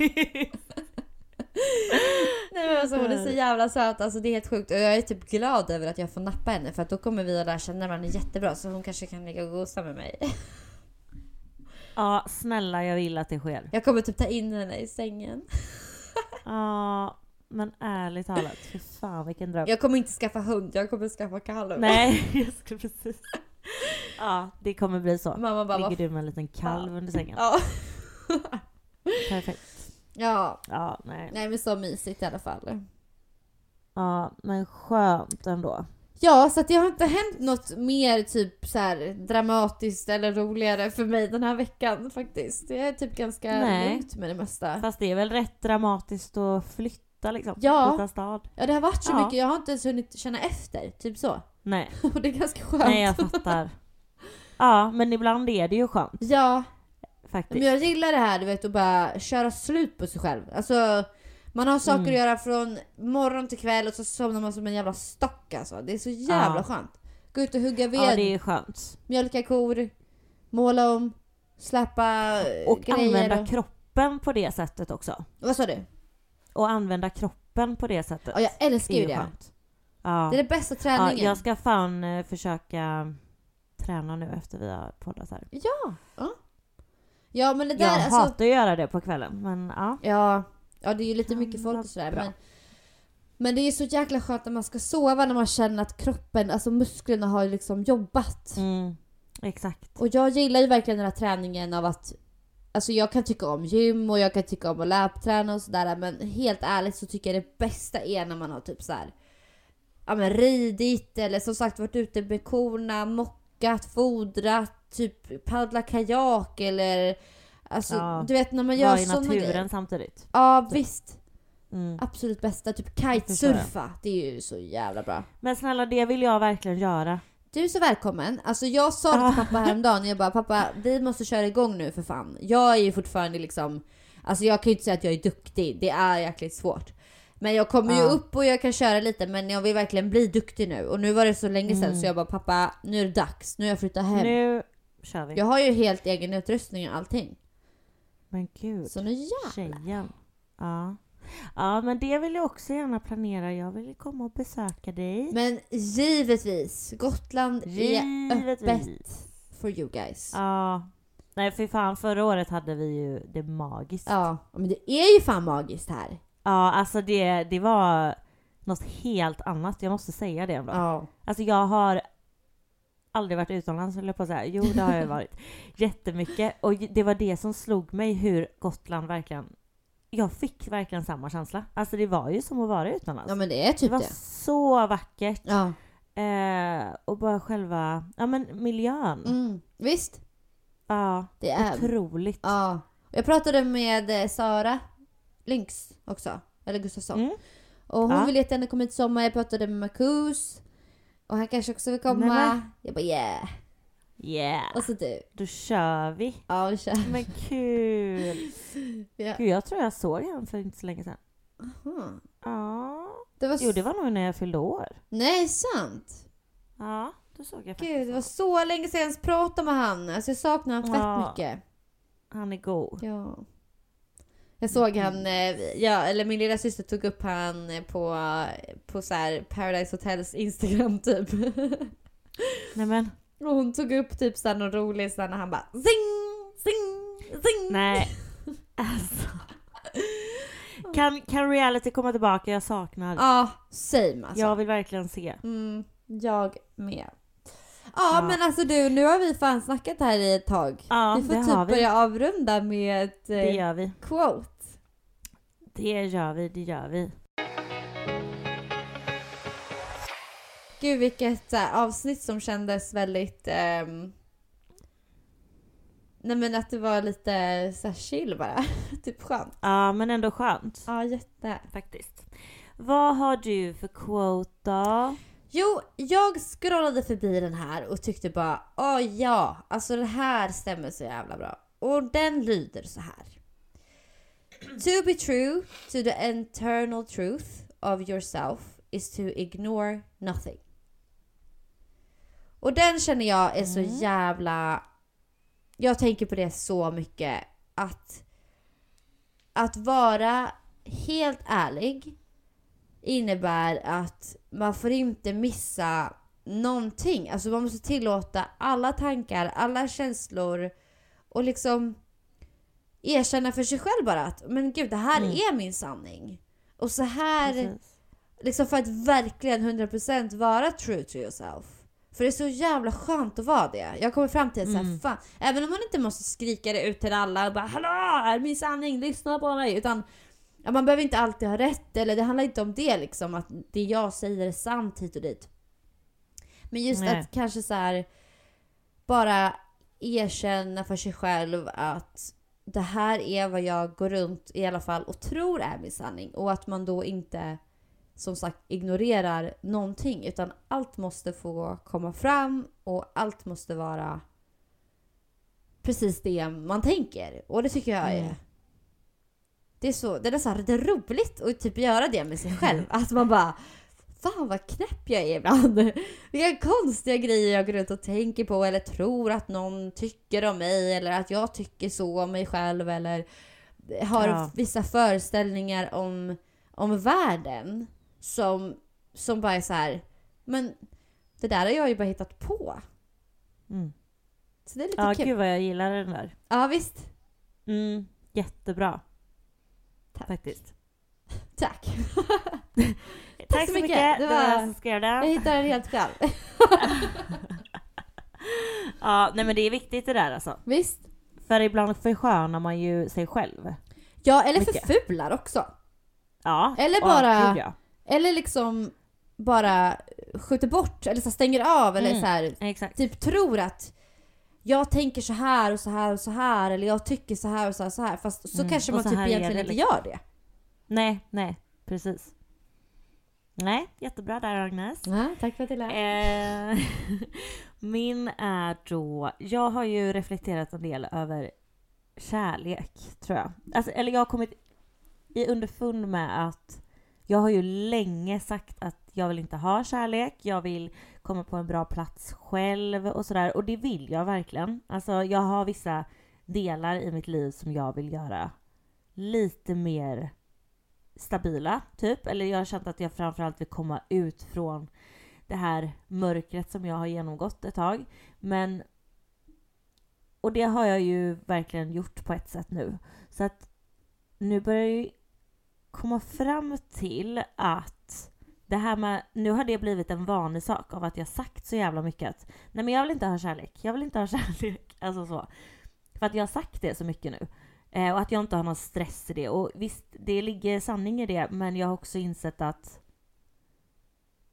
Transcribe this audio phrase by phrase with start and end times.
[2.52, 4.72] Nej men alltså hon är så jävla söt, alltså det är helt sjukt.
[4.72, 7.24] Och jag är typ glad över att jag får nappa henne för att då kommer
[7.24, 10.16] vi att lära känna varandra jättebra så hon kanske kan ligga och gosa med mig.
[11.96, 13.70] Ja, snälla jag vill att det sker.
[13.72, 15.42] Jag kommer typ ta in henne i sängen.
[16.46, 19.66] Ja, men ärligt talat, fy fan vilken dröm.
[19.68, 21.80] Jag kommer inte skaffa hund, jag kommer skaffa kalv.
[21.80, 23.22] Nej, jag skulle precis...
[24.18, 25.38] Ja, det kommer bli så.
[25.38, 27.38] Mamma bara, Ligger du med en liten kalv under sängen?
[27.40, 27.60] Ja.
[29.30, 29.60] Perfekt.
[30.14, 30.62] Ja.
[30.68, 31.30] Ja, nej.
[31.34, 32.80] Nej men så mysigt i alla fall.
[33.94, 35.86] Ja, men skönt ändå.
[36.24, 40.92] Ja, så att det har inte hänt något mer typ så här dramatiskt eller roligare
[40.92, 42.68] för mig den här veckan faktiskt.
[42.68, 43.90] Det är typ ganska Nej.
[43.90, 44.82] lugnt med det mesta.
[44.82, 47.56] Fast det är väl rätt dramatiskt att flytta liksom?
[47.62, 47.92] Ja.
[47.92, 48.42] Byta stad.
[48.56, 49.18] Ja, det har varit så Ja.
[49.26, 49.40] mycket.
[49.40, 50.90] Jag har inte ens hunnit känna efter.
[51.00, 51.42] Typ så.
[51.64, 52.84] Nej, Och det är ganska skönt.
[52.86, 53.70] nej jag fattar.
[54.58, 56.64] Ja, men ibland är det ju skönt Ja,
[57.32, 57.66] men faktiskt.
[57.66, 60.44] jag gillar det här du vet att bara köra slut på sig själv.
[60.56, 61.04] Alltså,
[61.54, 62.14] man har saker Mm.
[62.14, 65.82] att göra från morgon till kväll och så somnar man som en jävla stock alltså.
[65.82, 66.64] Det är så jävla Ja.
[66.64, 67.02] skönt.
[67.34, 68.98] Gå ut och hugga ved, Ja, det är skönt.
[69.08, 69.90] mjölka kor,
[70.50, 71.14] måla om,
[71.58, 73.08] släppa Och grejer.
[73.08, 73.48] använda och...
[73.48, 75.26] kroppen på det sättet också.
[75.40, 75.86] Vad sa du?
[76.54, 78.34] Och använda kroppen på det sättet.
[78.36, 79.16] Ja, jag älskar ju det.
[79.18, 79.54] skönt.
[80.04, 80.28] Ja.
[80.32, 81.26] Det är den bästa ja, träningen.
[81.26, 83.14] jag ska fan eh, försöka
[83.78, 85.48] träna nu efter vi har poddat här.
[85.52, 85.96] Ja.
[86.16, 86.30] ja.
[87.32, 88.16] Ja men det där Jag alltså...
[88.16, 89.98] hatar att göra det på kvällen, men ja.
[90.02, 90.44] Ja,
[90.80, 92.12] ja det är ju lite mycket folk och sådär.
[92.12, 92.34] Men,
[93.38, 96.52] men det är så jäkla skönt när man ska sova när man känner att kroppen,
[96.52, 98.58] alltså musklerna har liksom jobbat.
[98.58, 98.98] Mm,
[99.42, 100.00] exakt.
[100.00, 102.14] Och jag gillar ju verkligen den här träningen av att
[102.74, 105.96] Alltså jag kan tycka om gym och jag kan tycka om att löpträna och sådär
[105.96, 109.14] men helt ärligt så tycker jag det bästa är när man har typ så här,
[110.06, 113.41] Ja men ridit eller som sagt varit ute med korna, mockat,
[113.94, 117.16] fodrat, typ paddla kajak eller
[117.70, 119.68] Alltså Ja, du vet när man gör Vara i såna naturen grejer.
[119.68, 120.28] samtidigt.
[120.32, 121.18] Ja visst.
[121.72, 121.98] Mm.
[122.02, 122.74] Absolut bästa.
[122.74, 123.90] Typ kitesurfa.
[124.04, 125.24] Det är ju så jävla bra.
[125.40, 127.20] Men snälla, det vill jag verkligen göra.
[127.54, 128.42] Du är så välkommen.
[128.44, 129.28] Alltså jag sa det Ah.
[129.34, 130.06] till pappa häromdagen.
[130.06, 132.38] Jag bara pappa vi måste köra igång nu för fan.
[132.42, 133.82] Jag är ju fortfarande liksom
[134.24, 135.78] Alltså jag kan ju inte säga att jag är duktig.
[135.82, 136.94] Det är jäkligt svårt.
[137.44, 140.28] Men jag kommer ju upp och jag kan köra lite men jag vill verkligen bli
[140.28, 140.88] duktig nu.
[140.88, 142.00] Och nu var det så länge sedan Mm.
[142.00, 143.58] så jag bara pappa nu är det dags.
[143.58, 144.18] Nu har jag flyttat hem.
[144.28, 144.64] Nu
[145.04, 145.36] kör vi.
[145.36, 147.36] Jag har ju helt egen utrustning och allting.
[148.30, 149.52] Men gud, Så nu jävlar.
[149.56, 150.12] tjejen.
[150.60, 150.96] Ja.
[151.56, 153.54] ja, men det vill jag också gärna planera.
[153.54, 155.30] Jag vill komma och besöka dig.
[155.34, 156.94] Men givetvis.
[156.98, 158.70] Gotland är Givetvis.
[158.70, 159.08] öppet
[159.62, 160.32] for you guys.
[160.34, 160.90] Ja.
[161.36, 164.08] Nej, för fan, förra året hade vi ju det magiskt.
[164.10, 166.20] Ja, men det är ju fan magiskt här.
[166.44, 168.16] Ja, alltså det, det var
[168.64, 169.82] något helt annat.
[169.82, 170.74] Jag måste säga det ändå.
[170.74, 171.08] Ja.
[171.26, 172.02] Alltså jag har
[173.12, 174.46] aldrig varit utomlands höll jag på att säga.
[174.46, 175.32] Jo, det har jag varit.
[175.76, 176.56] Jättemycket.
[176.62, 179.46] Och det var det som slog mig hur Gotland verkligen...
[180.10, 181.66] Jag fick verkligen samma känsla.
[181.74, 183.30] Alltså det var ju som att vara utomlands.
[183.30, 184.14] ja, men det är det typ var det.
[184.14, 185.42] så vackert.
[185.44, 185.74] Ja.
[186.22, 189.24] Eh, och bara själva, ja men miljön.
[189.26, 189.62] Mm.
[189.78, 190.22] Visst,
[190.88, 191.74] Ja, det är...
[191.74, 192.40] otroligt.
[192.44, 192.80] Ja.
[193.12, 194.80] Jag pratade med eh, Sara
[195.52, 197.20] Lynx också, eller Gustafsson.
[197.20, 197.36] Mm.
[197.88, 198.26] Och hon Ja.
[198.26, 199.24] vill jättegärna komma hit i sommar.
[199.24, 200.62] Jag pratade med Marcus.
[201.28, 202.26] Och han kanske också vill komma.
[202.26, 203.50] Nej, Jag bara yeah.
[204.24, 205.22] Yeah, Och så du.
[205.34, 206.36] då kör vi.
[206.48, 207.12] Ja, vi kör.
[207.12, 208.52] Men kul.
[209.16, 209.36] Ja.
[209.38, 211.18] Gud, jag tror jag såg honom för inte så länge sedan.
[211.60, 212.10] Aha.
[212.46, 213.08] Ja.
[213.40, 214.88] Det var Jo, det var nog när jag fyllde år.
[215.10, 216.26] Nej, sant.
[216.78, 219.76] Ja, då såg jag faktiskt Gud, det var så länge sedan jag ens pratade med
[219.76, 220.10] han.
[220.10, 221.30] Alltså jag saknar honom fett Ja.
[221.30, 221.60] mycket.
[222.30, 223.00] Han är god.
[223.04, 223.38] Ja.
[224.64, 228.18] Jag såg han, eh, ja, eller min lilla syster tog upp han eh, på,
[228.86, 231.32] på så här Paradise Hotels Instagram typ.
[232.76, 235.84] Nej men, Och hon tog upp typ såhär någon rolig såhär när han bara zing,
[236.64, 237.72] zing, zing.
[237.72, 238.08] nej.
[238.76, 239.30] Alltså.
[240.94, 242.52] Kan, kan reality komma tillbaka?
[242.52, 243.16] Jag saknar.
[243.16, 244.42] Ja, same alltså.
[244.42, 245.36] Jag vill verkligen se.
[245.44, 247.10] Mm, jag med.
[247.96, 248.22] Ja, Ja.
[248.28, 250.84] men alltså du, nu har vi fan snackat här i ett tag.
[250.90, 251.74] Ja, vi får det typ har vi.
[251.74, 253.92] börja avrunda med ett Det eh, gör vi.
[254.02, 254.48] quote.
[255.74, 257.12] Det gör vi, det gör vi.
[260.82, 263.48] Gud vilket eh, avsnitt som kändes väldigt...
[263.48, 264.14] ehm,
[266.24, 268.64] nej men att det var lite så här chill bara.
[269.04, 269.58] typ skönt.
[269.62, 270.84] Ja, men ändå skönt.
[270.88, 271.60] Ja, jätte.
[271.74, 272.26] Faktiskt.
[272.78, 275.16] Vad har du för quote då?
[275.54, 280.92] Jo, jag scrollade förbi den här och tyckte bara åh ja, alltså det här stämmer
[280.92, 281.60] så jävla bra.
[281.80, 283.26] Och den lyder så här.
[284.62, 287.46] To be true to the internal truth
[287.80, 288.60] of yourself
[288.92, 290.58] is to ignore nothing.
[292.60, 294.84] Och den känner jag är så jävla...
[295.78, 297.44] Jag tänker på det så mycket.
[297.76, 298.24] Att,
[299.54, 300.52] att vara
[300.84, 302.18] helt ärlig
[303.02, 306.14] innebär att man får inte missa
[306.46, 307.30] någonting.
[307.30, 310.70] Alltså man måste tillåta alla tankar, alla känslor
[311.30, 311.96] och liksom
[313.02, 315.32] erkänna för sig själv bara att men gud det här Mm.
[315.32, 316.42] är min sanning.
[316.78, 317.88] Och så här, Precis.
[318.42, 321.66] liksom för att verkligen 100% vara true to yourself.
[322.18, 323.88] För det är så jävla skönt att vara det.
[324.02, 325.00] Jag kommer fram till att Mm.
[325.00, 327.88] fan, även om man inte måste skrika det ut till alla och bara Hallå,
[328.26, 329.76] är min sanning, lyssna på mig.
[329.78, 330.04] Utan
[330.64, 333.48] ja, man behöver inte alltid ha rätt, eller det handlar inte om det liksom, att
[333.72, 335.50] det jag säger är sant hit och dit.
[336.70, 337.20] Men just Nej.
[337.20, 338.06] att kanske så här
[339.06, 339.56] bara
[340.00, 342.34] erkänna för sig själv att
[342.66, 346.32] det här är vad jag går runt i alla fall och tror är min sanning.
[346.32, 347.58] Och att man då inte
[348.16, 354.22] som sagt ignorerar någonting utan allt måste få komma fram och allt måste vara
[355.82, 357.42] precis det man tänker.
[357.48, 358.24] Och det tycker jag är...
[358.24, 358.36] Mm.
[359.82, 362.84] Det är, så, det är nästan lite roligt att typ göra det med sig själv.
[362.90, 363.54] Att man bara
[364.20, 365.92] Fan vad knäpp jag är ibland.
[366.32, 370.58] Vilka konstiga grejer jag går runt och tänker på eller tror att någon tycker om
[370.58, 373.26] mig eller att jag tycker så om mig själv eller
[374.06, 374.52] har Ja.
[374.56, 376.38] vissa föreställningar om,
[376.72, 377.88] om världen
[378.20, 378.76] som,
[379.14, 380.02] som bara är så här.
[380.44, 380.74] men
[381.40, 382.82] det där har jag ju bara hittat på.
[383.70, 383.94] Mm.
[384.66, 385.26] Så det är lite Ja, kul.
[385.26, 386.36] gud vad jag gillar den där.
[386.50, 387.06] Ja visst.
[387.66, 389.00] Mm, jättebra.
[390.22, 390.28] Tack.
[390.28, 390.74] Faktiskt.
[391.56, 391.86] Tack.
[393.50, 393.90] Tack så mycket.
[393.90, 395.28] Det Det var var- jag som skrev Jag det.
[395.28, 396.12] hittade den helt själv.
[399.02, 400.60] Ja, nej men det är viktigt det där alltså.
[400.64, 401.00] Visst.
[401.48, 403.74] För ibland förskönar man ju sig själv.
[404.24, 404.88] Ja, eller Mycket.
[404.88, 405.66] förfular också.
[406.44, 406.76] Ja.
[406.78, 407.74] Eller bara- ja.
[408.06, 408.92] Eller liksom
[409.38, 409.98] bara
[410.34, 412.22] skjuter bort eller så stänger av eller Mm.
[412.22, 413.94] så här, typ tror att
[414.64, 417.68] jag tänker så här och så här och så här eller jag tycker så här
[417.68, 419.76] och så här, och så här fast så Mm, kanske man typ egentligen inte liksom.
[419.78, 420.20] gör det.
[420.88, 422.34] Nej, nej, precis.
[423.54, 425.02] Nej, jättebra där Agnes.
[425.06, 425.94] Ja, tack för att du lärde.
[425.94, 426.78] Eh,
[427.80, 431.52] min är då, jag har ju reflekterat en del över
[432.18, 433.52] kärlek, tror jag.
[433.74, 434.54] Alltså, eller jag har kommit
[435.36, 436.82] i underfund med att
[437.26, 440.90] jag har ju länge sagt att jag vill inte ha kärlek, jag vill
[441.22, 443.58] komma på en bra plats själv och sådär.
[443.58, 444.82] Och det vill jag verkligen.
[444.88, 446.06] Alltså jag har vissa
[446.46, 448.52] delar i mitt liv som jag vill göra
[449.14, 450.30] lite mer
[451.16, 452.28] stabila, typ.
[452.28, 454.88] Eller jag har känt att jag framförallt vill komma ut från
[455.48, 458.06] det här mörkret som jag har genomgått ett tag.
[458.40, 458.84] Men...
[460.42, 462.98] Och det har jag ju verkligen gjort på ett sätt nu.
[463.30, 463.70] Så att
[464.38, 465.10] nu börjar jag ju
[465.92, 468.31] komma fram till att
[468.72, 471.76] det här med, nu har det blivit en vanlig sak av att jag sagt så
[471.76, 474.28] jävla mycket att nej men jag vill inte ha kärlek, jag vill inte ha
[474.60, 475.48] kärlek, alltså så.
[476.14, 477.48] För att jag har sagt det så mycket nu.
[477.92, 479.50] Eh, och att jag inte har någon stress i det.
[479.50, 483.02] Och visst, det ligger sanning i det, men jag har också insett att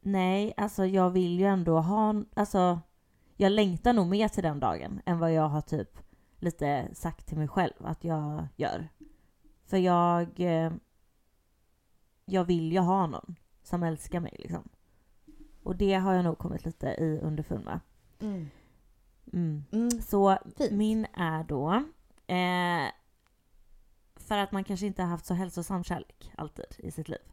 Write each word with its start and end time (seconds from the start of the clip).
nej, 0.00 0.54
alltså 0.56 0.86
jag 0.86 1.10
vill 1.10 1.38
ju 1.38 1.46
ändå 1.46 1.80
ha, 1.80 2.14
alltså 2.36 2.80
jag 3.36 3.52
längtar 3.52 3.92
nog 3.92 4.06
mer 4.06 4.28
till 4.28 4.42
den 4.42 4.60
dagen 4.60 5.00
än 5.06 5.18
vad 5.18 5.32
jag 5.32 5.48
har 5.48 5.60
typ 5.60 5.98
lite 6.38 6.88
sagt 6.92 7.26
till 7.26 7.38
mig 7.38 7.48
själv 7.48 7.74
att 7.78 8.04
jag 8.04 8.46
gör. 8.56 8.88
För 9.66 9.76
jag, 9.76 10.40
eh, 10.40 10.72
jag 12.24 12.44
vill 12.44 12.72
ju 12.72 12.78
ha 12.78 13.06
någon 13.06 13.36
som 13.68 13.82
älskar 13.82 14.20
mig 14.20 14.36
liksom. 14.38 14.68
Och 15.62 15.76
det 15.76 15.94
har 15.94 16.14
jag 16.14 16.24
nog 16.24 16.38
kommit 16.38 16.64
lite 16.64 16.86
i 16.86 17.20
underfund 17.22 17.64
med. 17.64 17.80
Mm. 18.20 18.50
Mm. 19.32 19.64
Mm. 19.72 19.90
Så 19.90 20.38
Fint. 20.56 20.72
min 20.72 21.06
är 21.14 21.44
då, 21.44 21.72
eh, 22.34 22.92
för 24.16 24.38
att 24.38 24.52
man 24.52 24.64
kanske 24.64 24.86
inte 24.86 25.02
har 25.02 25.08
haft 25.08 25.26
så 25.26 25.34
hälsosam 25.34 25.84
kärlek 25.84 26.32
alltid 26.36 26.64
i 26.78 26.90
sitt 26.90 27.08
liv. 27.08 27.32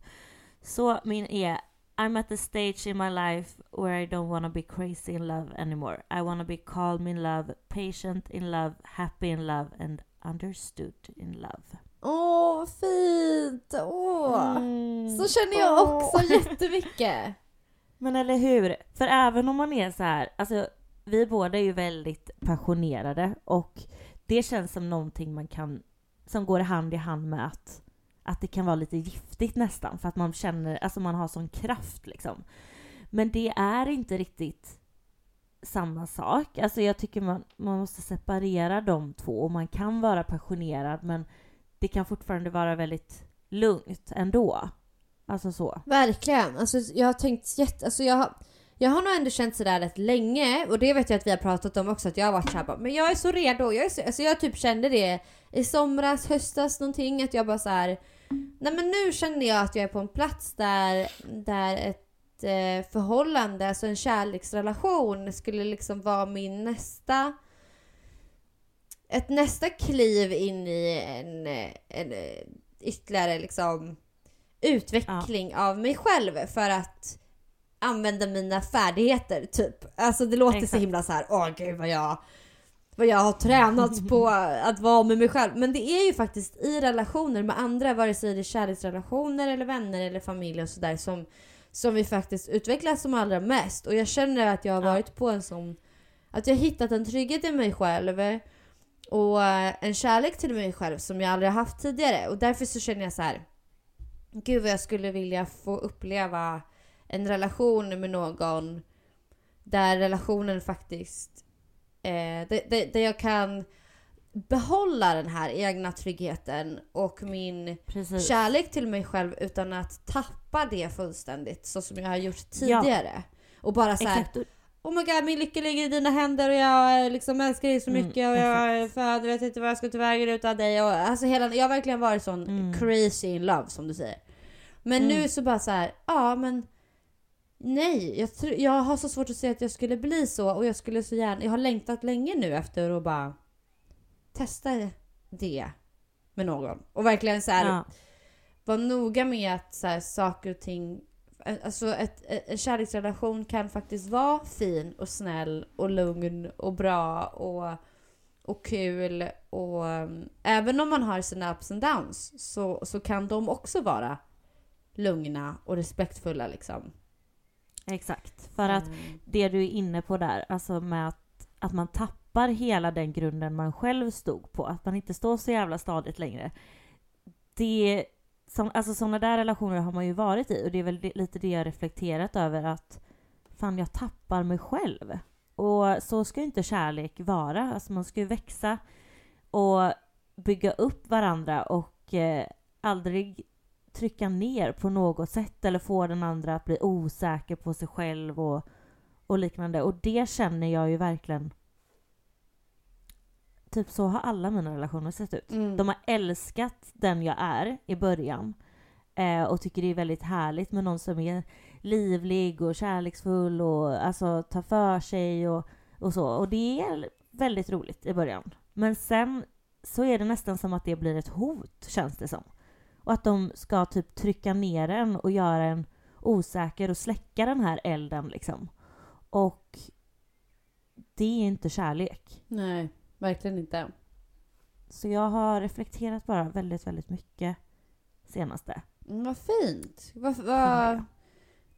Så 0.61 0.99
min 1.03 1.25
är 1.25 1.59
I'm 1.97 2.19
at 2.19 2.29
the 2.29 2.37
stage 2.37 2.87
in 2.87 2.97
my 2.97 3.09
life 3.09 3.61
where 3.71 4.03
I 4.03 4.07
don't 4.07 4.27
wanna 4.27 4.49
be 4.49 4.61
crazy 4.61 5.13
in 5.13 5.27
love 5.27 5.53
anymore. 5.57 6.03
I 6.09 6.21
wanna 6.21 6.43
be 6.43 6.57
calm 6.57 7.07
in 7.07 7.23
love, 7.23 7.53
patient 7.67 8.29
in 8.29 8.51
love, 8.51 8.75
happy 8.83 9.27
in 9.27 9.47
love 9.47 9.69
and 9.79 10.01
understood 10.25 10.93
in 11.15 11.31
love. 11.31 11.63
Åh, 12.05 12.57
vad 12.57 12.69
fint! 12.69 13.73
Åh. 13.83 14.57
Mm. 14.57 15.17
Så 15.17 15.27
känner 15.27 15.59
jag 15.59 15.95
också 15.95 16.21
jättemycket. 16.33 17.35
Men 17.97 18.15
eller 18.15 18.37
hur? 18.37 18.75
För 18.93 19.07
även 19.07 19.49
om 19.49 19.55
man 19.55 19.73
är 19.73 19.91
så 19.91 20.03
här, 20.03 20.29
alltså 20.35 20.67
vi 21.05 21.25
båda 21.25 21.57
är 21.57 21.63
ju 21.63 21.71
väldigt 21.71 22.29
passionerade 22.39 23.35
och 23.45 23.83
det 24.25 24.43
känns 24.43 24.71
som 24.71 24.89
någonting 24.89 25.33
man 25.33 25.47
kan, 25.47 25.83
som 26.25 26.45
går 26.45 26.59
hand 26.59 26.93
i 26.93 26.97
hand 26.97 27.29
med 27.29 27.45
att, 27.45 27.81
att 28.23 28.41
det 28.41 28.47
kan 28.47 28.65
vara 28.65 28.75
lite 28.75 28.97
giftigt 28.97 29.55
nästan 29.55 29.97
för 29.97 30.09
att 30.09 30.15
man 30.15 30.33
känner, 30.33 30.83
alltså 30.83 30.99
man 30.99 31.15
har 31.15 31.27
sån 31.27 31.49
kraft 31.49 32.07
liksom. 32.07 32.43
Men 33.09 33.31
det 33.31 33.53
är 33.55 33.89
inte 33.89 34.17
riktigt 34.17 34.79
samma 35.61 36.07
sak. 36.07 36.57
Alltså 36.57 36.81
jag 36.81 36.97
tycker 36.97 37.21
man, 37.21 37.43
man 37.57 37.79
måste 37.79 38.01
separera 38.01 38.81
de 38.81 39.13
två 39.13 39.43
och 39.43 39.51
man 39.51 39.67
kan 39.67 40.01
vara 40.01 40.23
passionerad 40.23 41.03
men 41.03 41.25
det 41.85 41.89
kan 41.89 42.05
fortfarande 42.05 42.49
vara 42.49 42.75
väldigt 42.75 43.23
lugnt 43.49 44.11
ändå. 44.15 44.69
Alltså 45.27 45.51
så. 45.51 45.81
Verkligen. 45.85 46.57
Alltså, 46.57 46.77
jag 46.77 47.05
har 47.05 47.13
tänkt 47.13 47.57
jätte... 47.57 47.85
Alltså, 47.85 48.03
jag, 48.03 48.15
har, 48.15 48.33
jag 48.77 48.89
har 48.89 49.01
nog 49.01 49.15
ändå 49.15 49.29
känt 49.29 49.55
sådär 49.55 49.79
rätt 49.79 49.97
länge 49.97 50.65
och 50.69 50.79
det 50.79 50.93
vet 50.93 51.09
jag 51.09 51.17
att 51.17 51.27
vi 51.27 51.31
har 51.31 51.37
pratat 51.37 51.77
om 51.77 51.89
också 51.89 52.07
att 52.07 52.17
jag 52.17 52.25
har 52.25 52.33
varit 52.33 52.51
såhär 52.51 52.65
bara, 52.65 52.77
men 52.77 52.93
jag 52.93 53.11
är 53.11 53.15
så 53.15 53.31
redo. 53.31 53.71
Jag, 53.71 53.85
är 53.85 53.89
så, 53.89 54.01
alltså, 54.01 54.21
jag 54.21 54.39
typ 54.39 54.57
kände 54.57 54.89
det 54.89 55.19
i 55.51 55.63
somras, 55.63 56.27
höstas 56.27 56.79
någonting 56.79 57.23
att 57.23 57.33
jag 57.33 57.45
bara 57.45 57.59
så 57.59 57.69
här. 57.69 57.99
Nej 58.59 58.73
men 58.73 58.91
nu 58.91 59.11
känner 59.11 59.45
jag 59.45 59.61
att 59.63 59.75
jag 59.75 59.83
är 59.83 59.87
på 59.87 59.99
en 59.99 60.07
plats 60.07 60.53
där, 60.53 61.07
där 61.45 61.77
ett 61.77 62.43
eh, 62.43 62.91
förhållande, 62.91 63.69
alltså 63.69 63.87
en 63.87 63.95
kärleksrelation 63.95 65.33
skulle 65.33 65.63
liksom 65.63 66.01
vara 66.01 66.25
min 66.25 66.63
nästa 66.63 67.33
ett 69.15 69.29
nästa 69.29 69.69
kliv 69.69 70.31
in 70.33 70.67
i 70.67 71.03
en, 71.07 71.47
en, 72.01 72.13
ytterligare 72.79 73.39
liksom 73.39 73.95
utveckling 74.61 75.55
av 75.55 75.79
mig 75.79 75.95
själv 75.95 76.47
för 76.47 76.69
att 76.69 77.19
använda 77.79 78.27
mina 78.27 78.61
färdigheter 78.61 79.45
typ. 79.45 79.85
Alltså 79.95 80.25
det 80.25 80.37
låter 80.37 80.59
så 80.59 80.63
Exakt. 80.63 80.83
himla 80.83 81.03
så 81.03 81.11
här, 81.11 81.25
åh 81.29 81.49
gud 81.57 81.77
vad 81.77 81.87
jag 81.89 82.17
vad 82.97 83.07
jag 83.07 83.17
har 83.17 83.31
tränat 83.31 84.07
på 84.09 84.27
att 84.63 84.79
vara 84.79 85.03
med 85.03 85.17
mig 85.17 85.29
själv. 85.29 85.57
Men 85.57 85.73
det 85.73 85.79
är 85.79 86.07
ju 86.07 86.13
faktiskt 86.13 86.57
i 86.57 86.81
relationer 86.81 87.43
med 87.43 87.59
andra, 87.59 87.93
vare 87.93 88.13
sig 88.13 88.33
det 88.33 88.39
är 88.39 88.43
kärleksrelationer 88.43 89.47
eller 89.47 89.65
vänner 89.65 90.01
eller 90.01 90.19
familj 90.19 90.61
och 90.61 90.69
sådär 90.69 90.97
som, 90.97 91.25
som 91.71 91.93
vi 91.93 92.03
faktiskt 92.03 92.49
utvecklas 92.49 93.01
som 93.01 93.13
allra 93.13 93.39
mest. 93.39 93.87
Och 93.87 93.95
jag 93.95 94.07
känner 94.07 94.53
att 94.53 94.65
jag 94.65 94.73
har 94.73 94.81
Ja. 94.81 94.91
varit 94.91 95.15
på 95.15 95.29
en 95.29 95.41
sån, 95.41 95.75
att 96.31 96.47
jag 96.47 96.55
har 96.55 96.61
hittat 96.61 96.91
en 96.91 97.05
trygghet 97.05 97.45
i 97.45 97.51
mig 97.51 97.73
själv 97.73 98.39
och 99.11 99.43
eh, 99.43 99.75
en 99.81 99.93
kärlek 99.93 100.37
till 100.37 100.53
mig 100.53 100.73
själv 100.73 100.97
som 100.97 101.21
jag 101.21 101.31
aldrig 101.31 101.51
har 101.51 101.59
haft 101.59 101.79
tidigare. 101.79 102.27
Och 102.27 102.37
därför 102.37 102.65
så 102.65 102.79
känner 102.79 103.03
jag 103.03 103.13
så 103.13 103.21
här. 103.21 103.41
Gud 104.31 104.61
vad 104.61 104.71
jag 104.71 104.79
skulle 104.79 105.11
vilja 105.11 105.45
få 105.45 105.77
uppleva 105.77 106.61
en 107.07 107.27
relation 107.27 107.99
med 107.99 108.09
någon 108.09 108.81
där 109.63 109.97
relationen 109.97 110.61
faktiskt 110.61 111.45
eh, 112.03 112.47
där, 112.49 112.69
där, 112.69 112.93
där 112.93 112.99
jag 112.99 113.19
kan 113.19 113.63
behålla 114.33 115.13
den 115.13 115.27
här 115.27 115.49
egna 115.49 115.91
tryggheten 115.91 116.79
och 116.91 117.23
min 117.23 117.77
Precis. 117.85 118.27
kärlek 118.27 118.71
till 118.71 118.87
mig 118.87 119.03
själv 119.03 119.35
utan 119.41 119.73
att 119.73 120.05
tappa 120.05 120.67
det 120.71 120.95
fullständigt 120.95 121.65
så 121.65 121.81
som 121.81 121.97
jag 121.97 122.09
har 122.09 122.17
gjort 122.17 122.49
tidigare. 122.49 123.23
Och 123.61 123.73
bara 123.73 123.97
så 123.97 124.07
här, 124.07 124.21
Exakt. 124.21 124.37
Oh 124.85 124.91
my 124.93 125.03
god, 125.03 125.23
min 125.23 125.39
lycka 125.39 125.61
ligger 125.61 125.83
i 125.85 125.87
dina 125.87 126.09
händer 126.09 126.49
och 126.49 126.55
jag 126.55 127.05
eh, 127.05 127.11
liksom 127.11 127.41
älskar 127.41 127.67
dig 127.67 127.81
så 127.81 127.89
Mm, 127.89 128.03
mycket 128.07 128.29
och 128.29 128.37
jag 128.37 128.91
född 128.91 129.21
vet 129.21 129.41
inte 129.41 129.59
vad 129.59 129.69
jag 129.69 129.77
ska 129.77 129.89
ta 129.89 129.97
vägen 129.97 130.29
utan 130.29 130.57
dig. 130.57 130.81
Och, 130.81 130.89
alltså 130.89 131.25
hela, 131.25 131.55
jag 131.55 131.63
har 131.63 131.69
verkligen 131.69 131.99
varit 131.99 132.23
sån 132.23 132.43
Mm. 132.43 132.73
crazy 132.73 133.27
in 133.27 133.45
love 133.45 133.69
som 133.69 133.87
du 133.87 133.93
säger. 133.93 134.17
Men 134.83 135.03
Mm. 135.03 135.07
nu 135.21 135.27
så 135.29 135.41
bara 135.41 135.59
så 135.59 135.71
här, 135.71 135.91
ja 136.05 136.35
men 136.35 136.67
nej, 137.57 138.19
jag, 138.19 138.29
tr- 138.29 138.55
jag 138.57 138.71
har 138.71 138.97
så 138.97 139.09
svårt 139.09 139.29
att 139.29 139.35
se 139.35 139.49
att 139.49 139.61
jag 139.61 139.71
skulle 139.71 139.97
bli 139.97 140.27
så 140.27 140.51
och 140.55 140.65
jag 140.65 140.75
skulle 140.75 141.03
så 141.03 141.15
gärna, 141.15 141.43
jag 141.43 141.51
har 141.51 141.57
längtat 141.57 142.03
länge 142.03 142.35
nu 142.35 142.55
efter 142.55 142.89
att 142.89 143.03
bara 143.03 143.33
testa 144.33 144.89
det 145.29 145.71
med 146.33 146.45
någon. 146.45 146.77
Och 146.93 147.05
verkligen 147.05 147.41
så 147.41 147.51
här, 147.51 147.65
Ja. 147.65 147.83
var 148.65 148.77
noga 148.77 149.25
med 149.25 149.55
att 149.55 149.75
så 149.75 149.87
här, 149.87 149.99
saker 149.99 150.49
och 150.51 150.59
ting 150.59 151.01
Alltså 151.63 151.95
ett, 151.95 152.23
en 152.47 152.57
kärleksrelation 152.57 153.45
kan 153.45 153.69
faktiskt 153.69 154.09
vara 154.09 154.45
fin 154.45 154.93
och 154.97 155.09
snäll 155.09 155.65
och 155.75 155.89
lugn 155.89 156.51
och 156.57 156.73
bra 156.73 157.25
och, 157.25 157.77
och 158.41 158.65
kul 158.65 159.29
och 159.49 159.85
även 160.43 160.79
om 160.79 160.89
man 160.89 161.03
har 161.03 161.21
sina 161.21 161.51
ups 161.51 161.71
and 161.71 161.81
downs 161.81 162.33
så, 162.53 162.85
så 162.85 162.99
kan 162.99 163.27
de 163.27 163.49
också 163.49 163.81
vara 163.81 164.17
lugna 164.93 165.57
och 165.65 165.75
respektfulla 165.75 166.47
liksom. 166.47 166.91
Exakt. 167.85 168.55
För 168.55 168.69
att 168.69 168.87
Mm. 168.87 169.19
det 169.25 169.49
du 169.49 169.63
är 169.63 169.69
inne 169.69 170.01
på 170.01 170.17
där, 170.17 170.45
alltså 170.49 170.79
med 170.79 171.07
att, 171.07 171.47
att 171.59 171.73
man 171.73 171.87
tappar 171.87 172.47
hela 172.47 172.91
den 172.91 173.13
grunden 173.13 173.55
man 173.55 173.73
själv 173.73 174.11
stod 174.11 174.51
på, 174.51 174.65
att 174.65 174.85
man 174.85 174.95
inte 174.95 175.13
står 175.13 175.37
så 175.37 175.51
jävla 175.51 175.77
stadigt 175.77 176.19
längre. 176.19 176.51
Det, 177.53 178.05
som, 178.55 178.71
alltså 178.73 178.93
sådana 178.93 179.19
där 179.19 179.37
relationer 179.37 179.79
har 179.79 179.91
man 179.91 180.05
ju 180.05 180.13
varit 180.13 180.51
i 180.51 180.65
och 180.65 180.71
det 180.71 180.79
är 180.79 180.83
väl 180.83 180.99
det, 180.99 181.11
lite 181.15 181.39
det 181.39 181.49
jag 181.49 181.67
reflekterat 181.67 182.35
över 182.35 182.63
att 182.63 182.99
fan 183.57 183.77
jag 183.77 183.93
tappar 183.93 184.43
mig 184.43 184.57
själv. 184.57 185.19
Och 185.55 186.03
så 186.03 186.25
ska 186.25 186.39
ju 186.39 186.45
inte 186.45 186.63
kärlek 186.63 187.19
vara, 187.19 187.73
alltså 187.73 187.93
man 187.93 188.03
ska 188.03 188.19
ju 188.19 188.25
växa 188.25 188.77
och 189.51 189.93
bygga 190.35 190.71
upp 190.71 191.09
varandra 191.09 191.63
och 191.63 192.13
eh, 192.13 192.47
aldrig 192.81 193.41
trycka 193.93 194.29
ner 194.29 194.71
på 194.71 194.89
något 194.89 195.29
sätt 195.29 195.65
eller 195.65 195.79
få 195.79 196.07
den 196.07 196.23
andra 196.23 196.55
att 196.55 196.65
bli 196.65 196.77
osäker 196.81 197.55
på 197.55 197.73
sig 197.73 197.87
själv 197.87 198.39
och, 198.39 198.67
och 199.27 199.39
liknande. 199.39 199.81
Och 199.81 199.93
det 200.03 200.29
känner 200.29 200.67
jag 200.67 200.89
ju 200.89 200.97
verkligen. 200.97 201.53
Typ 203.69 203.89
så 203.89 204.07
har 204.07 204.19
alla 204.19 204.51
mina 204.51 204.75
relationer 204.75 205.11
sett 205.11 205.33
ut. 205.33 205.51
Mm. 205.51 205.77
De 205.77 205.87
har 205.87 205.97
älskat 206.07 206.91
den 206.93 207.23
jag 207.23 207.35
är 207.39 207.77
i 207.85 207.95
början 207.95 208.53
eh, 209.15 209.43
och 209.43 209.61
tycker 209.61 209.81
det 209.81 209.87
är 209.87 209.93
väldigt 209.93 210.23
härligt 210.23 210.71
med 210.71 210.83
någon 210.83 210.99
som 210.99 211.19
är 211.19 211.43
livlig 211.81 212.61
och 212.61 212.75
kärleksfull 212.75 213.61
och 213.61 214.05
alltså 214.05 214.43
tar 214.43 214.61
för 214.61 214.99
sig 214.99 215.49
och, 215.49 215.67
och 215.99 216.13
så. 216.13 216.27
Och 216.27 216.49
det 216.49 216.81
är 216.81 217.09
väldigt 217.31 217.69
roligt 217.69 218.05
i 218.05 218.13
början. 218.13 218.53
Men 218.73 218.95
sen 218.95 219.45
så 219.83 220.03
är 220.03 220.19
det 220.19 220.25
nästan 220.25 220.57
som 220.57 220.73
att 220.73 220.85
det 220.85 220.95
blir 220.95 221.15
ett 221.15 221.27
hot, 221.27 221.85
känns 221.87 222.17
det 222.17 222.27
som. 222.27 222.43
Och 223.03 223.13
att 223.13 223.23
de 223.23 223.51
ska 223.55 223.85
typ 223.85 224.15
trycka 224.15 224.53
ner 224.53 224.89
en 224.89 225.15
och 225.15 225.31
göra 225.31 225.63
en 225.63 225.85
osäker 226.21 226.89
och 226.89 226.97
släcka 226.97 227.45
den 227.45 227.59
här 227.59 227.79
elden 227.83 228.27
liksom. 228.27 228.69
Och 229.29 229.79
det 231.15 231.25
är 231.25 231.47
inte 231.47 231.69
kärlek. 231.69 232.43
Nej, 232.47 232.89
verkligen 233.25 233.59
inte. 233.59 233.87
Så 234.89 235.07
jag 235.07 235.29
har 235.29 235.61
reflekterat 235.61 236.25
bara 236.25 236.49
väldigt, 236.49 236.87
väldigt 236.87 237.09
mycket 237.09 237.57
senaste. 238.27 238.81
Mm, 239.09 239.23
vad 239.23 239.37
fint. 239.37 240.11
Vad, 240.13 240.35
vad, 240.35 241.03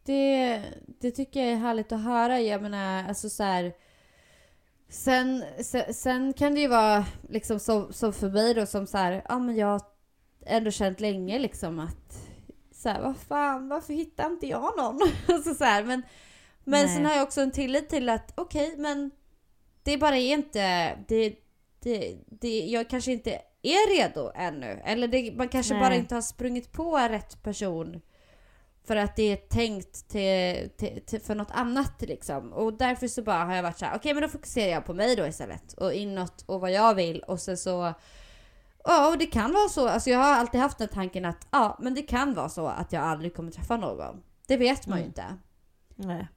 det, 0.04 0.64
det 0.86 1.12
tycker 1.12 1.40
jag 1.40 1.50
är 1.50 1.58
härligt 1.58 1.92
att 1.92 2.04
höra. 2.04 2.40
Jag 2.40 2.62
menar, 2.62 3.04
alltså 3.08 3.30
så 3.30 3.44
här, 3.44 3.74
sen, 4.90 5.44
sen, 5.62 5.94
sen 5.94 6.34
kan 6.34 6.54
det 6.54 6.62
ju 6.62 6.68
vara 6.68 7.06
liksom 7.30 7.60
som, 7.60 7.94
som 7.94 8.14
för 8.14 8.30
mig 8.30 8.54
då 8.54 8.66
som 8.66 8.88
så 8.88 8.98
här, 8.98 9.26
ja 9.30 9.40
men 9.40 9.56
jag 9.56 9.68
har 9.68 9.82
ändå 10.46 10.72
känt 10.72 11.00
länge 11.00 11.40
liksom 11.40 11.80
att 11.80 12.28
så 12.72 12.90
här, 12.90 13.02
vad 13.02 13.18
fan, 13.18 13.70
varför 13.70 13.94
hittar 13.94 14.26
inte 14.28 14.48
jag 14.48 14.78
någon? 14.78 15.00
alltså 15.28 15.54
så 15.56 15.64
här, 15.64 15.84
men 15.84 16.04
men 16.70 16.86
Nej. 16.86 16.96
sen 16.96 17.06
har 17.06 17.14
jag 17.14 17.24
också 17.24 17.42
en 17.42 17.52
tillit 17.52 17.90
till 17.90 18.10
att 18.10 18.34
okej, 18.36 18.76
men 18.78 19.12
det 19.88 19.98
bara 19.98 20.18
är 20.18 20.34
inte, 20.34 20.96
det, 21.08 21.36
det, 21.80 22.18
det, 22.26 22.60
jag 22.60 22.90
kanske 22.90 23.12
inte 23.12 23.42
är 23.62 23.98
redo 23.98 24.32
ännu. 24.36 24.82
Eller 24.86 25.08
det, 25.08 25.34
man 25.38 25.48
kanske 25.48 25.74
Nej. 25.74 25.84
bara 25.84 25.96
inte 25.96 26.16
har 26.16 26.22
sprungit 26.22 26.72
på 26.72 26.98
rätt 26.98 27.44
person. 27.44 28.02
För 28.84 28.96
att 28.96 29.16
det 29.16 29.24
är 29.24 29.36
tänkt 29.36 30.10
till, 30.10 30.70
till, 30.78 31.02
till, 31.06 31.22
för 31.22 31.36
något 31.36 31.52
annat 31.52 32.02
liksom. 32.02 32.54
Och 32.54 32.74
därför 32.74 33.08
så 33.08 33.22
bara 33.22 33.46
har 33.46 33.56
jag 33.56 33.64
varit 33.64 33.78
så 33.78 33.86
här: 33.86 33.96
okej 33.96 34.14
men 34.14 34.24
då 34.24 34.30
fokuserar 34.30 34.72
jag 34.72 34.86
på 34.86 34.94
mig 34.94 35.16
då 35.16 35.28
istället. 35.28 35.74
Och 35.74 35.94
inåt 35.94 36.44
och 36.46 36.62
vad 36.62 36.72
jag 36.72 36.96
vill. 36.96 37.20
Och 37.20 37.40
sen 37.40 37.58
så... 37.58 37.94
Ja, 38.84 39.10
och 39.12 39.18
det 39.18 39.26
kan 39.26 39.54
vara 39.54 39.70
så. 39.70 39.88
Alltså 39.88 40.10
jag 40.10 40.20
har 40.20 40.34
alltid 40.34 40.62
haft 40.62 40.78
den 40.78 40.88
tanken 40.88 41.26
att 41.26 41.48
ja, 41.52 41.78
men 41.82 41.94
det 41.94 42.02
kan 42.02 42.34
vara 42.34 42.50
så 42.50 42.68
att 42.68 42.92
jag 42.94 43.04
aldrig 43.04 43.36
kommer 43.36 43.52
träffa 43.52 43.78
någon. 43.78 44.24
Det 44.48 44.58
vet 44.58 44.88
man 44.88 44.98
ju 44.98 45.04
Mm. 45.04 45.08
inte. 45.10 45.26
Nej. 45.96 46.28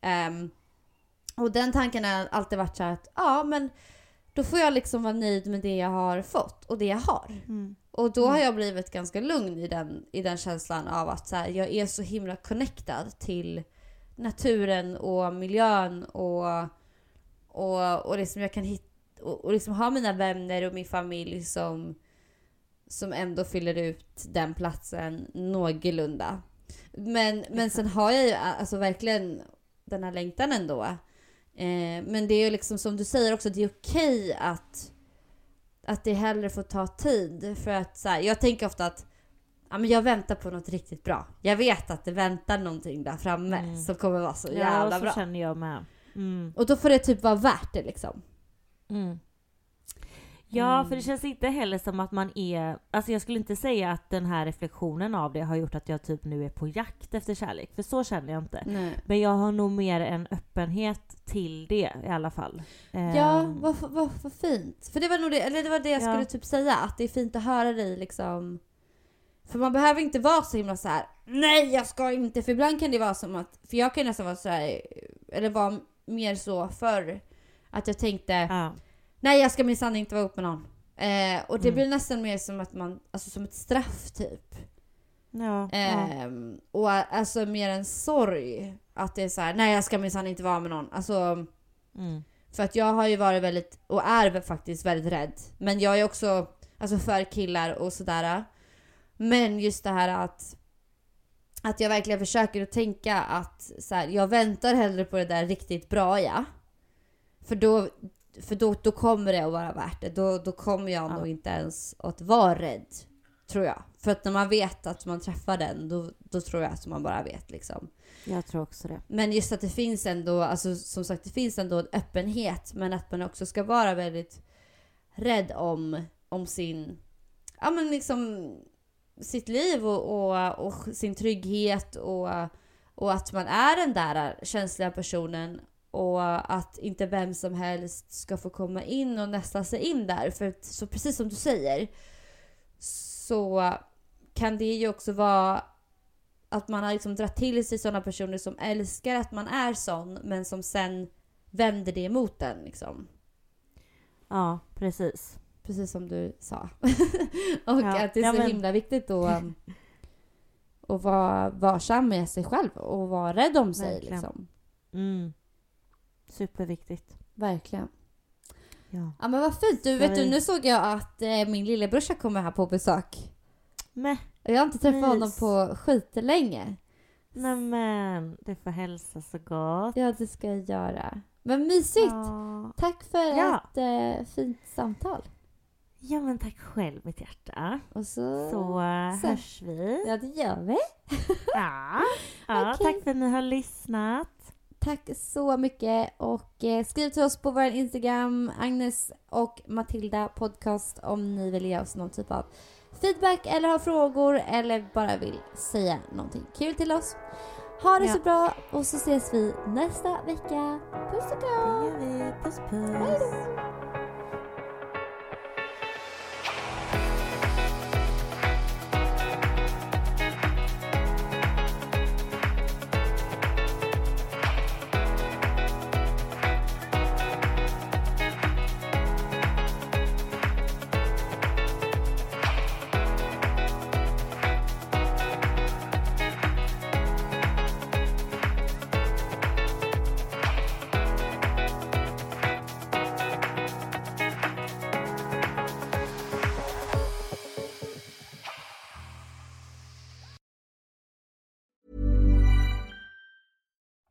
Och 1.41 1.53
den 1.53 1.72
tanken 1.72 2.05
har 2.05 2.28
alltid 2.30 2.59
varit 2.59 2.76
så 2.76 2.82
att 2.82 3.09
ja, 3.14 3.45
men 3.45 3.70
då 4.32 4.45
får 4.45 4.59
jag 4.59 4.72
liksom 4.72 5.03
vara 5.03 5.12
nöjd 5.12 5.47
med 5.47 5.61
det 5.61 5.76
jag 5.76 5.88
har 5.88 6.22
fått 6.22 6.64
och 6.64 6.78
det 6.78 6.84
jag 6.84 6.99
har. 6.99 7.32
Mm. 7.49 7.76
Och 7.91 8.12
då 8.12 8.26
har 8.26 8.38
jag 8.38 8.55
blivit 8.55 8.91
ganska 8.91 9.20
lugn 9.20 9.59
i 9.59 9.68
den, 9.68 10.07
i 10.12 10.22
den 10.22 10.36
känslan 10.36 10.88
av 10.88 11.09
att 11.09 11.28
så 11.28 11.36
här, 11.36 11.49
jag 11.49 11.68
är 11.68 11.86
så 11.86 12.03
himla 12.03 12.36
connectad 12.36 13.18
till 13.18 13.62
naturen 14.16 14.97
och 14.97 15.34
miljön 15.34 16.05
och, 16.05 16.45
och, 17.49 18.07
och 18.07 18.18
liksom 18.18 18.43
jag 18.43 18.53
kan 18.53 18.64
hitta 18.64 18.91
och, 19.22 19.45
och 19.45 19.53
liksom 19.53 19.74
ha 19.74 19.91
mina 19.91 20.12
vänner 20.12 20.66
och 20.66 20.74
min 20.74 20.84
familj 20.84 21.45
som, 21.45 21.95
som 22.88 23.12
ändå 23.12 23.45
fyller 23.45 23.74
ut 23.74 24.24
den 24.28 24.55
platsen 24.55 25.30
någorlunda. 25.34 26.43
Men, 26.93 27.45
men 27.51 27.70
sen 27.70 27.86
har 27.86 28.12
jag 28.12 28.26
ju 28.26 28.32
alltså 28.32 28.76
verkligen 28.76 29.43
den 29.84 30.05
här 30.05 30.12
längtan 30.12 30.53
ändå. 30.53 30.97
Eh, 31.57 32.05
men 32.07 32.28
det 32.28 32.34
är 32.34 32.44
ju 32.44 32.51
liksom 32.51 32.78
som 32.78 32.96
du 32.96 33.05
säger 33.05 33.34
också, 33.34 33.51
det 33.51 33.62
är 33.62 33.68
okej 33.68 34.34
att, 34.40 34.92
att 35.86 36.05
det 36.05 36.12
hellre 36.14 36.51
får 36.51 36.62
ta 36.62 36.86
tid. 36.86 37.59
För 37.64 37.70
att 37.70 37.96
så 37.98 38.09
här, 38.09 38.20
jag 38.20 38.40
tänker 38.40 38.66
ofta 38.66 38.86
att 38.86 39.07
ja, 39.70 39.78
men 39.78 39.90
jag 39.90 40.03
väntar 40.03 40.34
på 40.34 40.51
något 40.51 40.68
riktigt 40.68 41.05
bra. 41.05 41.26
Jag 41.42 41.57
vet 41.57 41.90
att 41.90 42.05
det 42.05 42.12
väntar 42.12 42.59
någonting 42.59 43.03
där 43.03 43.16
framme 43.16 43.57
Mm. 43.59 43.76
som 43.82 43.94
kommer 43.94 44.20
vara 44.20 44.34
så 44.34 44.48
Ja, 44.48 44.55
jävla 44.55 44.96
så 44.96 45.03
bra. 45.03 45.12
känner 45.14 45.40
jag 45.40 45.57
med. 45.57 45.84
Mm. 46.14 46.53
Och 46.57 46.66
då 46.66 46.76
får 46.76 46.88
det 46.88 46.98
typ 46.98 47.22
vara 47.22 47.34
värt 47.34 47.72
det 47.72 47.82
liksom. 47.82 48.22
Mm. 48.90 49.18
Ja, 50.53 50.74
Mm. 50.78 50.88
för 50.88 50.96
det 50.96 51.03
känns 51.03 51.24
inte 51.24 51.48
heller 51.48 51.78
som 51.78 52.01
att 52.01 52.12
man 52.12 52.30
är... 52.34 52.78
Alltså 52.90 53.12
jag 53.12 53.22
skulle 53.22 53.38
inte 53.38 53.57
säga 53.57 53.90
att 53.92 54.11
den 54.11 54.26
här 54.26 54.46
reflektionen 54.46 55.14
av 55.14 55.32
det 55.32 55.40
har 55.40 55.57
gjort 55.57 55.74
att 55.74 55.88
jag 55.88 56.03
typ 56.03 56.24
nu 56.24 56.44
är 56.44 56.48
på 56.48 56.68
jakt 56.68 57.14
efter 57.14 57.34
kärlek. 57.34 57.70
För 57.74 57.82
så 57.82 58.05
känner 58.05 58.32
jag 58.32 58.42
inte. 58.42 58.62
Nej. 58.66 58.94
Men 59.05 59.20
jag 59.20 59.30
har 59.30 59.53
nog 59.53 59.70
mer 59.70 60.01
en 60.01 60.28
öppenhet 60.30 61.26
till 61.26 61.66
det 61.66 61.90
i 62.05 62.09
alla 62.09 62.30
fall. 62.30 62.62
Ja, 62.90 62.98
Ehm, 63.01 63.61
vad, 63.61 63.76
vad, 63.80 64.11
vad 64.22 64.32
fint. 64.32 64.90
För 64.92 65.01
det 65.01 65.09
var 65.09 65.18
nog 65.18 65.30
det, 65.30 65.40
eller 65.40 65.62
det 65.62 65.70
var 65.70 65.78
det 65.78 65.90
jag 65.90 66.03
Ja. 66.03 66.12
skulle 66.12 66.24
typ 66.24 66.44
säga, 66.44 66.74
att 66.76 66.98
det 66.98 67.05
är 67.05 67.09
fint 67.09 67.36
att 67.36 67.44
höra 67.44 67.72
dig 67.72 67.96
liksom. 67.96 68.59
För 69.44 69.59
man 69.59 69.72
behöver 69.72 70.01
inte 70.01 70.18
vara 70.18 70.42
så 70.42 70.57
himla 70.57 70.76
så 70.76 70.88
här. 70.88 71.07
nej 71.24 71.74
jag 71.74 71.86
ska 71.86 72.12
inte, 72.12 72.42
för 72.42 72.53
ibland 72.53 72.80
kan 72.80 72.90
det 72.90 72.98
vara 72.98 73.14
som 73.14 73.34
att, 73.36 73.59
för 73.70 73.76
jag 73.76 73.94
kan 73.94 74.07
nästan 74.07 74.26
vara 74.26 74.36
så 74.36 74.48
här, 74.48 74.80
eller 75.28 75.51
vara 75.51 75.78
mer 76.07 76.34
så 76.34 76.68
förr, 76.68 77.20
att 77.70 77.86
jag 77.86 77.98
tänkte, 77.98 78.32
ja. 78.32 78.72
Nej 79.21 79.41
jag 79.41 79.51
ska 79.51 79.64
minsann 79.64 79.97
inte 79.97 80.14
vara 80.14 80.23
ihop 80.25 80.37
med 80.37 80.43
någon. 80.45 80.66
Eh, 80.97 81.43
och 81.49 81.61
det 81.61 81.68
Mm. 81.68 81.75
blir 81.75 81.87
nästan 81.89 82.23
mer 82.23 82.39
som 82.39 82.61
att 82.61 82.73
man, 82.73 83.01
alltså 83.11 83.31
som 83.31 83.45
ett 83.45 83.55
straff 83.55 84.11
typ. 84.11 84.55
Ja, 85.31 85.68
ja. 85.73 85.79
Ehm, 85.79 86.61
och 86.71 86.91
alltså 86.91 87.47
mer 87.47 87.68
en 87.71 87.85
sorg. 87.85 88.77
Att 88.95 89.14
det 89.14 89.23
är 89.23 89.29
så 89.29 89.41
här, 89.41 89.55
nej 89.55 89.75
jag 89.75 89.85
ska 89.85 89.99
minsann 89.99 90.27
inte 90.27 90.43
vara 90.43 90.61
med 90.61 90.71
någon. 90.71 90.89
Alltså, 90.93 91.47
Mm. 91.99 92.25
för 92.53 92.62
att 92.62 92.77
jag 92.77 92.93
har 92.95 93.07
ju 93.09 93.16
varit 93.16 93.43
väldigt, 93.43 93.79
och 93.87 94.03
är 94.05 94.41
faktiskt 94.41 94.87
väldigt 94.87 95.12
rädd. 95.12 95.33
Men 95.59 95.79
jag 95.81 96.01
är 96.01 96.05
också 96.05 96.47
alltså 96.79 96.99
för 96.99 97.25
killar 97.33 97.75
och 97.75 97.93
sådär. 97.93 98.45
Men 99.16 99.59
just 99.61 99.85
det 99.85 99.91
här 99.91 100.09
att 100.25 100.57
att 101.62 101.81
jag 101.81 101.89
verkligen 101.89 102.18
försöker 102.18 102.62
att 102.62 102.73
tänka 102.73 103.16
att 103.23 103.71
så 103.79 103.95
här, 103.95 104.09
jag 104.09 104.29
väntar 104.29 104.75
hellre 104.75 105.05
på 105.05 105.16
det 105.16 105.25
där 105.25 105.47
riktigt 105.47 105.89
bra 105.89 106.21
ja. 106.21 106.45
För 107.45 107.55
då, 107.57 107.89
för 108.43 108.55
då, 108.55 108.74
då 108.82 108.93
kommer 108.93 109.32
det 109.32 109.45
att 109.45 109.53
vara 109.53 109.72
värt 109.72 110.01
det. 110.01 110.09
Då, 110.09 110.38
då 110.38 110.53
kommer 110.53 110.93
jag 110.93 111.11
Ja. 111.11 111.16
nog 111.16 111.28
inte 111.28 111.51
ens 111.51 111.95
att 111.99 112.20
vara 112.20 112.55
rädd. 112.59 112.86
Tror 113.47 113.64
jag. 113.64 113.82
För 113.99 114.11
att 114.11 114.24
när 114.24 114.32
man 114.32 114.49
vet 114.49 114.86
att 114.86 115.07
man 115.07 115.20
träffar 115.20 115.59
den, 115.59 115.88
då, 115.88 116.11
då 116.18 116.41
tror 116.41 116.62
jag 116.62 116.72
att 116.72 116.86
man 116.86 117.03
bara 117.03 117.22
vet 117.22 117.51
liksom. 117.51 117.88
Jag 118.24 118.47
tror 118.47 118.62
också 118.62 118.88
det. 118.88 119.01
Men 119.09 119.32
just 119.32 119.53
att 119.53 119.61
det 119.61 119.68
finns 119.68 120.07
ändå, 120.07 120.43
alltså 120.43 120.74
som 120.76 121.05
sagt 121.05 121.24
det 121.24 121.30
finns 121.30 121.59
ändå 121.59 121.78
en 121.78 121.88
öppenhet 121.93 122.74
men 122.74 122.93
att 122.93 123.11
man 123.11 123.22
också 123.22 123.47
ska 123.47 123.62
vara 123.62 123.95
väldigt 123.95 124.43
rädd 125.14 125.53
om, 125.53 126.03
om 126.28 126.47
sin, 126.47 126.99
ja 127.61 127.70
men 127.70 127.91
liksom 127.91 128.51
sitt 129.20 129.49
liv 129.49 129.86
och, 129.86 130.30
och, 130.30 130.66
och 130.66 130.95
sin 130.97 131.14
trygghet 131.14 131.97
och, 131.97 132.28
och 132.95 133.12
att 133.12 133.32
man 133.32 133.47
är 133.47 133.76
den 133.86 133.95
där 133.95 134.38
känsliga 134.43 134.91
personen 134.91 135.61
och 135.91 136.53
att 136.55 136.78
inte 136.78 137.07
vem 137.07 137.34
som 137.34 137.55
helst 137.55 138.12
ska 138.12 138.36
få 138.36 138.51
komma 138.51 138.82
in 138.82 139.18
och 139.18 139.28
nästla 139.28 139.64
sig 139.64 139.80
in 139.80 140.07
där. 140.07 140.30
För 140.30 140.55
så 140.61 140.86
precis 140.86 141.16
som 141.16 141.28
du 141.28 141.36
säger 141.36 141.88
så 142.78 143.72
kan 144.34 144.59
det 144.59 144.74
ju 144.74 144.88
också 144.88 145.12
vara 145.12 145.64
att 146.49 146.68
man 146.68 146.84
har 146.84 146.93
liksom 146.93 147.14
dragit 147.14 147.36
till 147.36 147.66
sig 147.66 147.78
sådana 147.78 148.01
personer 148.01 148.38
som 148.38 148.59
älskar 148.59 149.14
att 149.16 149.32
man 149.32 149.49
är 149.49 149.74
sån 149.74 150.14
men 150.14 150.45
som 150.45 150.62
sen 150.62 151.09
vänder 151.51 151.93
det 151.93 152.01
emot 152.01 152.38
den 152.38 152.59
liksom. 152.64 153.09
Ja, 154.28 154.59
precis. 154.74 155.38
Precis 155.62 155.91
som 155.91 156.09
du 156.09 156.36
sa. 156.41 156.68
och 157.66 157.80
Ja, 157.80 158.05
att 158.05 158.14
det 158.14 158.20
är 158.20 158.24
ja, 158.24 158.32
så 158.32 158.38
men- 158.38 158.51
himla 158.51 158.72
viktigt 158.72 159.11
att, 159.11 159.43
um, 159.43 159.55
att 160.88 161.03
vara 161.03 161.51
varsam 161.51 162.09
med 162.09 162.28
sig 162.28 162.45
själv 162.45 162.70
och 162.76 163.09
vara 163.09 163.34
rädd 163.34 163.57
om 163.57 163.74
sig. 163.74 163.93
Verkligen. 163.93 164.14
Liksom. 164.14 164.49
Mm. 164.93 165.32
Superviktigt. 166.31 167.16
Verkligen. 167.35 167.89
Ja. 168.91 169.12
Ja 169.20 169.28
men 169.28 169.41
vad 169.41 169.55
fint. 169.61 169.85
Du, 169.85 169.99
vet 169.99 170.14
du, 170.14 170.31
nu 170.31 170.41
såg 170.41 170.64
jag 170.64 170.93
att 170.93 171.22
eh, 171.22 171.49
min 171.49 171.64
lillebrorsa 171.64 172.14
kommer 172.14 172.43
här 172.43 172.51
på 172.51 172.66
besök. 172.66 173.16
Och 174.43 174.51
Jag 174.51 174.59
har 174.59 174.66
inte 174.66 174.78
träffat 174.78 175.01
Mys. 175.01 175.09
honom 175.09 175.33
på 175.39 175.76
skitlänge. 175.76 176.76
nej 177.33 177.57
men, 177.57 178.37
du 178.41 178.55
får 178.55 178.70
hälsa 178.70 179.20
så 179.20 179.39
gott. 179.39 179.97
Ja, 179.97 180.12
det 180.18 180.26
ska 180.26 180.47
jag 180.47 180.68
göra. 180.68 181.20
Men 181.43 181.66
mysigt! 181.66 182.07
Ja. 182.12 182.72
Tack 182.76 183.05
för 183.05 183.18
Ja. 183.39 183.64
ett 183.74 184.18
eh, 184.20 184.26
fint 184.35 184.59
samtal. 184.74 185.22
ja 185.99 186.20
men 186.20 186.39
tack 186.39 186.59
själv 186.59 187.01
mitt 187.05 187.20
hjärta. 187.20 187.81
Och 187.93 188.07
så... 188.07 188.51
Så 188.51 188.81
eh, 188.81 189.31
hörs 189.31 189.62
vi. 189.62 190.05
Ja, 190.07 190.16
det 190.16 190.26
gör 190.26 190.61
vi. 190.62 190.76
Ja, 191.55 192.01
ja 192.49 192.74
Okej. 192.74 192.87
tack 192.93 193.03
för 193.05 193.11
att 193.11 193.16
ni 193.16 193.31
har 193.31 193.43
lyssnat. 193.43 194.53
Tack 194.85 195.01
så 195.16 195.57
mycket 195.57 196.11
och 196.16 196.64
eh, 196.64 196.85
skriv 196.85 197.11
till 197.11 197.22
oss 197.22 197.37
på 197.37 197.51
vår 197.51 197.62
Instagram, 197.62 198.53
Agnes 198.61 199.12
och 199.31 199.61
Matilda 199.66 200.28
podcast 200.28 200.99
om 201.03 201.35
ni 201.37 201.51
vill 201.51 201.66
ge 201.66 201.81
oss 201.81 201.97
någon 201.97 202.11
typ 202.11 202.31
av 202.31 202.45
feedback 203.01 203.47
eller 203.47 203.68
har 203.68 203.78
frågor 203.78 204.41
eller 204.47 204.91
bara 204.95 205.16
vill 205.16 205.39
säga 205.55 205.99
någonting 206.12 206.47
kul 206.59 206.74
till 206.74 206.93
oss. 206.93 207.16
Ha 207.83 207.99
det 207.99 208.07
Ja. 208.07 208.12
så 208.12 208.18
bra 208.20 208.55
och 208.70 208.87
så 208.87 208.97
ses 208.97 209.35
vi 209.35 209.55
nästa 209.66 210.22
vecka. 210.26 210.81
Puss 211.12 211.24
och 211.33 211.41
kram! 211.41 212.33
Puss 212.45 212.57
puss. 212.70 212.91
Hej 212.91 213.89